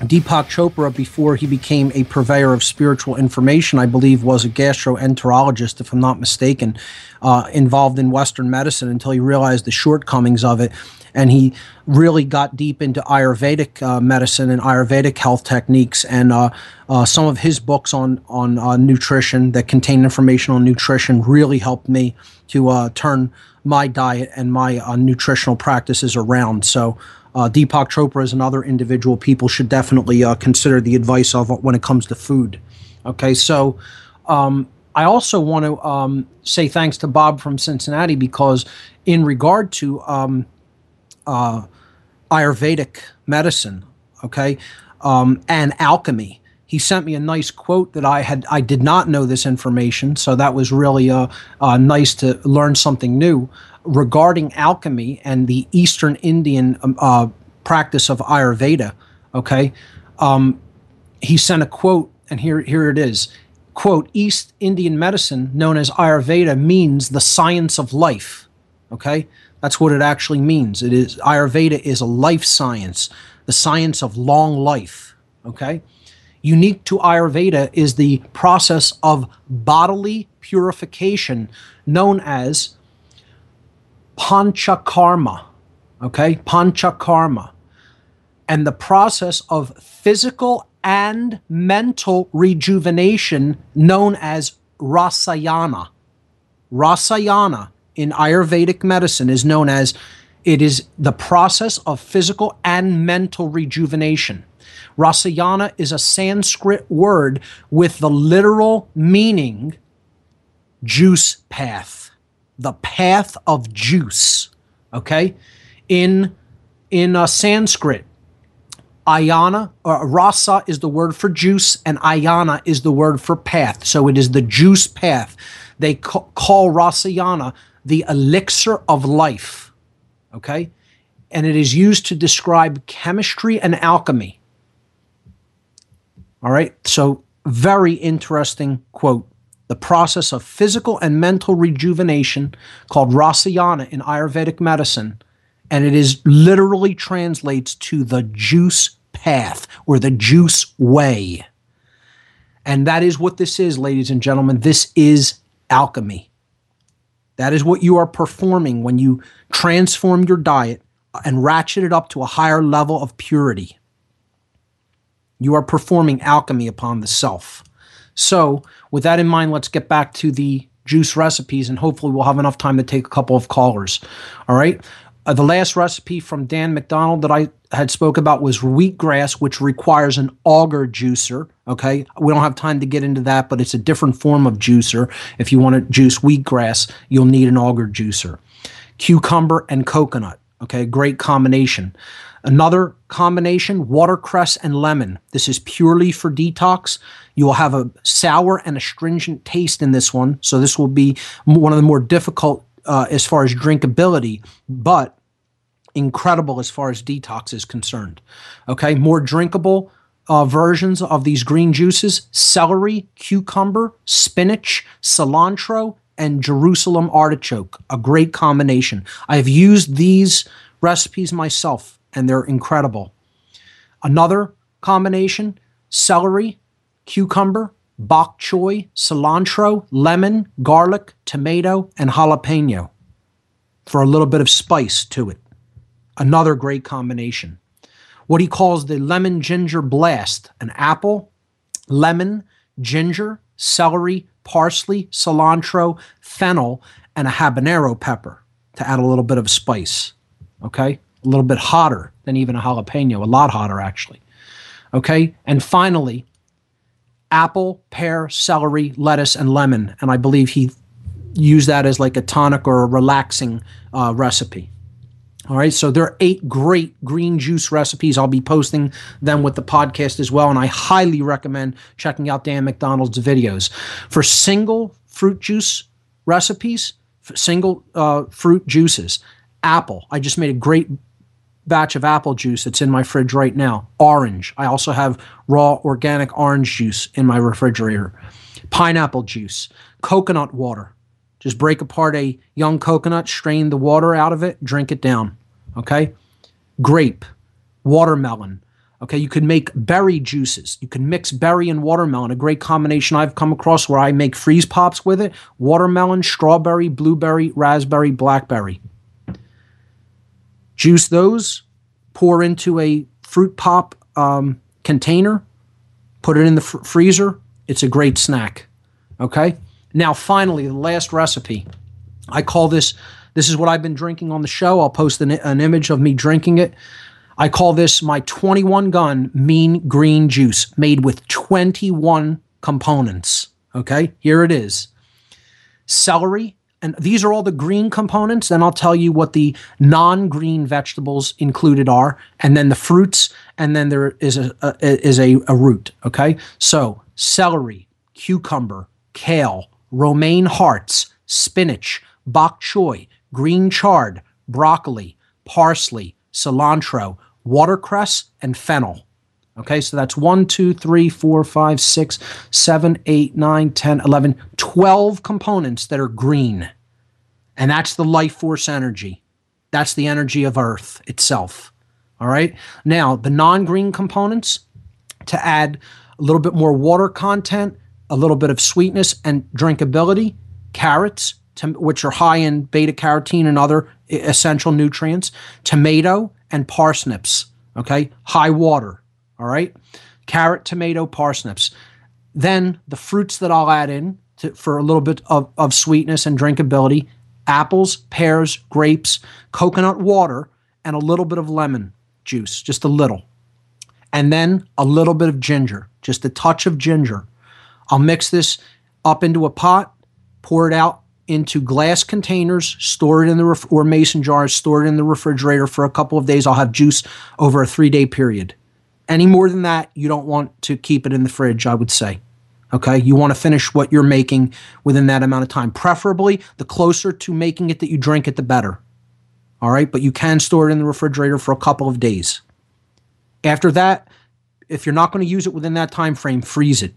Deepak 0.01 0.47
Chopra, 0.47 0.95
before 0.95 1.37
he 1.37 1.47
became 1.47 1.93
a 1.95 2.05
purveyor 2.05 2.55
of 2.55 2.65
spiritual 2.65 3.17
information, 3.17 3.79
I 3.79 3.85
believe 3.85 4.25
was 4.25 4.47
a 4.47 4.49
gastroenterologist, 4.49 5.79
if 5.79 5.93
I'm 5.93 6.01
not 6.01 6.19
mistaken, 6.19 6.79
uh, 7.21 7.51
involved 7.53 7.99
in 7.99 8.11
Western 8.11 8.49
medicine 8.49 8.89
until 8.89 9.13
he 9.13 9.21
realized 9.21 9.67
the 9.67 9.71
shortcomings 9.71 10.43
of 10.43 10.59
it. 10.59 10.73
And 11.13 11.31
he 11.31 11.53
really 11.87 12.25
got 12.25 12.57
deep 12.57 12.81
into 12.81 13.03
Ayurvedic 13.03 13.83
uh, 13.83 14.01
medicine 14.01 14.49
and 14.49 14.63
Ayurvedic 14.63 15.19
health 15.19 15.45
techniques. 15.45 16.05
And 16.07 16.33
uh, 16.33 16.51
uh 16.89 17.05
some 17.05 17.27
of 17.27 17.39
his 17.39 17.61
books 17.61 17.93
on, 17.93 18.23
on 18.27 18.59
uh, 18.59 18.79
nutrition 18.79 19.53
that 19.53 19.69
contain 19.69 20.05
information 20.05 20.55
on 20.55 20.65
nutrition 20.65 21.21
really 21.21 21.59
helped 21.59 21.91
me 21.91 22.17
to 22.49 22.69
uh, 22.69 22.89
turn 22.95 23.33
my 23.65 23.87
diet 23.87 24.31
and 24.35 24.51
my 24.51 24.81
nutritional 24.97 25.57
practices 25.57 26.17
around. 26.17 26.65
So, 26.65 26.97
uh, 27.35 27.49
Deepak 27.49 27.89
Chopra 27.89 28.23
is 28.25 28.33
another 28.33 28.63
individual 28.63 29.17
people 29.17 29.49
should 29.49 29.69
definitely 29.69 30.25
uh, 30.25 30.35
consider 30.35 30.81
the 30.81 30.97
advice 30.97 31.35
of 31.35 31.49
when 31.63 31.75
it 31.75 31.83
comes 31.83 32.07
to 32.07 32.15
food. 32.15 32.61
Okay, 33.07 33.35
so 33.35 33.79
um, 34.27 34.69
I 34.95 35.05
also 35.05 35.41
want 35.41 35.65
to 35.65 35.81
um, 35.83 36.29
say 36.43 36.69
thanks 36.69 36.99
to 36.99 37.07
Bob 37.07 37.41
from 37.41 37.59
Cincinnati 37.59 38.17
because, 38.17 38.65
in 39.07 39.25
regard 39.25 39.73
to 39.73 40.01
um, 40.03 40.47
uh, 41.27 41.63
Ayurvedic 42.31 42.99
medicine, 43.27 43.85
okay, 44.25 44.59
um, 45.01 45.41
and 45.49 45.73
alchemy, 45.79 46.41
he 46.67 46.79
sent 46.79 47.05
me 47.07 47.15
a 47.15 47.21
nice 47.21 47.51
quote 47.51 47.95
that 47.95 48.05
I 48.05 48.21
had 48.21 48.45
I 48.51 48.61
did 48.61 48.83
not 48.83 49.09
know 49.09 49.27
this 49.27 49.47
information, 49.47 50.17
so 50.17 50.37
that 50.37 50.55
was 50.55 50.71
really 50.71 51.11
uh, 51.11 51.29
uh, 51.61 51.77
nice 51.77 52.15
to 52.17 52.41
learn 52.45 52.75
something 52.75 53.19
new 53.19 53.49
regarding 53.85 54.53
alchemy 54.55 55.21
and 55.25 55.47
the 55.47 55.67
Eastern 55.73 56.17
Indian 56.17 56.79
um, 56.83 56.97
uh, 56.99 57.29
practice 57.65 58.09
of 58.11 58.19
Ayurveda. 58.19 58.93
Okay, 59.35 59.73
um, 60.19 60.61
he 61.21 61.37
sent 61.37 61.63
a 61.63 61.67
quote, 61.67 62.11
and 62.29 62.41
here 62.41 62.61
here 62.61 62.91
it 62.91 62.99
is. 62.99 63.29
Quote: 63.75 64.09
East 64.13 64.53
Indian 64.61 64.99
medicine, 64.99 65.51
known 65.55 65.77
as 65.77 65.91
Ayurveda, 65.91 66.59
means 66.59 67.11
the 67.11 67.21
science 67.21 67.79
of 67.79 67.93
life. 67.93 68.49
Okay, 68.93 69.29
that's 69.61 69.79
what 69.79 69.93
it 69.93 70.03
actually 70.03 70.41
means. 70.41 70.83
It 70.83 70.93
is 70.93 71.17
Ayurveda 71.19 71.81
is 71.81 72.01
a 72.01 72.07
life 72.07 72.45
science, 72.45 73.09
the 73.47 73.53
science 73.53 74.03
of 74.03 74.17
long 74.17 74.57
life. 74.57 75.15
Okay. 75.45 75.83
Unique 76.43 76.85
to 76.85 76.99
Ayurveda 76.99 77.69
is 77.75 77.97
the 77.97 78.23
process 78.33 78.95
of 79.03 79.29
bodily 79.49 80.27
purification 80.41 81.51
known 81.85 82.19
as 82.21 82.77
panchakarma, 84.21 85.47
okay? 86.03 86.37
Panchakarma. 86.47 87.53
And 88.49 88.67
the 88.67 88.73
process 88.73 89.43
of 89.49 89.77
physical 89.79 90.69
and 90.85 91.41
mental 91.49 92.29
rejuvenation 92.33 93.57
known 93.75 94.17
as 94.21 94.53
rasayana. 94.79 95.89
Rasayana 96.73 97.71
in 97.97 98.11
Ayurvedic 98.11 98.85
medicine 98.85 99.31
is 99.31 99.45
known 99.45 99.69
as 99.69 99.95
it 100.45 100.63
is 100.63 100.87
the 100.99 101.13
process 101.13 101.79
of 101.79 102.01
physical 102.01 102.59
and 102.65 103.07
mental 103.07 103.49
rejuvenation. 103.49 104.45
Rasayana 104.99 105.73
is 105.79 105.93
a 105.93 105.99
Sanskrit 105.99 106.91
word 106.91 107.41
with 107.71 107.99
the 107.99 108.11
literal 108.11 108.89
meaning 108.95 109.77
juice 110.83 111.43
path 111.49 112.10
the 112.61 112.75
path 112.75 113.37
of 113.47 113.73
juice. 113.73 114.51
Okay, 114.93 115.35
in 115.89 116.37
in 116.91 117.17
uh, 117.17 117.27
Sanskrit, 117.27 118.05
ayana 119.07 119.71
or 119.85 120.07
rasa 120.07 120.63
is 120.67 120.81
the 120.81 120.89
word 120.89 121.17
for 121.17 121.29
juice, 121.29 121.79
and 121.87 121.99
ayana 122.01 122.61
is 122.65 122.83
the 122.83 122.93
word 122.93 123.21
for 123.21 123.35
path. 123.35 123.85
So 123.85 124.09
it 124.09 124.19
is 124.19 124.33
the 124.33 124.43
juice 124.43 124.87
path. 124.87 125.37
They 125.79 125.95
ca- 125.95 126.27
call 126.35 126.71
rasayana 126.71 127.55
the 127.85 128.05
elixir 128.09 128.83
of 128.89 129.05
life. 129.05 129.73
Okay, 130.35 130.71
and 131.31 131.47
it 131.47 131.57
is 131.57 131.75
used 131.75 132.07
to 132.07 132.15
describe 132.15 132.85
chemistry 132.87 133.61
and 133.61 133.75
alchemy. 133.77 134.39
All 136.43 136.51
right, 136.51 136.75
so 136.87 137.25
very 137.47 137.95
interesting 137.95 138.83
quote 138.93 139.30
the 139.71 139.77
process 139.77 140.33
of 140.33 140.43
physical 140.43 140.99
and 140.99 141.21
mental 141.21 141.55
rejuvenation 141.55 142.53
called 142.91 143.13
rasayana 143.13 143.89
in 143.91 144.01
Ayurvedic 144.01 144.59
medicine. 144.59 145.23
And 145.71 145.85
it 145.85 145.95
is 145.95 146.21
literally 146.25 146.93
translates 146.93 147.77
to 147.77 148.03
the 148.03 148.25
juice 148.25 148.97
path 149.13 149.69
or 149.87 150.01
the 150.01 150.11
juice 150.11 150.75
way. 150.77 151.47
And 152.67 152.85
that 152.89 153.05
is 153.05 153.21
what 153.21 153.37
this 153.37 153.61
is, 153.61 153.79
ladies 153.79 154.11
and 154.11 154.21
gentlemen. 154.21 154.59
This 154.59 154.91
is 154.97 155.35
alchemy. 155.71 156.33
That 157.37 157.53
is 157.53 157.63
what 157.63 157.81
you 157.81 157.97
are 157.97 158.09
performing 158.09 158.83
when 158.83 158.99
you 158.99 159.23
transform 159.53 160.25
your 160.25 160.37
diet 160.37 160.83
and 161.25 161.45
ratchet 161.45 161.85
it 161.85 161.93
up 161.93 162.09
to 162.09 162.23
a 162.23 162.27
higher 162.27 162.61
level 162.61 163.01
of 163.01 163.17
purity. 163.19 163.79
You 165.39 165.55
are 165.55 165.63
performing 165.63 166.21
alchemy 166.23 166.67
upon 166.67 166.99
the 166.99 167.07
self. 167.07 167.63
So, 168.21 168.63
with 168.91 169.03
that 169.05 169.19
in 169.19 169.27
mind, 169.27 169.51
let's 169.51 169.69
get 169.69 169.89
back 169.89 170.13
to 170.15 170.31
the 170.31 170.69
juice 170.85 171.17
recipes 171.17 171.69
and 171.69 171.79
hopefully 171.79 172.13
we'll 172.13 172.25
have 172.25 172.39
enough 172.39 172.59
time 172.59 172.77
to 172.77 172.83
take 172.83 173.07
a 173.07 173.11
couple 173.11 173.37
of 173.37 173.49
callers. 173.49 174.01
All 174.49 174.57
right. 174.57 174.81
Uh, 175.27 175.33
the 175.33 175.43
last 175.43 175.77
recipe 175.77 176.19
from 176.19 176.47
Dan 176.47 176.75
McDonald 176.75 177.23
that 177.23 177.31
I 177.31 177.49
had 177.73 177.91
spoke 177.91 178.17
about 178.17 178.43
was 178.43 178.59
wheatgrass, 178.59 179.35
which 179.35 179.61
requires 179.61 180.19
an 180.19 180.37
auger 180.45 180.87
juicer. 180.87 181.49
Okay, 181.69 182.05
we 182.19 182.33
don't 182.33 182.43
have 182.43 182.55
time 182.55 182.81
to 182.81 182.87
get 182.87 183.05
into 183.05 183.21
that, 183.23 183.49
but 183.49 183.61
it's 183.61 183.75
a 183.75 183.79
different 183.79 184.21
form 184.21 184.47
of 184.47 184.59
juicer. 184.59 185.13
If 185.39 185.53
you 185.53 185.61
want 185.61 185.75
to 185.75 185.81
juice 185.83 186.19
wheatgrass, 186.19 186.91
you'll 187.11 187.27
need 187.27 187.49
an 187.49 187.57
auger 187.57 187.87
juicer. 187.87 188.39
Cucumber 188.99 189.67
and 189.69 189.87
coconut. 189.87 190.39
Okay, 190.63 190.85
great 190.85 191.19
combination. 191.19 191.95
Another 192.43 192.95
combination, 193.09 193.89
watercress 193.89 194.57
and 194.57 194.75
lemon. 194.75 195.19
This 195.33 195.49
is 195.49 195.59
purely 195.59 196.13
for 196.13 196.31
detox. 196.31 196.99
You 197.35 197.47
will 197.47 197.55
have 197.55 197.75
a 197.75 197.91
sour 198.03 198.63
and 198.65 198.77
astringent 198.77 199.45
taste 199.45 199.83
in 199.83 199.93
this 199.93 200.15
one. 200.15 200.39
So 200.41 200.61
this 200.61 200.79
will 200.79 200.89
be 200.89 201.17
one 201.45 201.73
of 201.73 201.77
the 201.77 201.83
more 201.83 202.01
difficult 202.01 202.65
uh, 202.87 203.07
as 203.11 203.27
far 203.27 203.45
as 203.45 203.55
drinkability, 203.55 204.45
but 204.69 205.19
incredible 205.95 206.61
as 206.61 206.71
far 206.71 206.91
as 206.91 207.03
detox 207.03 207.53
is 207.53 207.65
concerned. 207.65 208.21
Okay, 208.69 208.95
more 208.95 209.21
drinkable 209.21 209.93
uh, 210.29 210.45
versions 210.45 211.03
of 211.03 211.25
these 211.25 211.43
green 211.43 211.73
juices 211.73 212.29
celery, 212.31 213.09
cucumber, 213.17 213.93
spinach, 214.05 214.87
cilantro, 215.03 215.97
and 216.17 216.43
Jerusalem 216.43 217.11
artichoke. 217.13 217.79
A 217.91 217.97
great 217.97 218.33
combination. 218.33 219.05
I 219.29 219.37
have 219.37 219.49
used 219.49 219.97
these 219.97 220.49
recipes 220.81 221.33
myself 221.33 221.99
and 222.15 222.29
they're 222.29 222.43
incredible. 222.43 223.15
Another 224.03 224.55
combination 224.81 225.59
celery, 225.91 226.59
cucumber, 227.05 227.75
bok 227.99 228.39
choy, 228.41 228.89
cilantro, 228.95 229.87
lemon, 229.91 230.49
garlic, 230.63 231.15
tomato, 231.25 231.91
and 231.99 232.11
jalapeno 232.11 232.91
for 233.87 234.03
a 234.03 234.07
little 234.07 234.27
bit 234.27 234.41
of 234.41 234.49
spice 234.49 235.05
to 235.05 235.29
it. 235.31 235.39
Another 236.17 236.55
great 236.55 236.85
combination. 236.85 237.59
What 238.27 238.41
he 238.41 238.47
calls 238.47 238.87
the 238.87 238.99
lemon 238.99 239.41
ginger 239.41 239.83
blast 239.83 240.51
an 240.61 240.71
apple, 240.77 241.33
lemon, 241.89 242.45
ginger, 242.81 243.41
celery, 243.57 244.29
parsley, 244.45 245.05
cilantro, 245.07 245.99
fennel, 246.21 246.83
and 247.17 247.27
a 247.27 247.33
habanero 247.33 247.99
pepper 247.99 248.43
to 248.77 248.89
add 248.89 248.99
a 248.99 249.07
little 249.07 249.25
bit 249.25 249.39
of 249.39 249.51
spice. 249.51 250.13
Okay? 250.63 251.01
A 251.25 251.29
little 251.29 251.45
bit 251.45 251.59
hotter 251.59 252.13
than 252.25 252.37
even 252.37 252.57
a 252.57 252.61
jalapeno, 252.61 253.23
a 253.23 253.27
lot 253.27 253.51
hotter 253.51 253.81
actually. 253.81 254.21
Okay, 254.93 255.35
and 255.47 255.63
finally, 255.63 256.27
apple, 257.31 257.83
pear, 257.91 258.29
celery, 258.29 258.93
lettuce, 258.97 259.37
and 259.37 259.53
lemon. 259.53 259.95
And 260.01 260.11
I 260.11 260.17
believe 260.17 260.51
he 260.51 260.71
used 261.35 261.69
that 261.69 261.87
as 261.87 262.01
like 262.01 262.17
a 262.17 262.23
tonic 262.23 262.67
or 262.67 262.83
a 262.83 262.87
relaxing 262.87 263.63
uh, 263.95 264.13
recipe. 264.17 264.71
All 265.49 265.57
right, 265.57 265.73
so 265.73 265.91
there 265.91 266.05
are 266.05 266.17
eight 266.21 266.49
great 266.49 266.95
green 267.05 267.39
juice 267.39 267.73
recipes. 267.73 268.17
I'll 268.17 268.29
be 268.29 268.41
posting 268.41 268.93
them 269.21 269.43
with 269.43 269.57
the 269.57 269.63
podcast 269.63 270.21
as 270.21 270.31
well, 270.31 270.49
and 270.49 270.59
I 270.59 270.67
highly 270.67 271.23
recommend 271.23 271.75
checking 271.97 272.29
out 272.29 272.45
Dan 272.45 272.65
McDonald's 272.65 273.19
videos. 273.19 273.71
For 274.09 274.23
single 274.23 274.95
fruit 275.07 275.41
juice 275.41 275.85
recipes, 276.25 276.93
single 277.35 277.85
uh, 277.95 278.25
fruit 278.31 278.67
juices, 278.67 279.19
Apple. 279.63 280.07
I 280.11 280.21
just 280.21 280.39
made 280.39 280.51
a 280.51 280.59
great 280.59 280.89
batch 281.71 281.97
of 281.97 282.05
apple 282.05 282.35
juice 282.35 282.65
that's 282.65 282.83
in 282.83 282.91
my 282.91 283.03
fridge 283.03 283.33
right 283.33 283.57
now. 283.57 283.89
Orange. 283.99 284.53
I 284.59 284.67
also 284.67 284.93
have 284.93 285.19
raw 285.49 285.77
organic 285.77 286.37
orange 286.37 286.77
juice 286.77 287.09
in 287.15 287.25
my 287.25 287.39
refrigerator. 287.39 288.13
Pineapple 288.69 289.23
juice. 289.23 289.71
Coconut 290.03 290.53
water. 290.53 290.95
Just 291.39 291.57
break 291.57 291.81
apart 291.81 292.15
a 292.15 292.39
young 292.55 292.79
coconut, 292.79 293.27
strain 293.27 293.71
the 293.71 293.79
water 293.79 294.15
out 294.15 294.35
of 294.35 294.43
it, 294.43 294.63
drink 294.63 294.93
it 294.93 295.01
down. 295.01 295.39
Okay? 295.75 296.13
Grape, 296.83 297.25
watermelon. 297.83 298.63
Okay, 299.03 299.17
you 299.17 299.31
can 299.31 299.47
make 299.47 299.71
berry 299.75 300.21
juices. 300.21 300.77
You 300.83 300.89
can 300.89 301.09
mix 301.09 301.33
berry 301.33 301.71
and 301.71 301.83
watermelon, 301.83 302.31
a 302.31 302.37
great 302.37 302.61
combination 302.61 303.17
I've 303.17 303.35
come 303.35 303.51
across 303.51 303.89
where 303.89 303.99
I 303.99 304.13
make 304.13 304.37
freeze 304.37 304.67
pops 304.67 305.07
with 305.07 305.23
it 305.23 305.33
watermelon, 305.59 306.23
strawberry, 306.23 306.89
blueberry, 306.89 307.53
raspberry, 307.57 308.11
blackberry. 308.11 308.83
Juice 310.81 311.09
those, 311.09 311.63
pour 312.15 312.43
into 312.43 312.81
a 312.81 313.05
fruit 313.21 313.55
pop 313.59 313.95
um, 314.17 314.59
container, 314.83 315.45
put 316.23 316.39
it 316.39 316.47
in 316.47 316.55
the 316.55 316.63
fr- 316.63 316.79
freezer. 316.79 317.39
It's 317.69 317.83
a 317.83 317.89
great 317.89 318.17
snack. 318.17 318.67
Okay, 319.21 319.59
now 319.93 320.15
finally, 320.15 320.67
the 320.67 320.73
last 320.73 321.13
recipe. 321.13 321.67
I 322.31 322.41
call 322.41 322.69
this, 322.69 322.95
this 323.35 323.51
is 323.51 323.59
what 323.59 323.69
I've 323.69 323.83
been 323.83 323.93
drinking 323.93 324.33
on 324.33 324.41
the 324.41 324.49
show. 324.49 324.81
I'll 324.81 324.89
post 324.89 325.21
an, 325.21 325.33
an 325.33 325.61
image 325.61 325.91
of 325.91 326.01
me 326.01 326.15
drinking 326.15 326.57
it. 326.57 326.73
I 327.37 327.51
call 327.51 327.75
this 327.75 328.03
my 328.03 328.21
21 328.21 328.91
gun 328.91 329.31
mean 329.35 329.87
green 329.87 330.31
juice 330.31 330.73
made 330.79 331.05
with 331.05 331.29
21 331.29 332.41
components. 332.63 333.49
Okay, 333.75 334.15
here 334.19 334.43
it 334.45 334.51
is 334.51 334.89
celery, 335.85 336.57
and 336.83 336.95
these 336.99 337.25
are 337.25 337.33
all 337.33 337.43
the 337.43 337.53
green 337.53 337.91
components. 337.91 338.49
Then 338.49 338.63
I'll 338.63 338.73
tell 338.73 338.95
you 338.95 339.13
what 339.13 339.33
the 339.33 339.55
non 339.79 340.29
green 340.29 340.67
vegetables 340.67 341.35
included 341.39 341.89
are, 341.89 342.17
and 342.41 342.57
then 342.57 342.69
the 342.69 342.75
fruits, 342.75 343.33
and 343.59 343.77
then 343.77 343.89
there 343.91 344.17
is 344.21 344.37
a, 344.37 344.55
a 344.63 345.07
is 345.07 345.19
a, 345.19 345.41
a 345.49 345.55
root. 345.55 345.93
Okay, 346.05 346.37
so 346.59 347.03
celery, 347.15 347.87
cucumber, 348.15 348.89
kale, 349.13 349.71
romaine 349.91 350.47
hearts, 350.47 351.13
spinach, 351.27 352.03
bok 352.27 352.61
choy, 352.61 353.07
green 353.33 353.71
chard, 353.71 354.23
broccoli, 354.49 355.17
parsley, 355.45 356.15
cilantro, 356.33 357.19
watercress, 357.45 358.25
and 358.41 358.57
fennel. 358.57 359.07
Okay, 359.61 359.83
so 359.83 359.95
that's 359.95 360.17
1, 360.17 360.47
2, 360.47 360.73
3, 360.73 361.09
4, 361.11 361.45
5, 361.45 361.81
6, 361.81 362.19
7, 362.51 362.99
8, 363.05 363.37
9, 363.37 363.71
10, 363.71 364.01
11, 364.01 364.43
12 364.57 365.23
components 365.23 365.87
that 365.87 366.01
are 366.01 366.09
green. 366.09 366.71
And 367.59 367.71
that's 367.71 367.95
the 367.95 368.05
life 368.05 368.35
force 368.35 368.71
energy. 368.71 369.23
That's 369.71 369.93
the 369.93 370.07
energy 370.07 370.45
of 370.45 370.57
Earth 370.57 371.03
itself. 371.07 371.75
All 372.21 372.29
right, 372.29 372.55
now 372.87 373.17
the 373.17 373.31
non 373.31 373.67
green 373.67 373.93
components 373.93 374.61
to 375.27 375.45
add 375.45 375.79
a 376.19 376.23
little 376.23 376.41
bit 376.41 376.55
more 376.55 376.73
water 376.73 377.09
content, 377.11 377.77
a 378.09 378.17
little 378.17 378.37
bit 378.37 378.51
of 378.51 378.61
sweetness 378.61 379.21
and 379.25 379.45
drinkability, 379.57 380.37
carrots, 380.73 381.35
which 381.63 382.05
are 382.05 382.11
high 382.11 382.37
in 382.37 382.63
beta 382.63 382.93
carotene 382.93 383.47
and 383.47 383.59
other 383.59 383.89
essential 384.09 384.73
nutrients, 384.73 385.33
tomato, 385.65 386.33
and 386.51 386.67
parsnips. 386.67 387.47
Okay, 387.77 388.11
high 388.25 388.51
water. 388.51 389.03
All 389.41 389.47
right, 389.47 389.75
carrot, 390.27 390.67
tomato, 390.67 391.07
parsnips. 391.07 391.71
Then 392.35 392.79
the 392.87 392.97
fruits 392.97 393.39
that 393.39 393.51
I'll 393.51 393.71
add 393.71 393.89
in 393.89 394.19
to, 394.37 394.55
for 394.55 394.77
a 394.77 394.83
little 394.83 395.01
bit 395.01 395.23
of, 395.27 395.51
of 395.57 395.73
sweetness 395.73 396.27
and 396.27 396.39
drinkability 396.39 397.09
apples, 397.47 397.97
pears, 397.97 398.59
grapes, 398.69 399.19
coconut 399.51 399.99
water, 399.99 400.49
and 400.85 400.95
a 400.95 401.01
little 401.01 401.25
bit 401.25 401.39
of 401.39 401.49
lemon 401.49 401.93
juice, 402.25 402.63
just 402.63 402.85
a 402.85 402.89
little. 402.89 403.23
And 404.13 404.33
then 404.33 404.69
a 404.77 404.85
little 404.85 405.15
bit 405.15 405.29
of 405.29 405.41
ginger, 405.41 405.89
just 406.03 406.25
a 406.25 406.29
touch 406.29 406.67
of 406.67 406.79
ginger. 406.79 407.27
I'll 407.89 407.99
mix 407.99 408.31
this 408.31 408.59
up 409.05 409.25
into 409.25 409.47
a 409.47 409.51
pot, 409.51 409.95
pour 410.43 410.69
it 410.69 410.75
out 410.75 411.01
into 411.27 411.61
glass 411.61 412.05
containers, 412.05 412.77
store 412.79 413.25
it 413.25 413.31
in 413.31 413.39
the 413.39 413.45
ref- 413.45 413.71
or 413.73 413.85
mason 413.85 414.23
jars, 414.23 414.55
store 414.55 414.85
it 414.85 414.89
in 414.89 414.97
the 414.97 415.05
refrigerator 415.05 415.67
for 415.67 415.85
a 415.85 415.91
couple 415.91 416.19
of 416.19 416.27
days. 416.27 416.47
I'll 416.47 416.55
have 416.55 416.73
juice 416.73 417.03
over 417.39 417.63
a 417.63 417.67
three 417.67 417.91
day 417.91 418.05
period. 418.05 418.55
Any 419.11 419.27
more 419.27 419.51
than 419.51 419.63
that, 419.63 419.91
you 419.95 420.07
don't 420.07 420.25
want 420.25 420.63
to 420.63 420.77
keep 420.77 421.05
it 421.05 421.13
in 421.13 421.25
the 421.25 421.29
fridge, 421.29 421.67
I 421.67 421.75
would 421.75 421.91
say. 421.91 422.21
Okay, 422.73 422.97
you 422.97 423.17
want 423.17 423.35
to 423.35 423.41
finish 423.41 423.75
what 423.75 423.91
you're 423.91 424.05
making 424.05 424.55
within 424.85 425.09
that 425.09 425.25
amount 425.25 425.43
of 425.43 425.49
time. 425.49 425.73
Preferably, 425.73 426.41
the 426.59 426.65
closer 426.65 427.11
to 427.11 427.35
making 427.35 427.71
it 427.71 427.81
that 427.81 427.91
you 427.91 427.99
drink 427.99 428.29
it, 428.29 428.37
the 428.37 428.43
better. 428.43 428.79
All 429.61 429.73
right, 429.73 429.91
but 429.91 430.01
you 430.01 430.13
can 430.13 430.39
store 430.39 430.69
it 430.71 430.73
in 430.73 430.79
the 430.79 430.85
refrigerator 430.85 431.39
for 431.39 431.51
a 431.51 431.57
couple 431.57 431.89
of 431.89 431.99
days. 431.99 432.41
After 433.43 433.73
that, 433.73 434.07
if 434.69 434.87
you're 434.87 434.95
not 434.95 435.11
going 435.11 435.25
to 435.25 435.31
use 435.31 435.49
it 435.49 435.55
within 435.55 435.75
that 435.75 435.91
time 435.91 436.15
frame, 436.15 436.41
freeze 436.41 436.81
it. 436.81 436.95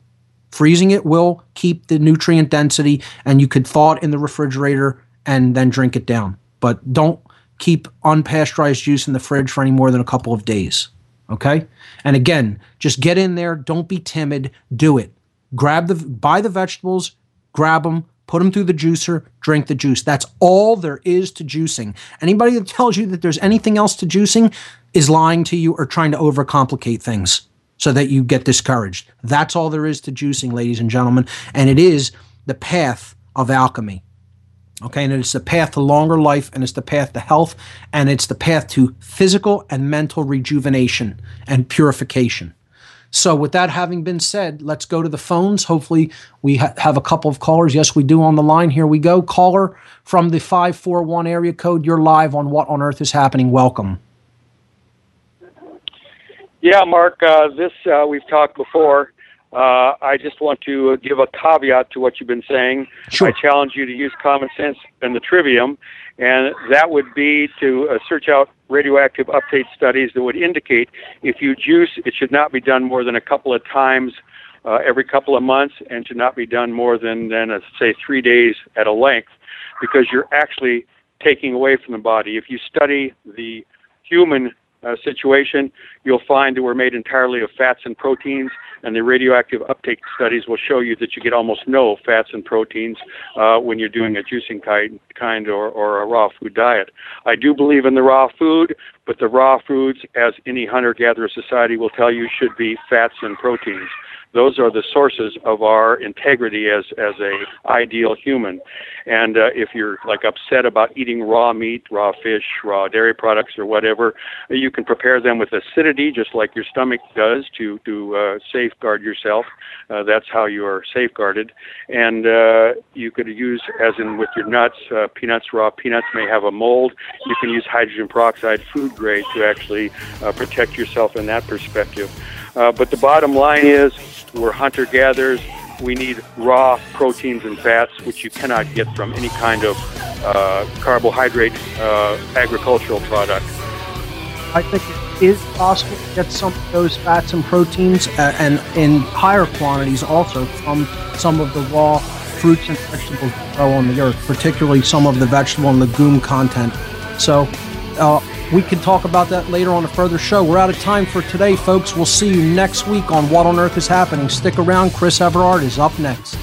Freezing 0.52 0.92
it 0.92 1.08
will 1.08 1.44
keep 1.56 1.88
the 1.88 1.98
nutrient 1.98 2.52
density, 2.52 3.02
and 3.26 3.42
you 3.42 3.48
could 3.48 3.66
thaw 3.66 3.94
it 3.94 4.04
in 4.04 4.12
the 4.12 4.20
refrigerator 4.20 5.04
and 5.26 5.56
then 5.56 5.70
drink 5.70 5.96
it 5.96 6.06
down. 6.06 6.38
But 6.60 6.94
don't 6.94 7.20
keep 7.58 7.88
unpasteurized 8.04 8.84
juice 8.84 9.08
in 9.08 9.14
the 9.14 9.20
fridge 9.20 9.50
for 9.50 9.64
any 9.64 9.72
more 9.72 9.90
than 9.90 10.02
a 10.02 10.06
couple 10.06 10.32
of 10.32 10.46
days. 10.46 10.90
Okay? 11.34 11.68
And 12.04 12.16
again, 12.16 12.60
just 12.80 13.00
get 13.00 13.18
in 13.18 13.36
there. 13.36 13.56
Don't 13.56 13.88
be 13.88 14.00
timid. 14.00 14.52
Do 14.74 14.98
it. 14.98 15.12
Grab 15.56 15.88
the, 15.88 15.96
buy 15.96 16.42
the 16.42 16.50
vegetables, 16.50 17.16
grab 17.52 17.84
them, 17.84 18.06
put 18.28 18.40
them 18.40 18.52
through 18.52 18.64
the 18.64 18.74
juicer, 18.74 19.26
drink 19.42 19.68
the 19.68 19.76
juice. 19.76 20.02
That's 20.02 20.26
all 20.40 20.76
there 20.76 21.02
is 21.04 21.32
to 21.34 21.44
juicing. 21.44 21.96
Anybody 22.22 22.54
that 22.54 22.68
tells 22.68 22.98
you 22.98 23.06
that 23.08 23.22
there's 23.22 23.38
anything 23.40 23.78
else 23.78 23.96
to 23.98 24.06
juicing 24.06 24.54
is 24.94 25.10
lying 25.10 25.44
to 25.46 25.58
you 25.58 25.74
or 25.74 25.86
trying 25.86 26.12
to 26.12 26.18
overcomplicate 26.18 27.02
things 27.02 27.48
so 27.78 27.92
that 27.92 28.10
you 28.10 28.24
get 28.24 28.46
discouraged. 28.46 29.12
That's 29.24 29.56
all 29.56 29.70
there 29.70 29.86
is 29.86 30.02
to 30.02 30.12
juicing, 30.12 30.54
ladies 30.54 30.80
and 30.80 30.90
gentlemen. 30.90 31.28
And 31.54 31.70
it 31.70 31.80
is 31.80 32.12
the 32.46 32.54
path 32.54 33.16
of 33.36 33.50
alchemy. 33.50 34.04
Okay, 34.82 35.04
and 35.04 35.14
it's 35.14 35.34
the 35.34 35.40
path 35.40 35.72
to 35.72 35.80
longer 35.82 36.20
life, 36.20 36.50
and 36.54 36.64
it's 36.64 36.74
the 36.74 36.82
path 36.82 37.14
to 37.14 37.20
health, 37.20 37.56
and 37.94 38.10
it's 38.10 38.26
the 38.26 38.36
path 38.36 38.68
to 38.70 38.96
physical 39.00 39.66
and 39.70 39.90
mental 39.90 40.24
rejuvenation 40.24 41.22
and 41.48 41.70
purification. 41.70 42.54
So, 43.12 43.36
with 43.36 43.52
that 43.52 43.70
having 43.70 44.04
been 44.04 44.20
said, 44.20 44.64
let's 44.64 44.86
go 44.86 45.04
to 45.04 45.08
the 45.08 45.20
phones. 45.20 45.66
Hopefully, 45.66 46.12
we 46.42 46.58
ha- 46.58 46.74
have 46.78 46.98
a 46.98 47.02
couple 47.02 47.30
of 47.30 47.40
callers. 47.40 47.76
Yes, 47.76 47.96
we 47.96 48.04
do 48.04 48.24
on 48.24 48.34
the 48.34 48.42
line. 48.42 48.72
Here 48.72 48.88
we 48.88 48.98
go. 48.98 49.22
Caller 49.22 49.78
from 50.04 50.30
the 50.30 50.40
541 50.40 51.28
area 51.28 51.54
code. 51.54 51.86
You're 51.86 52.00
live 52.00 52.34
on 52.34 52.50
What 52.50 52.68
on 52.70 52.82
Earth 52.82 53.02
is 53.02 53.12
Happening. 53.12 53.52
Welcome. 53.52 54.00
Yeah, 56.62 56.84
Mark, 56.86 57.22
uh, 57.22 57.50
this 57.50 57.72
uh, 57.86 58.08
we've 58.08 58.28
talked 58.28 58.58
before. 58.58 59.14
Uh, 59.54 59.94
I 60.02 60.18
just 60.18 60.42
want 60.42 60.62
to 60.62 60.98
give 60.98 61.20
a 61.20 61.28
caveat 61.28 61.92
to 61.92 62.00
what 62.00 62.20
you've 62.20 62.28
been 62.28 62.44
saying. 62.50 62.88
Sure. 63.10 63.28
I 63.28 63.32
challenge 63.40 63.74
you 63.76 63.86
to 63.86 63.92
use 63.92 64.12
common 64.22 64.50
sense 64.58 64.78
and 65.02 65.16
the 65.16 65.20
trivium, 65.20 65.78
and 66.18 66.56
that 66.72 66.90
would 66.90 67.14
be 67.14 67.48
to 67.60 67.88
uh, 67.90 68.00
search 68.10 68.30
out 68.30 68.50
radioactive 68.70 69.30
uptake 69.30 69.68
studies 69.76 70.10
that 70.16 70.24
would 70.24 70.36
indicate 70.36 70.90
if 71.22 71.36
you 71.40 71.56
juice, 71.56 71.92
it 72.04 72.16
should 72.18 72.32
not 72.32 72.52
be 72.52 72.60
done 72.60 72.84
more 72.84 73.04
than 73.04 73.16
a 73.16 73.22
couple 73.22 73.54
of 73.54 73.64
times 73.66 74.14
uh, 74.66 74.80
every 74.86 75.04
couple 75.04 75.38
of 75.38 75.44
months, 75.44 75.76
and 75.90 76.08
should 76.08 76.18
not 76.18 76.36
be 76.36 76.48
done 76.48 76.72
more 76.72 76.98
than 76.98 77.28
than 77.30 77.52
uh, 77.52 77.60
say 77.78 77.94
three 78.04 78.22
days 78.22 78.56
at 78.76 78.88
a 78.88 78.94
length, 78.94 79.30
because 79.82 80.08
you're 80.12 80.28
actually 80.32 80.86
taking 81.22 81.54
away 81.54 81.78
from 81.78 81.92
the 81.92 82.00
body. 82.00 82.38
If 82.38 82.46
you 82.50 82.58
study 82.58 83.14
the 83.26 83.66
human 84.04 84.52
uh, 84.86 84.96
situation, 85.04 85.72
you'll 86.04 86.22
find 86.28 86.56
that 86.56 86.64
we're 86.64 86.74
made 86.74 86.94
entirely 86.94 87.42
of 87.42 87.50
fats 87.58 87.82
and 87.86 87.98
proteins, 87.98 88.52
and 88.84 88.96
the 88.96 89.04
radioactive 89.04 89.62
uptake 89.70 90.00
studies 90.16 90.44
will 90.48 90.58
show 90.58 90.80
you 90.80 90.96
that 90.98 91.16
you 91.16 91.22
get 91.22 91.34
almost 91.34 91.68
no 91.68 91.98
fats 92.06 92.30
and 92.34 92.44
proteins 92.44 92.98
uh, 93.36 93.58
when 93.58 93.80
you're 93.80 93.90
doing 93.90 94.18
a 94.18 94.22
juicing 94.22 94.64
kind, 94.64 95.00
kind 95.18 95.48
or, 95.48 95.70
or 95.70 96.02
a 96.02 96.06
raw 96.06 96.30
food 96.40 96.54
diet. 96.54 96.90
I 97.26 97.36
do 97.36 97.54
believe 97.54 97.86
in 97.86 97.96
the 97.96 98.04
raw 98.04 98.28
food, 98.38 98.76
but 99.06 99.20
the 99.20 99.28
raw 99.28 99.60
foods, 99.66 100.00
as 100.16 100.34
any 100.46 100.66
hunter-gatherer 100.66 101.30
society 101.30 101.78
will 101.78 101.90
tell 101.90 102.12
you, 102.12 102.28
should 102.40 102.56
be 102.58 102.78
fats 102.90 103.16
and 103.22 103.38
proteins 103.38 103.90
those 104.34 104.60
are 104.60 104.72
the 104.72 104.84
sources 104.92 105.38
of 105.46 105.62
our 105.62 105.96
integrity 105.96 106.70
as 106.70 106.86
as 106.98 107.16
a 107.20 107.34
ideal 107.72 108.16
human. 108.16 108.60
And 109.06 109.38
uh, 109.38 109.50
if 109.54 109.70
you're 109.74 109.98
like 110.08 110.22
upset 110.24 110.66
about 110.66 110.98
eating 110.98 111.22
raw 111.22 111.54
meat, 111.54 111.84
raw 111.92 112.14
fish, 112.24 112.44
raw 112.64 112.88
dairy 112.88 113.14
products, 113.14 113.58
or 113.58 113.66
whatever, 113.66 114.16
you 114.50 114.72
can 114.72 114.86
prepare 114.86 115.20
them 115.22 115.38
with 115.40 115.50
acidity, 115.52 116.12
just 116.12 116.34
like 116.34 116.56
your 116.56 116.66
stomach 116.66 117.02
does, 117.16 117.46
to 117.58 117.80
to 117.80 118.16
uh, 118.16 118.40
safeguard 118.52 119.02
yourself. 119.02 119.46
Uh, 119.90 120.04
that's 120.04 120.26
how 120.32 120.46
you 120.46 120.66
are 120.66 120.84
safeguarded. 120.94 121.52
And 121.90 122.26
uh, 122.26 122.74
you 122.94 123.12
could 123.12 123.28
use, 123.28 123.62
as 123.82 123.94
in 124.00 124.18
with 124.18 124.30
your 124.36 124.48
nuts, 124.48 124.78
uh, 124.92 125.08
peanuts, 125.14 125.54
raw 125.54 125.70
peanuts 125.70 126.08
may 126.16 126.26
have 126.28 126.44
a 126.44 126.52
mold. 126.52 126.94
You 127.26 127.36
can 127.40 127.50
use 127.50 127.66
hydrogen 127.66 128.08
peroxide, 128.08 128.62
food 128.74 128.96
grade, 128.96 129.26
to 129.36 129.46
actually 129.46 129.92
uh, 130.22 130.32
protect 130.32 130.78
yourself 130.78 131.16
in 131.16 131.26
that 131.28 131.46
perspective. 131.48 132.10
Uh, 132.56 132.72
but 132.72 132.92
the 132.92 132.98
bottom 132.98 133.34
line 133.34 133.66
is 133.66 133.94
we're 134.34 134.52
hunter 134.52 134.86
gatherers. 134.86 135.42
we 135.82 135.96
need 135.96 136.24
raw 136.38 136.80
proteins 136.94 137.44
and 137.46 137.58
fats, 137.60 137.92
which 138.06 138.24
you 138.24 138.30
cannot 138.30 138.72
get 138.74 138.88
from 138.96 139.14
any 139.14 139.30
kind 139.30 139.64
of 139.64 139.76
uh, 140.24 140.66
carbohydrate 140.80 141.54
uh, 141.80 142.18
agricultural 142.36 143.00
product. 143.02 143.46
I 144.56 144.62
think 144.62 144.84
it 144.88 145.24
is 145.24 145.42
possible 145.58 145.98
to 145.98 146.16
get 146.16 146.32
some 146.32 146.54
of 146.54 146.72
those 146.72 146.96
fats 146.98 147.34
and 147.34 147.44
proteins 147.44 148.08
uh, 148.08 148.36
and 148.38 148.62
in 148.78 149.00
higher 149.00 149.46
quantities 149.46 150.04
also 150.04 150.46
from 150.46 150.88
some 151.16 151.42
of 151.42 151.54
the 151.54 151.62
raw 151.76 151.98
fruits 151.98 152.70
and 152.70 152.78
vegetables 152.78 153.32
that 153.32 153.56
grow 153.56 153.72
on 153.72 153.88
the 153.88 154.00
earth, 154.00 154.28
particularly 154.28 154.82
some 154.82 155.08
of 155.08 155.20
the 155.20 155.26
vegetable 155.26 155.70
and 155.70 155.80
legume 155.80 156.22
content. 156.22 156.74
So 157.20 157.48
uh, 157.98 158.20
we 158.54 158.62
can 158.62 158.80
talk 158.80 159.04
about 159.04 159.30
that 159.30 159.50
later 159.50 159.72
on 159.72 159.84
a 159.84 159.88
further 159.88 160.20
show. 160.20 160.44
We're 160.44 160.60
out 160.60 160.70
of 160.70 160.80
time 160.80 161.06
for 161.08 161.24
today, 161.24 161.56
folks. 161.56 161.96
We'll 161.96 162.06
see 162.06 162.30
you 162.30 162.44
next 162.44 162.88
week 162.88 163.12
on 163.12 163.30
What 163.30 163.48
on 163.48 163.58
Earth 163.58 163.78
is 163.78 163.88
Happening. 163.88 164.30
Stick 164.30 164.60
around. 164.60 164.94
Chris 164.94 165.20
Everard 165.22 165.64
is 165.64 165.80
up 165.80 165.98
next. 165.98 166.38